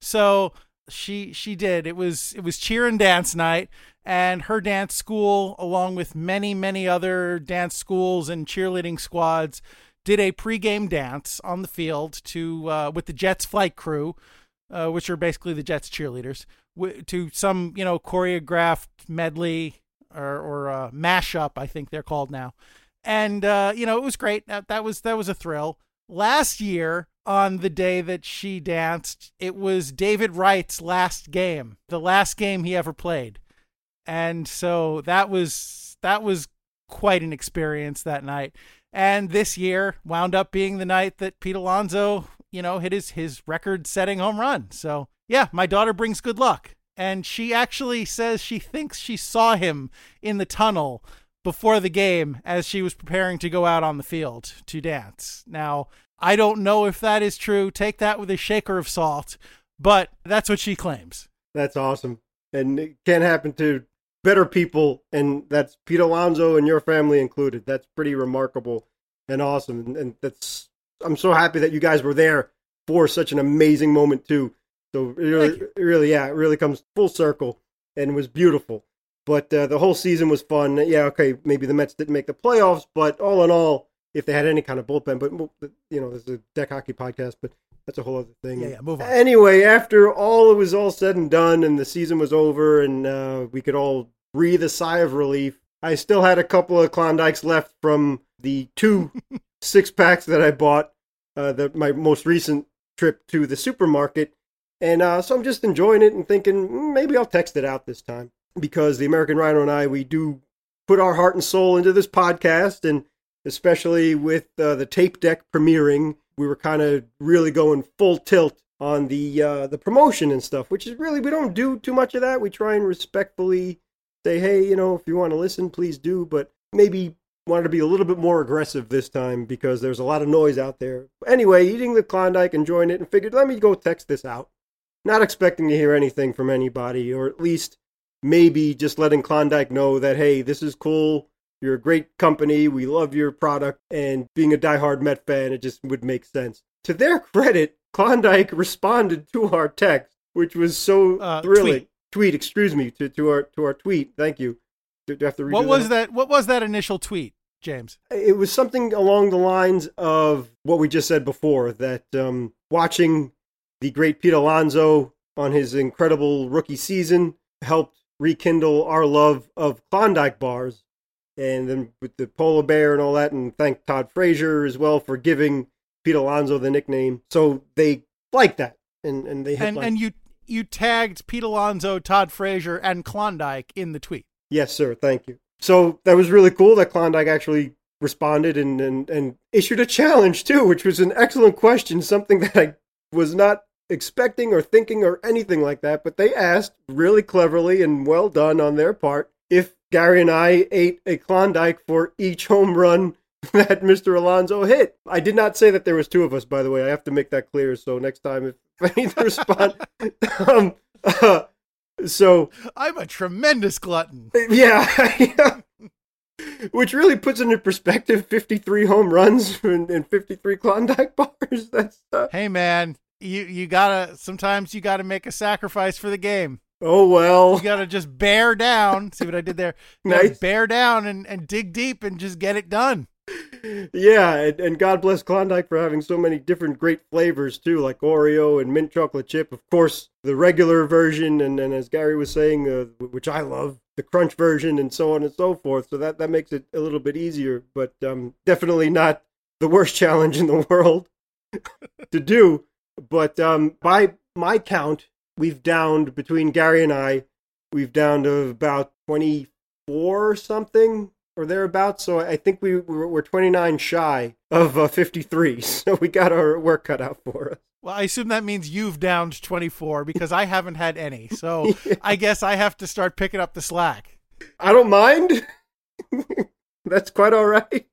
So 0.00 0.52
she 0.88 1.32
she 1.32 1.54
did. 1.54 1.86
It 1.86 1.96
was 1.96 2.32
it 2.34 2.42
was 2.42 2.58
cheer 2.58 2.86
and 2.86 2.98
dance 2.98 3.34
night 3.34 3.68
and 4.04 4.42
her 4.42 4.60
dance 4.60 4.94
school 4.94 5.54
along 5.58 5.94
with 5.94 6.14
many 6.14 6.54
many 6.54 6.86
other 6.86 7.38
dance 7.38 7.76
schools 7.76 8.28
and 8.28 8.46
cheerleading 8.46 9.00
squads 9.00 9.62
did 10.04 10.20
a 10.20 10.32
pregame 10.32 10.88
dance 10.88 11.40
on 11.42 11.62
the 11.62 11.68
field 11.68 12.20
to 12.24 12.70
uh, 12.70 12.90
with 12.94 13.06
the 13.06 13.12
Jets 13.12 13.44
flight 13.44 13.74
crew, 13.76 14.14
uh, 14.70 14.88
which 14.90 15.08
are 15.08 15.16
basically 15.16 15.54
the 15.54 15.62
Jets 15.62 15.88
cheerleaders, 15.88 16.44
w- 16.76 17.02
to 17.02 17.30
some 17.32 17.72
you 17.76 17.84
know 17.84 17.98
choreographed 17.98 19.08
medley 19.08 19.76
or 20.14 20.38
or 20.38 20.70
uh, 20.70 20.90
mashup, 20.90 21.52
I 21.56 21.66
think 21.66 21.90
they're 21.90 22.02
called 22.02 22.30
now, 22.30 22.54
and 23.02 23.44
uh, 23.44 23.72
you 23.74 23.86
know 23.86 23.96
it 23.96 24.04
was 24.04 24.16
great. 24.16 24.46
That, 24.46 24.68
that 24.68 24.84
was 24.84 25.00
that 25.00 25.16
was 25.16 25.28
a 25.28 25.34
thrill. 25.34 25.78
Last 26.06 26.60
year, 26.60 27.08
on 27.24 27.58
the 27.58 27.70
day 27.70 28.02
that 28.02 28.26
she 28.26 28.60
danced, 28.60 29.32
it 29.38 29.56
was 29.56 29.90
David 29.90 30.36
Wright's 30.36 30.82
last 30.82 31.30
game, 31.30 31.78
the 31.88 32.00
last 32.00 32.36
game 32.36 32.64
he 32.64 32.76
ever 32.76 32.92
played, 32.92 33.38
and 34.06 34.46
so 34.46 35.00
that 35.02 35.30
was 35.30 35.96
that 36.02 36.22
was 36.22 36.48
quite 36.88 37.22
an 37.22 37.32
experience 37.32 38.02
that 38.02 38.24
night. 38.24 38.54
And 38.92 39.30
this 39.30 39.58
year 39.58 39.96
wound 40.04 40.34
up 40.34 40.52
being 40.52 40.78
the 40.78 40.86
night 40.86 41.18
that 41.18 41.40
Pete 41.40 41.56
Alonso, 41.56 42.28
you 42.52 42.62
know, 42.62 42.78
hit 42.78 42.92
his 42.92 43.10
his 43.10 43.42
record-setting 43.46 44.18
home 44.18 44.38
run. 44.38 44.70
So 44.70 45.08
yeah, 45.28 45.48
my 45.52 45.66
daughter 45.66 45.92
brings 45.92 46.20
good 46.20 46.38
luck, 46.38 46.74
and 46.96 47.26
she 47.26 47.52
actually 47.52 48.04
says 48.04 48.42
she 48.42 48.58
thinks 48.58 48.98
she 48.98 49.16
saw 49.16 49.56
him 49.56 49.90
in 50.22 50.38
the 50.38 50.44
tunnel 50.44 51.02
before 51.42 51.80
the 51.80 51.90
game 51.90 52.38
as 52.44 52.66
she 52.66 52.82
was 52.82 52.94
preparing 52.94 53.38
to 53.38 53.50
go 53.50 53.66
out 53.66 53.82
on 53.82 53.96
the 53.98 54.02
field 54.02 54.54
to 54.66 54.80
dance. 54.80 55.44
Now, 55.46 55.88
I 56.18 56.36
don't 56.36 56.62
know 56.62 56.86
if 56.86 57.00
that 57.00 57.22
is 57.22 57.36
true. 57.36 57.70
Take 57.70 57.98
that 57.98 58.18
with 58.18 58.30
a 58.30 58.36
shaker 58.36 58.78
of 58.78 58.88
salt, 58.88 59.36
but 59.78 60.10
that's 60.24 60.48
what 60.48 60.58
she 60.58 60.74
claims. 60.74 61.28
That's 61.54 61.76
awesome. 61.76 62.20
And 62.52 62.78
it 62.78 62.96
can't 63.04 63.22
happen 63.22 63.52
to 63.54 63.84
better 64.24 64.44
people, 64.44 65.04
and 65.12 65.44
that's 65.48 65.76
Pete 65.86 66.00
Alonso 66.00 66.56
and 66.56 66.66
your 66.66 66.80
family 66.80 67.20
included. 67.20 67.64
That's 67.64 67.86
pretty 67.94 68.16
remarkable 68.16 68.88
and 69.28 69.40
awesome. 69.40 69.80
And, 69.80 69.96
and 69.96 70.14
that's 70.20 70.70
I'm 71.04 71.16
so 71.16 71.32
happy 71.32 71.60
that 71.60 71.70
you 71.70 71.78
guys 71.78 72.02
were 72.02 72.14
there 72.14 72.50
for 72.88 73.06
such 73.06 73.30
an 73.30 73.38
amazing 73.38 73.92
moment 73.92 74.26
too. 74.26 74.52
So 74.92 75.10
it 75.10 75.16
really, 75.16 75.60
really, 75.76 76.10
yeah, 76.10 76.26
it 76.26 76.34
really 76.34 76.56
comes 76.56 76.82
full 76.96 77.08
circle 77.08 77.60
and 77.96 78.14
was 78.14 78.26
beautiful. 78.26 78.84
But 79.26 79.52
uh, 79.54 79.66
the 79.66 79.78
whole 79.78 79.94
season 79.94 80.28
was 80.28 80.42
fun. 80.42 80.76
Yeah, 80.76 81.04
okay, 81.04 81.34
maybe 81.44 81.66
the 81.66 81.74
Mets 81.74 81.94
didn't 81.94 82.12
make 82.12 82.26
the 82.26 82.34
playoffs, 82.34 82.86
but 82.94 83.20
all 83.20 83.42
in 83.44 83.50
all, 83.50 83.88
if 84.12 84.26
they 84.26 84.32
had 84.32 84.46
any 84.46 84.62
kind 84.62 84.78
of 84.78 84.86
bullpen, 84.86 85.18
but 85.18 85.70
you 85.90 86.00
know, 86.00 86.10
this 86.10 86.22
is 86.22 86.36
a 86.36 86.40
deck 86.54 86.68
hockey 86.70 86.92
podcast, 86.92 87.36
but 87.40 87.52
that's 87.86 87.98
a 87.98 88.02
whole 88.02 88.18
other 88.18 88.34
thing. 88.42 88.60
Yeah, 88.60 88.68
yeah, 88.68 88.80
move 88.80 89.00
on. 89.00 89.08
Anyway, 89.08 89.62
after 89.62 90.12
all 90.12 90.50
it 90.52 90.56
was 90.56 90.74
all 90.74 90.90
said 90.90 91.16
and 91.16 91.30
done, 91.30 91.64
and 91.64 91.78
the 91.78 91.84
season 91.84 92.18
was 92.18 92.32
over, 92.32 92.82
and 92.82 93.06
uh, 93.06 93.46
we 93.50 93.60
could 93.60 93.74
all 93.74 94.10
breathe 94.34 94.62
a 94.62 94.68
sigh 94.68 94.98
of 94.98 95.14
relief. 95.14 95.60
I 95.82 95.94
still 95.94 96.22
had 96.22 96.38
a 96.38 96.44
couple 96.44 96.80
of 96.80 96.90
Klondikes 96.90 97.44
left 97.44 97.72
from 97.80 98.20
the 98.38 98.68
two 98.76 99.12
six 99.62 99.90
packs 99.90 100.26
that 100.26 100.42
I 100.42 100.50
bought, 100.50 100.92
uh, 101.36 101.52
the, 101.52 101.70
my 101.72 101.92
most 101.92 102.26
recent 102.26 102.66
trip 102.98 103.26
to 103.28 103.46
the 103.46 103.56
supermarket. 103.56 104.34
And 104.80 105.00
uh, 105.00 105.22
so 105.22 105.34
I'm 105.34 105.44
just 105.44 105.64
enjoying 105.64 106.02
it 106.02 106.12
and 106.12 106.26
thinking 106.26 106.68
mm, 106.68 106.92
maybe 106.92 107.16
I'll 107.16 107.24
text 107.24 107.56
it 107.56 107.64
out 107.64 107.86
this 107.86 108.02
time 108.02 108.32
because 108.58 108.98
the 108.98 109.06
American 109.06 109.36
Rhino 109.36 109.62
and 109.62 109.70
I, 109.70 109.86
we 109.86 110.04
do 110.04 110.42
put 110.86 111.00
our 111.00 111.14
heart 111.14 111.34
and 111.34 111.44
soul 111.44 111.76
into 111.76 111.92
this 111.92 112.08
podcast. 112.08 112.88
And 112.88 113.04
especially 113.44 114.14
with 114.14 114.48
uh, 114.58 114.74
the 114.74 114.86
tape 114.86 115.20
deck 115.20 115.44
premiering, 115.54 116.16
we 116.36 116.48
were 116.48 116.56
kind 116.56 116.82
of 116.82 117.04
really 117.20 117.52
going 117.52 117.84
full 117.98 118.18
tilt 118.18 118.60
on 118.80 119.06
the 119.06 119.40
uh, 119.40 119.66
the 119.68 119.78
promotion 119.78 120.32
and 120.32 120.42
stuff, 120.42 120.70
which 120.70 120.86
is 120.86 120.98
really 120.98 121.20
we 121.20 121.30
don't 121.30 121.54
do 121.54 121.78
too 121.78 121.94
much 121.94 122.14
of 122.14 122.22
that. 122.22 122.40
We 122.40 122.50
try 122.50 122.74
and 122.74 122.86
respectfully 122.86 123.78
say, 124.24 124.38
hey, 124.38 124.66
you 124.66 124.76
know, 124.76 124.94
if 124.94 125.02
you 125.06 125.16
want 125.16 125.30
to 125.30 125.36
listen, 125.36 125.70
please 125.70 125.98
do, 125.98 126.26
but 126.26 126.52
maybe 126.72 127.14
wanted 127.46 127.64
to 127.64 127.68
be 127.68 127.78
a 127.78 127.86
little 127.86 128.06
bit 128.06 128.18
more 128.18 128.40
aggressive 128.40 128.88
this 128.88 129.08
time 129.08 129.44
because 129.44 129.80
there's 129.80 129.98
a 129.98 130.04
lot 130.04 130.22
of 130.22 130.28
noise 130.28 130.58
out 130.58 130.78
there. 130.78 131.06
Anyway, 131.26 131.68
eating 131.68 131.94
the 131.94 132.02
Klondike, 132.02 132.54
enjoying 132.54 132.90
it, 132.90 133.00
and 133.00 133.10
figured 133.10 133.34
let 133.34 133.46
me 133.46 133.60
go 133.60 133.74
text 133.74 134.08
this 134.08 134.24
out. 134.24 134.48
Not 135.04 135.22
expecting 135.22 135.68
to 135.68 135.76
hear 135.76 135.92
anything 135.92 136.32
from 136.32 136.48
anybody, 136.48 137.12
or 137.12 137.26
at 137.26 137.40
least 137.40 137.76
maybe 138.22 138.74
just 138.74 138.98
letting 138.98 139.22
Klondike 139.22 139.70
know 139.70 139.98
that, 139.98 140.16
hey, 140.16 140.40
this 140.40 140.62
is 140.62 140.74
cool. 140.74 141.28
You're 141.60 141.74
a 141.74 141.80
great 141.80 142.16
company. 142.18 142.68
We 142.68 142.86
love 142.86 143.14
your 143.14 143.30
product. 143.30 143.80
And 143.90 144.26
being 144.34 144.54
a 144.54 144.58
diehard 144.58 145.02
Met 145.02 145.26
fan, 145.26 145.52
it 145.52 145.60
just 145.60 145.84
would 145.84 146.04
make 146.04 146.24
sense. 146.24 146.62
To 146.84 146.94
their 146.94 147.20
credit, 147.20 147.76
Klondike 147.92 148.50
responded 148.52 149.30
to 149.34 149.50
our 149.50 149.68
text, 149.68 150.16
which 150.32 150.56
was 150.56 150.78
so 150.78 151.18
uh, 151.18 151.42
thrilling. 151.42 151.80
Tweet 151.80 151.88
tweet, 152.14 152.32
excuse 152.32 152.76
me, 152.76 152.92
to, 152.92 153.08
to 153.08 153.28
our 153.28 153.42
to 153.42 153.64
our 153.64 153.74
tweet. 153.74 154.12
Thank 154.16 154.38
you. 154.38 154.58
Do, 155.06 155.16
do 155.16 155.26
I 155.26 155.28
have 155.28 155.36
to 155.36 155.46
what 155.46 155.66
was 155.66 155.88
that? 155.88 156.08
that? 156.08 156.12
What 156.12 156.28
was 156.28 156.46
that 156.46 156.62
initial 156.62 157.00
tweet, 157.00 157.34
James? 157.60 157.98
It 158.10 158.36
was 158.36 158.52
something 158.52 158.94
along 158.94 159.30
the 159.30 159.36
lines 159.36 159.88
of 159.98 160.50
what 160.62 160.78
we 160.78 160.88
just 160.88 161.08
said 161.08 161.24
before. 161.24 161.72
That 161.72 162.04
um, 162.14 162.52
watching 162.70 163.32
the 163.80 163.90
great 163.90 164.22
Pete 164.22 164.32
Alonso 164.32 165.12
on 165.36 165.50
his 165.50 165.74
incredible 165.74 166.48
rookie 166.48 166.76
season 166.76 167.34
helped 167.62 167.98
rekindle 168.20 168.84
our 168.84 169.04
love 169.04 169.50
of 169.56 169.82
Klondike 169.90 170.38
bars, 170.38 170.84
and 171.36 171.68
then 171.68 171.92
with 172.00 172.16
the 172.16 172.28
polar 172.28 172.62
bear 172.62 172.92
and 172.92 173.02
all 173.02 173.14
that, 173.14 173.32
and 173.32 173.58
thank 173.58 173.84
Todd 173.86 174.08
Frazier 174.12 174.64
as 174.64 174.78
well 174.78 175.00
for 175.00 175.16
giving 175.16 175.66
Pete 176.04 176.14
Alonso 176.14 176.58
the 176.58 176.70
nickname. 176.70 177.22
So 177.28 177.64
they 177.74 178.04
like 178.32 178.56
that, 178.58 178.76
and 179.02 179.26
and 179.26 179.44
they 179.44 179.56
and, 179.56 179.76
like. 179.76 179.86
and 179.88 179.98
you 179.98 180.12
you 180.46 180.64
tagged 180.64 181.26
Pete 181.26 181.42
Alonso, 181.42 181.98
Todd 181.98 182.32
Frazier, 182.32 182.76
and 182.76 183.04
Klondike 183.04 183.72
in 183.74 183.92
the 183.92 184.00
tweet. 184.00 184.26
Yes, 184.50 184.72
sir. 184.72 184.94
Thank 184.94 185.26
you. 185.26 185.38
So 185.60 186.00
that 186.04 186.16
was 186.16 186.30
really 186.30 186.50
cool 186.50 186.76
that 186.76 186.90
Klondike 186.90 187.26
actually 187.26 187.74
responded 188.00 188.56
and, 188.56 188.80
and, 188.80 189.08
and 189.08 189.36
issued 189.52 189.80
a 189.80 189.86
challenge 189.86 190.44
too, 190.44 190.66
which 190.66 190.84
was 190.84 191.00
an 191.00 191.12
excellent 191.16 191.56
question, 191.56 192.02
something 192.02 192.40
that 192.40 192.56
I 192.56 192.74
was 193.12 193.34
not 193.34 193.64
expecting 193.88 194.52
or 194.52 194.62
thinking 194.62 195.04
or 195.04 195.20
anything 195.24 195.62
like 195.62 195.80
that. 195.80 196.04
But 196.04 196.16
they 196.16 196.34
asked 196.34 196.72
really 196.88 197.22
cleverly 197.22 197.82
and 197.82 198.06
well 198.06 198.28
done 198.28 198.60
on 198.60 198.76
their 198.76 198.92
part 198.92 199.30
if 199.50 199.74
Gary 199.90 200.20
and 200.20 200.30
I 200.30 200.66
ate 200.70 201.00
a 201.06 201.16
Klondike 201.16 201.80
for 201.86 202.12
each 202.18 202.48
home 202.48 202.76
run 202.76 203.16
that 203.52 203.82
Mr. 203.82 204.16
Alonso 204.16 204.64
hit. 204.64 204.96
I 205.06 205.20
did 205.20 205.34
not 205.34 205.56
say 205.56 205.70
that 205.70 205.84
there 205.84 205.94
was 205.94 206.08
two 206.08 206.22
of 206.22 206.32
us, 206.32 206.44
by 206.44 206.62
the 206.62 206.70
way. 206.70 206.84
I 206.84 206.88
have 206.88 207.04
to 207.04 207.10
make 207.10 207.30
that 207.30 207.50
clear. 207.50 207.76
So 207.76 207.98
next 207.98 208.20
time, 208.20 208.46
if 208.46 208.54
I 208.80 208.92
need 209.00 209.10
to 209.10 209.24
respond, 209.24 209.74
um, 210.48 210.74
uh, 211.04 211.44
so 212.06 212.50
I'm 212.76 212.96
a 212.98 213.06
tremendous 213.06 213.78
glutton. 213.78 214.30
Yeah, 214.48 215.60
which 216.70 216.92
really 216.92 217.16
puts 217.16 217.40
into 217.40 217.58
perspective 217.58 218.26
53 218.26 218.86
home 218.86 219.12
runs 219.12 219.62
and, 219.62 219.90
and 219.90 220.06
53 220.06 220.56
Klondike 220.56 221.16
bars. 221.16 221.70
That's 221.70 221.98
uh... 222.12 222.28
hey 222.32 222.48
man, 222.48 222.96
you 223.20 223.42
you 223.42 223.66
gotta 223.66 224.16
sometimes 224.16 224.74
you 224.74 224.80
gotta 224.80 225.04
make 225.04 225.26
a 225.26 225.32
sacrifice 225.32 225.98
for 225.98 226.10
the 226.10 226.18
game. 226.18 226.60
Oh 226.80 227.08
well, 227.08 227.56
you 227.56 227.62
gotta 227.62 227.86
just 227.86 228.18
bear 228.18 228.54
down. 228.54 229.12
See 229.12 229.24
what 229.24 229.34
I 229.34 229.40
did 229.40 229.56
there? 229.56 229.74
nice. 230.04 230.38
Bear 230.38 230.66
down 230.66 231.06
and, 231.06 231.26
and 231.26 231.46
dig 231.46 231.72
deep 231.72 232.02
and 232.02 232.18
just 232.18 232.38
get 232.38 232.56
it 232.56 232.68
done 232.68 233.06
yeah, 233.92 234.34
and, 234.34 234.60
and, 234.60 234.78
God 234.78 235.00
bless 235.00 235.22
Klondike 235.22 235.68
for 235.68 235.80
having 235.80 236.02
so 236.02 236.18
many 236.18 236.38
different 236.38 236.78
great 236.78 237.00
flavors 237.10 237.58
too, 237.58 237.78
like 237.78 238.00
Oreo 238.00 238.60
and 238.60 238.72
mint 238.72 238.92
chocolate 238.92 239.26
chip. 239.26 239.52
Of 239.52 239.60
course, 239.70 240.10
the 240.22 240.36
regular 240.36 240.84
version, 240.86 241.40
and, 241.40 241.58
and 241.58 241.72
as 241.72 241.88
Gary 241.88 242.16
was 242.16 242.30
saying, 242.30 242.68
uh, 242.68 242.84
which 243.06 243.28
I 243.28 243.40
love, 243.40 243.78
the 243.96 244.02
crunch 244.02 244.34
version, 244.34 244.78
and 244.78 244.92
so 244.92 245.14
on 245.14 245.22
and 245.22 245.32
so 245.32 245.54
forth. 245.54 245.88
So 245.88 245.96
that 245.98 246.18
that 246.18 246.30
makes 246.30 246.52
it 246.52 246.64
a 246.74 246.80
little 246.80 247.00
bit 247.00 247.16
easier, 247.16 247.62
but 247.74 247.94
um, 248.02 248.34
definitely 248.44 248.90
not 248.90 249.22
the 249.60 249.68
worst 249.68 249.94
challenge 249.96 250.36
in 250.36 250.46
the 250.46 250.66
world 250.68 251.08
to 252.10 252.20
do. 252.20 252.64
But 253.08 253.40
um, 253.40 253.76
by 253.80 254.14
my 254.36 254.58
count, 254.58 255.08
we've 255.38 255.62
downed 255.62 256.14
between 256.14 256.50
Gary 256.50 256.82
and 256.82 256.92
I, 256.92 257.24
we've 257.72 257.92
downed 257.92 258.26
about 258.26 258.92
twenty 259.06 259.48
four 259.86 260.36
something 260.36 261.10
or 261.36 261.46
thereabouts. 261.46 262.04
So 262.04 262.20
I 262.20 262.36
think 262.36 262.60
we 262.62 262.76
we're 262.76 263.22
29 263.22 263.78
shy 263.78 264.34
of 264.50 264.78
uh, 264.78 264.88
53. 264.88 265.60
So 265.84 265.96
we 265.96 266.08
got 266.08 266.32
our 266.32 266.58
work 266.58 266.84
cut 266.84 267.00
out 267.00 267.18
for 267.24 267.52
us. 267.52 267.58
Well, 267.82 267.94
I 267.94 268.02
assume 268.02 268.28
that 268.28 268.44
means 268.44 268.70
you've 268.70 268.98
downed 268.98 269.42
24 269.42 270.06
because 270.06 270.32
I 270.32 270.46
haven't 270.46 270.76
had 270.76 270.96
any. 270.96 271.28
So 271.28 271.74
yeah. 271.84 271.96
I 272.00 272.16
guess 272.16 272.42
I 272.42 272.54
have 272.54 272.76
to 272.78 272.86
start 272.86 273.16
picking 273.16 273.40
up 273.40 273.52
the 273.52 273.60
slack. 273.60 274.18
I 274.58 274.72
don't 274.72 274.88
mind. 274.88 275.46
That's 276.86 277.10
quite 277.10 277.34
all 277.34 277.46
right. 277.46 277.86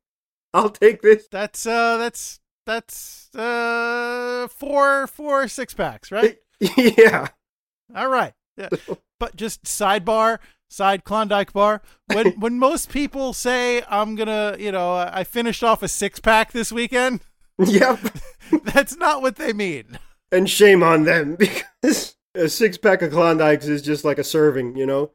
I'll 0.53 0.69
take 0.69 1.01
this. 1.01 1.27
That's 1.29 1.65
uh 1.65 1.97
that's 1.97 2.41
that's 2.65 3.33
uh 3.35 4.47
four 4.49 5.07
four 5.07 5.47
six 5.47 5.73
packs, 5.73 6.11
right? 6.11 6.39
yeah. 6.77 7.29
All 7.95 8.09
right. 8.09 8.33
Yeah. 8.57 8.69
But 9.19 9.35
just 9.35 9.63
sidebar, 9.63 10.39
side 10.71 11.03
Klondike 11.03 11.53
bar. 11.53 11.81
When 12.13 12.31
when 12.39 12.57
most 12.57 12.89
people 12.89 13.33
say 13.33 13.83
I'm 13.89 14.15
gonna, 14.15 14.55
you 14.57 14.71
know, 14.71 14.93
I 14.95 15.23
finished 15.23 15.63
off 15.63 15.83
a 15.83 15.87
six 15.87 16.19
pack 16.19 16.51
this 16.51 16.71
weekend, 16.71 17.21
Yep. 17.59 17.99
that's 18.63 18.95
not 18.97 19.21
what 19.21 19.35
they 19.35 19.53
mean. 19.53 19.99
And 20.31 20.49
shame 20.49 20.81
on 20.81 21.03
them 21.03 21.35
because 21.39 22.15
a 22.33 22.47
six 22.47 22.77
pack 22.77 23.01
of 23.01 23.11
Klondikes 23.11 23.67
is 23.67 23.81
just 23.81 24.05
like 24.05 24.17
a 24.17 24.23
serving, 24.23 24.77
you 24.77 24.85
know? 24.85 25.11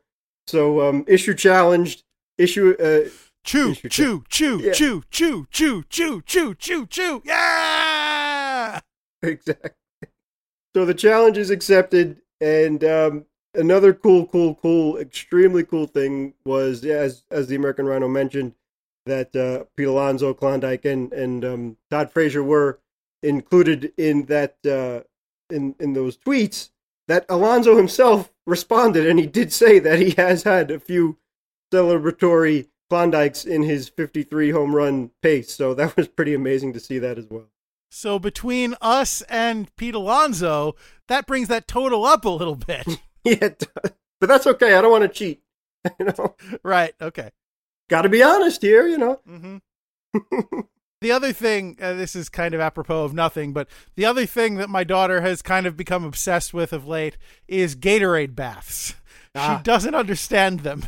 So, 0.47 0.87
um, 0.89 1.05
issue 1.09 1.35
challenged, 1.35 2.05
issue, 2.39 2.77
uh, 2.79 3.09
Chew, 3.45 3.71
Issue 3.71 3.89
chew, 3.89 4.25
chew, 4.29 4.61
Yeah. 4.61 4.73
chew, 4.73 5.03
chew, 5.09 5.47
chew, 5.53 5.85
chew, 5.89 6.21
chew, 6.23 6.55
chew, 6.57 6.87
chew. 6.87 7.23
Yeah. 7.25 8.81
exactly. 9.23 9.71
So 10.75 10.85
the 10.85 10.95
challenge 10.95 11.39
is 11.39 11.51
accepted, 11.51 12.21
and 12.41 12.83
um, 12.83 13.25
another 13.57 13.93
cool, 13.93 14.27
cool, 14.27 14.55
cool, 14.57 14.99
extremely 14.99 15.65
cool 15.65 15.87
thing 15.87 16.35
was, 16.45 16.85
as 16.85 17.25
as 17.31 17.47
the 17.47 17.57
American 17.57 17.87
Rhino 17.87 18.09
mentioned, 18.09 18.55
that 19.07 19.35
uh, 19.35 19.65
Pete 19.77 19.87
Alonso, 19.87 20.35
Klondike, 20.35 20.85
and 20.85 21.13
and 21.13 21.45
um, 21.45 21.77
Todd 21.91 22.11
Frazier 22.13 22.43
were 22.43 22.81
included 23.23 23.93
in 23.97 24.27
that 24.27 24.57
uh, 24.67 25.03
in 25.55 25.75
in 25.81 25.93
those 25.93 26.17
tweets. 26.17 26.71
That 27.09 27.25
Alonso 27.29 27.77
himself 27.77 28.33
responded, 28.47 29.07
and 29.07 29.19
he 29.19 29.27
did 29.27 29.53
say 29.53 29.79
that 29.79 30.01
he 30.01 30.11
has 30.13 30.43
had 30.43 30.71
a 30.71 30.81
few 30.81 31.19
celebratory 31.73 32.69
Klondikes 32.89 33.45
in 33.45 33.63
his 33.63 33.89
53 33.89 34.51
home 34.51 34.75
run 34.75 35.11
pace. 35.23 35.53
So 35.53 35.75
that 35.75 35.97
was 35.97 36.09
pretty 36.09 36.35
amazing 36.35 36.73
to 36.75 36.81
see 36.81 36.99
that 36.99 37.19
as 37.19 37.27
well. 37.29 37.49
So 37.91 38.19
between 38.19 38.75
us 38.81 39.23
and 39.23 39.75
Pete 39.77 39.95
Alonso, 39.95 40.75
that 41.09 41.27
brings 41.27 41.49
that 41.49 41.67
total 41.67 42.05
up 42.05 42.25
a 42.25 42.31
little 42.31 42.57
bit. 42.57 42.87
Yeah, 43.41 43.49
but 44.21 44.29
that's 44.29 44.47
okay. 44.47 44.75
I 44.75 44.81
don't 44.81 44.91
want 44.93 45.03
to 45.03 45.09
cheat. 45.09 45.43
You 46.01 46.07
know, 46.07 46.35
right. 46.65 46.95
Okay. 47.01 47.31
got 47.89 48.03
to 48.03 48.09
be 48.09 48.23
honest 48.23 48.63
here. 48.63 48.87
You 48.87 48.99
know, 48.99 49.21
hmm 49.27 49.57
The 51.03 51.13
other 51.13 51.33
thing, 51.33 51.77
uh, 51.81 51.93
this 51.93 52.17
is 52.17 52.29
kind 52.31 52.55
of 52.55 52.61
apropos 52.61 53.05
of 53.05 53.13
nothing, 53.13 53.53
but 53.53 53.69
the 53.97 54.07
other 54.07 54.25
thing 54.25 54.55
that 54.57 54.71
my 54.71 54.83
daughter 54.83 55.21
has 55.21 55.43
kind 55.43 55.67
of 55.67 55.77
become 55.77 56.05
obsessed 56.05 56.55
with 56.55 56.73
of 56.73 56.87
late 56.87 57.19
is 57.47 57.77
Gatorade 57.77 58.35
baths. 58.35 58.95
Ah. 59.35 59.59
She 59.59 59.63
doesn't 59.63 59.95
understand 59.95 60.61
them. 60.61 60.85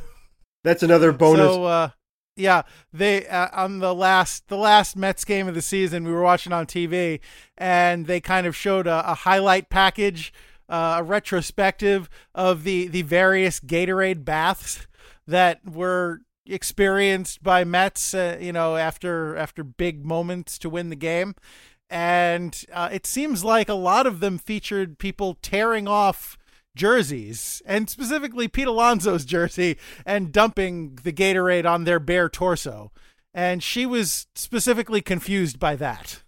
that's 0.65 0.83
another 0.83 1.13
bonus. 1.13 1.53
So, 1.53 1.65
uh, 1.65 1.91
yeah, 2.37 2.63
they 2.93 3.27
uh, 3.27 3.49
on 3.53 3.81
the 3.81 3.95
last 3.95 4.49
the 4.49 4.57
last 4.57 4.97
Mets 4.97 5.25
game 5.27 5.47
of 5.47 5.55
the 5.55 5.63
season 5.63 6.05
we 6.05 6.13
were 6.13 6.23
watching 6.23 6.53
on 6.55 6.67
TV, 6.67 7.21
and 7.59 8.07
they 8.07 8.21
kind 8.21 8.47
of 8.47 8.57
showed 8.57 8.87
a, 8.87 9.11
a 9.11 9.15
highlight 9.15 9.69
package, 9.69 10.33
uh, 10.69 10.97
a 10.99 11.03
retrospective 11.03 12.09
of 12.35 12.65
the 12.65 12.89
the 12.89 13.03
various 13.03 13.61
Gatorade 13.61 14.25
baths 14.25 14.87
that 15.27 15.61
were 15.65 16.21
experienced 16.47 17.43
by 17.43 17.65
Mets, 17.65 18.15
uh, 18.15 18.39
you 18.41 18.53
know, 18.53 18.77
after 18.77 19.37
after 19.37 19.63
big 19.63 20.05
moments 20.05 20.59
to 20.59 20.71
win 20.71 20.91
the 20.91 20.97
game, 20.97 21.35
and 21.91 22.65
uh, 22.73 22.89
it 22.93 23.07
seems 23.07 23.45
like 23.45 23.69
a 23.69 23.75
lot 23.75 24.07
of 24.07 24.21
them 24.21 24.39
featured 24.39 24.99
people 24.99 25.39
tearing 25.41 25.89
off 25.89 26.37
jerseys, 26.77 27.63
and 27.67 27.89
specifically 27.89 28.49
Pete 28.49 28.67
Alonso's 28.67 29.25
jersey, 29.27 29.79
and 30.05 30.33
dumping 30.33 30.99
the 31.03 31.13
Gatorade 31.13 31.67
on 31.69 31.85
their 31.85 32.01
bare 32.01 32.29
torso. 32.29 32.93
And 33.35 33.63
she 33.63 33.85
was 33.85 34.27
specifically 34.35 35.03
confused 35.03 35.61
by 35.61 35.77
that. 35.77 36.23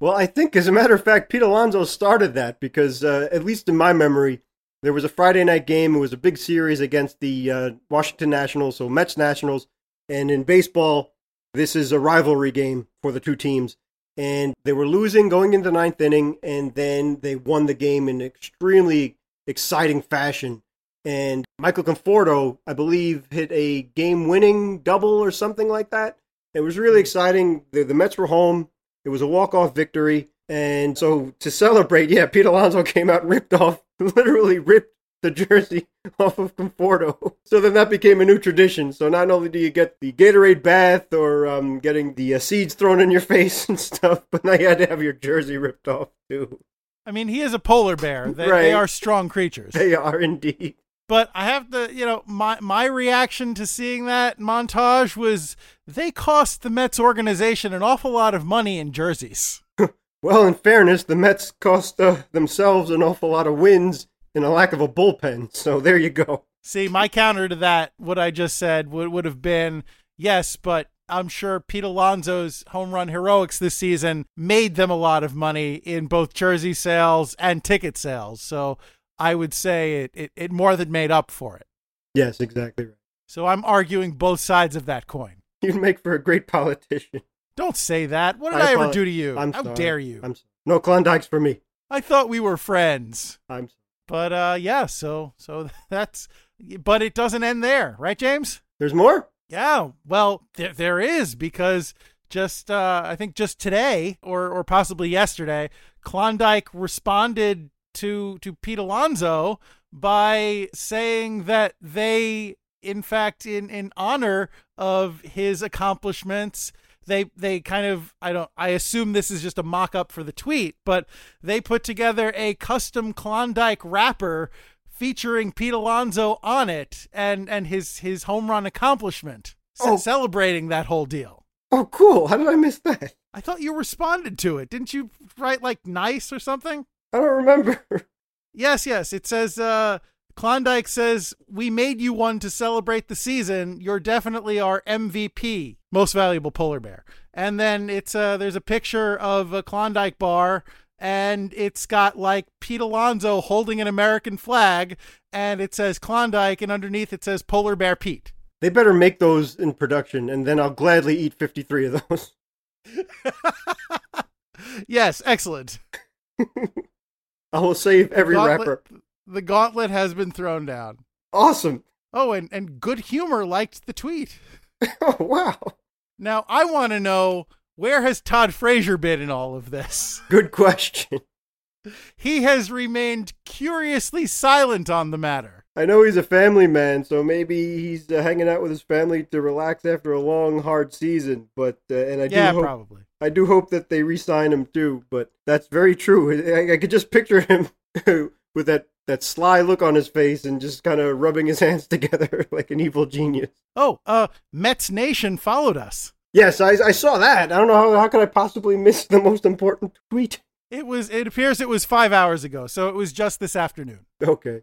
Well, 0.00 0.14
I 0.14 0.26
think, 0.26 0.56
as 0.56 0.66
a 0.66 0.72
matter 0.72 0.94
of 0.94 1.04
fact, 1.04 1.30
Pete 1.30 1.42
Alonso 1.42 1.84
started 1.84 2.34
that 2.34 2.58
because, 2.58 3.04
uh, 3.04 3.28
at 3.30 3.44
least 3.44 3.68
in 3.68 3.76
my 3.76 3.92
memory, 3.92 4.40
there 4.82 4.94
was 4.94 5.04
a 5.04 5.10
Friday 5.10 5.44
night 5.44 5.66
game. 5.66 5.94
It 5.94 5.98
was 5.98 6.14
a 6.14 6.18
big 6.18 6.38
series 6.38 6.80
against 6.80 7.20
the 7.20 7.50
uh, 7.50 7.70
Washington 7.90 8.30
Nationals, 8.30 8.76
so 8.76 8.88
Mets 8.88 9.18
Nationals. 9.18 9.66
And 10.08 10.30
in 10.30 10.44
baseball, 10.44 11.12
this 11.52 11.76
is 11.76 11.92
a 11.92 12.00
rivalry 12.00 12.50
game 12.50 12.88
for 13.02 13.12
the 13.12 13.20
two 13.20 13.36
teams. 13.36 13.76
And 14.16 14.54
they 14.64 14.72
were 14.72 14.86
losing 14.86 15.28
going 15.28 15.52
into 15.52 15.68
the 15.68 15.72
ninth 15.72 16.00
inning, 16.00 16.38
and 16.42 16.74
then 16.74 17.20
they 17.20 17.36
won 17.36 17.66
the 17.66 17.74
game 17.74 18.08
in 18.08 18.22
extremely 18.22 19.16
exciting 19.46 20.00
fashion. 20.00 20.62
And 21.04 21.44
Michael 21.58 21.84
Conforto, 21.84 22.58
I 22.66 22.72
believe, 22.72 23.28
hit 23.30 23.52
a 23.52 23.82
game 23.82 24.28
winning 24.28 24.78
double 24.78 25.10
or 25.10 25.30
something 25.30 25.68
like 25.68 25.90
that. 25.90 26.16
It 26.54 26.60
was 26.60 26.78
really 26.78 27.00
exciting. 27.00 27.64
The, 27.70 27.84
the 27.84 27.94
Mets 27.94 28.18
were 28.18 28.26
home. 28.26 28.68
It 29.04 29.08
was 29.10 29.22
a 29.22 29.26
walk 29.26 29.54
off 29.54 29.74
victory. 29.74 30.28
And 30.48 30.98
so 30.98 31.32
to 31.38 31.50
celebrate, 31.50 32.10
yeah, 32.10 32.26
Pete 32.26 32.46
Alonso 32.46 32.82
came 32.82 33.08
out 33.08 33.26
ripped 33.26 33.54
off, 33.54 33.82
literally 34.00 34.58
ripped 34.58 34.94
the 35.22 35.30
jersey 35.30 35.86
off 36.18 36.38
of 36.38 36.56
Conforto. 36.56 37.34
So 37.44 37.60
then 37.60 37.74
that 37.74 37.90
became 37.90 38.20
a 38.20 38.24
new 38.24 38.38
tradition. 38.38 38.92
So 38.92 39.08
not 39.08 39.30
only 39.30 39.48
do 39.48 39.58
you 39.58 39.70
get 39.70 40.00
the 40.00 40.12
Gatorade 40.12 40.62
bath 40.62 41.12
or 41.12 41.46
um, 41.46 41.78
getting 41.78 42.14
the 42.14 42.34
uh, 42.34 42.38
seeds 42.38 42.74
thrown 42.74 43.00
in 43.00 43.10
your 43.10 43.20
face 43.36 43.68
and 43.68 43.78
stuff, 43.78 44.22
but 44.30 44.44
now 44.44 44.52
you 44.54 44.66
had 44.68 44.78
to 44.78 44.86
have 44.86 45.02
your 45.02 45.12
jersey 45.12 45.56
ripped 45.56 45.86
off 45.88 46.08
too. 46.28 46.58
I 47.06 47.12
mean, 47.12 47.28
he 47.28 47.40
is 47.40 47.54
a 47.54 47.58
polar 47.58 47.96
bear. 47.96 48.30
They, 48.32 48.48
Right. 48.48 48.62
they 48.62 48.72
are 48.72 48.86
strong 48.88 49.28
creatures. 49.28 49.72
They 49.72 49.94
are 49.94 50.20
indeed. 50.20 50.74
But 51.10 51.28
I 51.34 51.46
have 51.46 51.72
to, 51.72 51.92
you 51.92 52.06
know, 52.06 52.22
my 52.24 52.56
my 52.60 52.84
reaction 52.84 53.52
to 53.54 53.66
seeing 53.66 54.04
that 54.04 54.38
montage 54.38 55.16
was 55.16 55.56
they 55.84 56.12
cost 56.12 56.62
the 56.62 56.70
Mets 56.70 57.00
organization 57.00 57.72
an 57.72 57.82
awful 57.82 58.12
lot 58.12 58.32
of 58.32 58.44
money 58.44 58.78
in 58.78 58.92
jerseys. 58.92 59.60
Well, 60.22 60.46
in 60.46 60.52
fairness, 60.52 61.04
the 61.04 61.16
Mets 61.16 61.50
cost 61.50 61.98
uh, 61.98 62.24
themselves 62.32 62.90
an 62.90 63.02
awful 63.02 63.30
lot 63.30 63.46
of 63.46 63.56
wins 63.56 64.06
and 64.34 64.44
a 64.44 64.50
lack 64.50 64.74
of 64.74 64.82
a 64.82 64.86
bullpen. 64.86 65.56
So 65.56 65.80
there 65.80 65.96
you 65.96 66.10
go. 66.10 66.44
See, 66.62 66.88
my 66.88 67.08
counter 67.08 67.48
to 67.48 67.56
that, 67.56 67.94
what 67.96 68.18
I 68.18 68.30
just 68.30 68.58
said, 68.58 68.90
would 68.90 69.08
would 69.08 69.24
have 69.24 69.40
been 69.40 69.82
yes, 70.18 70.56
but 70.56 70.90
I'm 71.08 71.28
sure 71.28 71.58
Pete 71.58 71.84
Alonso's 71.84 72.64
home 72.68 72.94
run 72.94 73.08
heroics 73.08 73.58
this 73.58 73.74
season 73.74 74.26
made 74.36 74.76
them 74.76 74.90
a 74.90 74.96
lot 74.96 75.24
of 75.24 75.34
money 75.34 75.76
in 75.76 76.06
both 76.06 76.34
jersey 76.34 76.74
sales 76.74 77.34
and 77.38 77.64
ticket 77.64 77.96
sales. 77.96 78.40
So 78.42 78.76
I 79.20 79.34
would 79.34 79.52
say 79.52 80.02
it, 80.04 80.10
it, 80.14 80.32
it 80.34 80.50
more 80.50 80.76
than 80.76 80.90
made 80.90 81.10
up 81.10 81.30
for 81.30 81.56
it. 81.56 81.66
Yes, 82.14 82.40
exactly 82.40 82.86
right. 82.86 82.94
So 83.26 83.46
I'm 83.46 83.64
arguing 83.64 84.12
both 84.12 84.40
sides 84.40 84.74
of 84.74 84.86
that 84.86 85.06
coin. 85.06 85.42
You'd 85.62 85.76
make 85.76 86.00
for 86.00 86.14
a 86.14 86.18
great 86.22 86.46
politician. 86.46 87.20
Don't 87.54 87.76
say 87.76 88.06
that. 88.06 88.38
What 88.38 88.52
did 88.52 88.62
I 88.62 88.70
I, 88.70 88.72
ever 88.72 88.90
do 88.90 89.04
to 89.04 89.10
you? 89.10 89.38
I'm 89.38 89.52
How 89.52 89.62
sorry. 89.62 89.76
dare 89.76 89.98
you? 89.98 90.20
I'm 90.22 90.34
sorry. 90.34 90.48
No 90.64 90.80
Klondikes 90.80 91.26
for 91.26 91.38
me. 91.38 91.60
I 91.90 92.00
thought 92.00 92.28
we 92.28 92.40
were 92.40 92.56
friends. 92.56 93.38
I'm 93.48 93.68
sorry. 93.68 93.76
But 94.08 94.32
uh 94.32 94.56
yeah, 94.58 94.86
so 94.86 95.34
so 95.36 95.68
that's 95.90 96.26
but 96.82 97.02
it 97.02 97.14
doesn't 97.14 97.44
end 97.44 97.62
there, 97.62 97.94
right 97.98 98.18
James? 98.18 98.62
There's 98.78 98.94
more? 98.94 99.28
Yeah, 99.48 99.90
well, 100.06 100.46
there 100.54 100.72
there 100.72 101.00
is 101.00 101.34
because 101.34 101.94
just 102.30 102.70
uh 102.70 103.02
I 103.04 103.14
think 103.16 103.34
just 103.34 103.60
today 103.60 104.18
or 104.22 104.48
or 104.48 104.64
possibly 104.64 105.08
yesterday, 105.10 105.70
Klondike 106.00 106.68
responded 106.72 107.70
to 107.94 108.38
to 108.40 108.54
Pete 108.54 108.78
Alonso 108.78 109.60
by 109.92 110.68
saying 110.74 111.44
that 111.44 111.74
they 111.80 112.56
in 112.82 113.02
fact 113.02 113.46
in 113.46 113.68
in 113.70 113.92
honor 113.96 114.48
of 114.78 115.20
his 115.22 115.62
accomplishments 115.62 116.72
they 117.06 117.24
they 117.36 117.60
kind 117.60 117.86
of 117.86 118.14
I 118.22 118.32
don't 118.32 118.50
I 118.56 118.68
assume 118.68 119.12
this 119.12 119.30
is 119.30 119.42
just 119.42 119.58
a 119.58 119.62
mock 119.62 119.94
up 119.94 120.12
for 120.12 120.22
the 120.22 120.32
tweet, 120.32 120.76
but 120.84 121.06
they 121.42 121.60
put 121.60 121.82
together 121.82 122.32
a 122.36 122.54
custom 122.54 123.12
Klondike 123.12 123.80
wrapper 123.84 124.50
featuring 124.88 125.50
Pete 125.50 125.72
Alonso 125.72 126.38
on 126.42 126.68
it 126.68 127.06
and 127.12 127.48
and 127.48 127.66
his 127.66 127.98
his 127.98 128.24
home 128.24 128.50
run 128.50 128.66
accomplishment, 128.66 129.54
Oh. 129.80 129.96
celebrating 129.96 130.68
that 130.68 130.86
whole 130.86 131.06
deal. 131.06 131.44
Oh, 131.72 131.86
cool. 131.86 132.28
How 132.28 132.36
did 132.36 132.48
I 132.48 132.56
miss 132.56 132.78
that? 132.80 133.14
I 133.32 133.40
thought 133.40 133.60
you 133.60 133.74
responded 133.74 134.38
to 134.40 134.58
it. 134.58 134.68
Didn't 134.68 134.92
you 134.92 135.10
write 135.38 135.62
like 135.62 135.86
nice 135.86 136.32
or 136.32 136.38
something? 136.38 136.84
I 137.12 137.18
don't 137.18 137.36
remember. 137.36 137.84
Yes, 138.52 138.84
yes. 138.84 139.12
It 139.12 139.28
says 139.28 139.60
uh 139.60 140.00
Klondike 140.34 140.88
says, 140.88 141.34
"We 141.48 141.70
made 141.70 142.00
you 142.00 142.12
one 142.12 142.40
to 142.40 142.50
celebrate 142.50 143.06
the 143.06 143.14
season. 143.14 143.80
You're 143.80 144.00
definitely 144.00 144.58
our 144.58 144.82
MVP, 144.88 145.76
most 145.92 146.14
valuable 146.14 146.50
polar 146.50 146.80
bear." 146.80 147.04
And 147.32 147.60
then 147.60 147.88
it's 147.88 148.12
uh 148.12 148.36
there's 148.38 148.56
a 148.56 148.60
picture 148.60 149.16
of 149.16 149.52
a 149.52 149.62
Klondike 149.62 150.18
bar 150.18 150.64
and 150.98 151.54
it's 151.56 151.86
got 151.86 152.18
like 152.18 152.46
Pete 152.60 152.80
Alonso 152.80 153.40
holding 153.40 153.80
an 153.80 153.86
American 153.86 154.36
flag 154.36 154.96
and 155.32 155.60
it 155.60 155.72
says 155.72 156.00
Klondike 156.00 156.60
and 156.60 156.72
underneath 156.72 157.12
it 157.12 157.22
says 157.22 157.42
Polar 157.42 157.76
Bear 157.76 157.94
Pete. 157.94 158.32
They 158.60 158.68
better 158.68 158.92
make 158.92 159.20
those 159.20 159.54
in 159.54 159.72
production, 159.72 160.28
and 160.28 160.46
then 160.46 160.60
I'll 160.60 160.70
gladly 160.70 161.16
eat 161.16 161.34
53 161.34 161.86
of 161.86 162.02
those. 162.08 162.32
yes, 164.86 165.22
excellent. 165.24 165.78
I 167.52 167.60
will 167.60 167.74
save 167.74 168.12
every 168.12 168.34
Gauntlet- 168.34 168.68
wrapper. 168.68 168.82
The 169.26 169.42
gauntlet 169.42 169.90
has 169.90 170.14
been 170.14 170.30
thrown 170.32 170.66
down. 170.66 170.98
Awesome. 171.32 171.84
Oh, 172.12 172.32
and, 172.32 172.48
and 172.50 172.80
good 172.80 172.98
humor 173.00 173.44
liked 173.44 173.86
the 173.86 173.92
tweet. 173.92 174.38
Oh, 175.02 175.16
wow. 175.20 175.58
Now, 176.18 176.46
I 176.48 176.64
want 176.64 176.92
to 176.92 177.00
know 177.00 177.46
where 177.76 178.00
has 178.00 178.22
Todd 178.22 178.54
Frazier 178.54 178.96
been 178.96 179.20
in 179.20 179.30
all 179.30 179.54
of 179.54 179.70
this? 179.70 180.22
Good 180.30 180.52
question. 180.52 181.20
He 182.14 182.42
has 182.42 182.70
remained 182.70 183.32
curiously 183.46 184.26
silent 184.26 184.90
on 184.90 185.10
the 185.10 185.16
matter. 185.18 185.64
I 185.74 185.86
know 185.86 186.02
he's 186.02 186.18
a 186.18 186.22
family 186.22 186.66
man, 186.66 187.04
so 187.04 187.22
maybe 187.22 187.78
he's 187.80 188.10
uh, 188.10 188.22
hanging 188.22 188.48
out 188.50 188.60
with 188.60 188.70
his 188.70 188.82
family 188.82 189.22
to 189.24 189.40
relax 189.40 189.86
after 189.86 190.12
a 190.12 190.20
long, 190.20 190.62
hard 190.62 190.92
season. 190.92 191.48
But 191.56 191.78
uh, 191.90 191.94
and 191.94 192.20
I 192.20 192.28
do 192.28 192.36
hope, 192.38 192.62
probably. 192.62 193.02
I 193.20 193.28
do 193.28 193.46
hope 193.46 193.70
that 193.70 193.88
they 193.90 194.02
re-sign 194.02 194.52
him 194.52 194.66
too. 194.66 195.04
But 195.10 195.30
that's 195.46 195.66
very 195.68 195.94
true. 195.96 196.30
I, 196.32 196.72
I 196.74 196.76
could 196.78 196.90
just 196.90 197.10
picture 197.10 197.40
him 197.40 197.68
with 198.54 198.66
that 198.66 198.86
that 199.06 199.22
sly 199.24 199.60
look 199.60 199.82
on 199.82 199.96
his 199.96 200.06
face 200.08 200.44
and 200.44 200.60
just 200.60 200.84
kind 200.84 201.00
of 201.00 201.18
rubbing 201.18 201.46
his 201.46 201.58
hands 201.60 201.86
together 201.88 202.46
like 202.50 202.70
an 202.70 202.80
evil 202.80 203.06
genius. 203.06 203.50
Oh, 203.76 203.98
uh, 204.06 204.28
Mets 204.52 204.90
Nation 204.90 205.36
followed 205.36 205.76
us. 205.76 206.12
Yes, 206.32 206.60
I, 206.60 206.70
I 206.86 206.92
saw 206.92 207.18
that. 207.18 207.50
I 207.50 207.58
don't 207.58 207.66
know 207.66 207.74
how 207.74 207.96
how 207.98 208.08
could 208.08 208.20
I 208.20 208.26
possibly 208.26 208.76
miss 208.76 209.06
the 209.06 209.20
most 209.20 209.44
important 209.44 209.98
tweet. 210.10 210.40
It 210.70 210.86
was. 210.86 211.10
It 211.10 211.26
appears 211.26 211.60
it 211.60 211.68
was 211.68 211.84
five 211.84 212.12
hours 212.12 212.44
ago, 212.44 212.68
so 212.68 212.88
it 212.88 212.94
was 212.94 213.12
just 213.12 213.40
this 213.40 213.56
afternoon 213.56 214.06
Okay, 214.22 214.60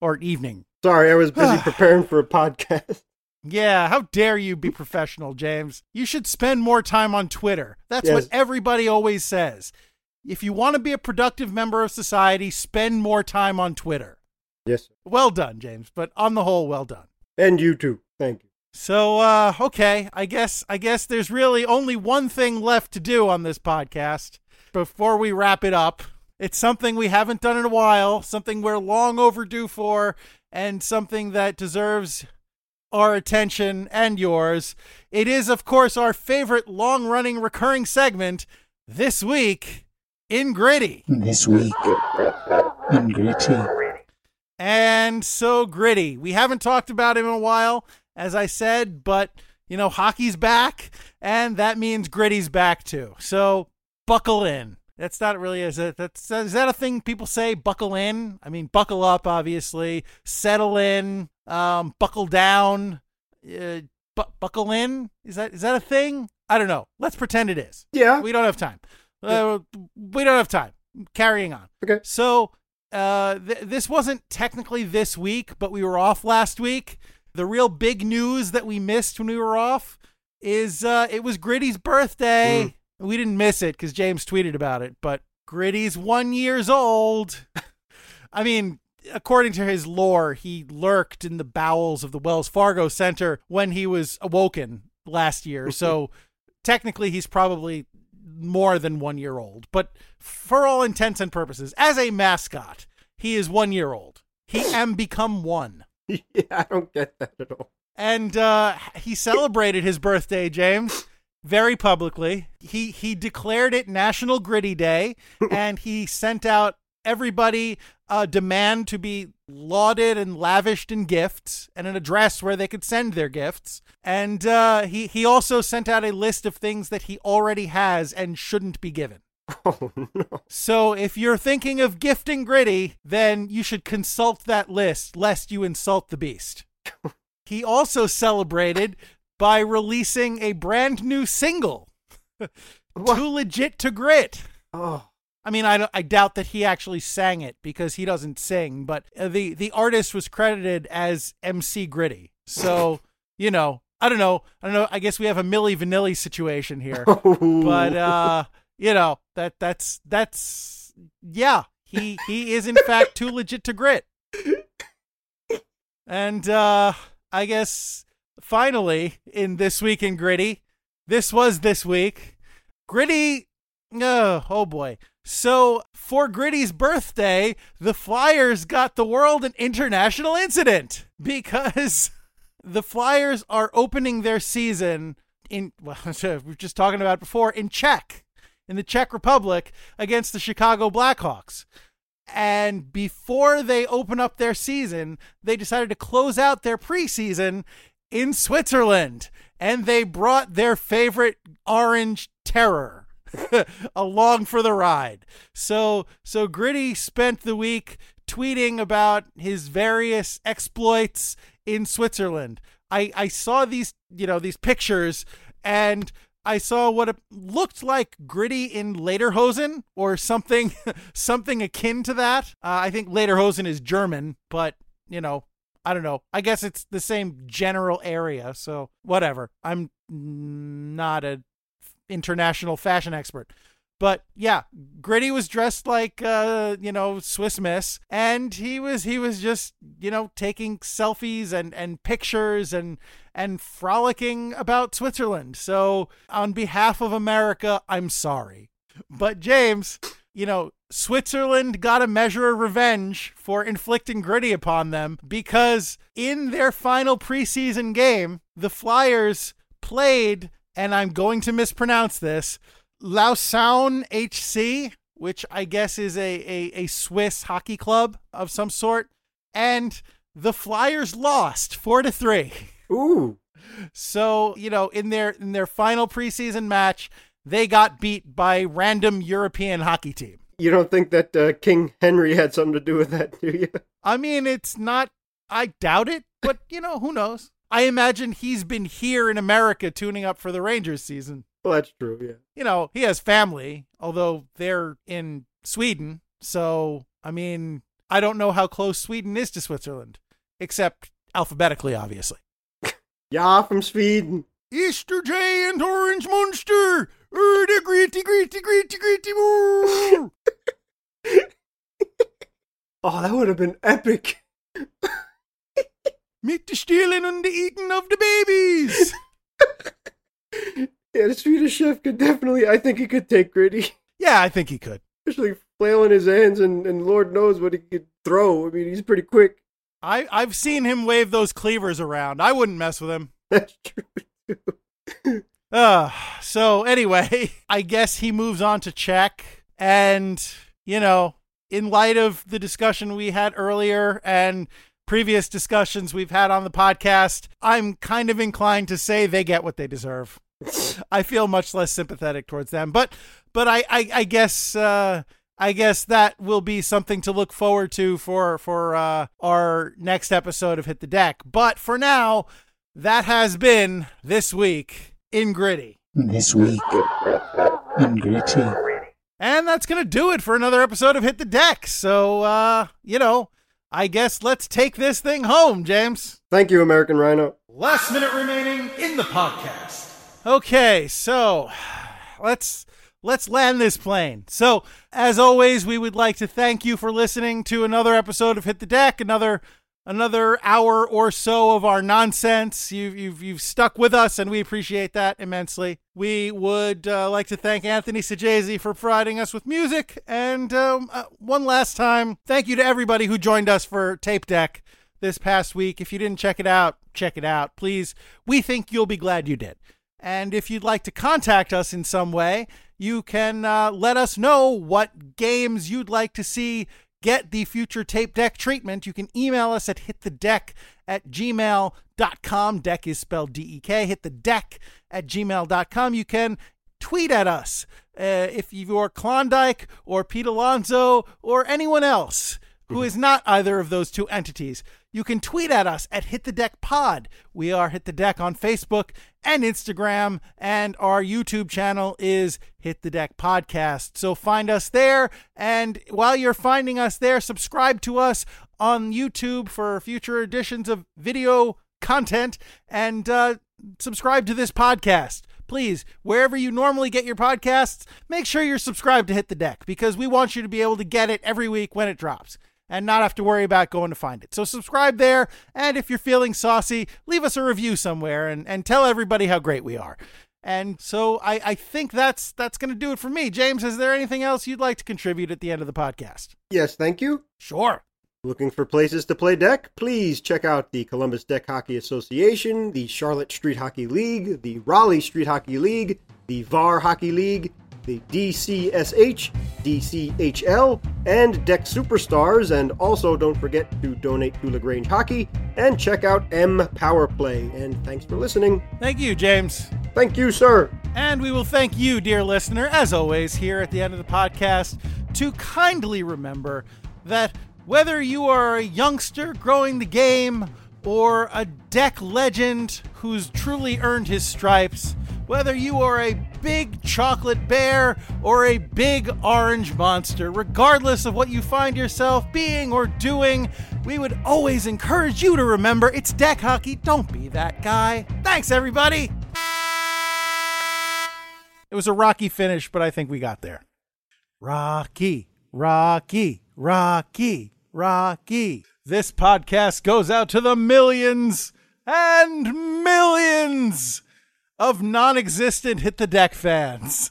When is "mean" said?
58.50-58.66, 88.44-88.78, 145.50-145.64, 284.16-284.46, 297.30-297.80, 328.70-328.88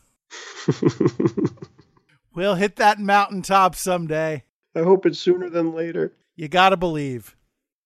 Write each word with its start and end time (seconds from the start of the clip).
we'll 2.34 2.56
hit 2.56 2.78
that 2.78 2.98
mountaintop 2.98 3.76
someday. 3.76 4.46
I 4.74 4.80
hope 4.80 5.06
it's 5.06 5.20
sooner 5.20 5.50
than 5.50 5.74
later. 5.74 6.14
You 6.38 6.48
gotta 6.48 6.78
believe. 6.78 7.36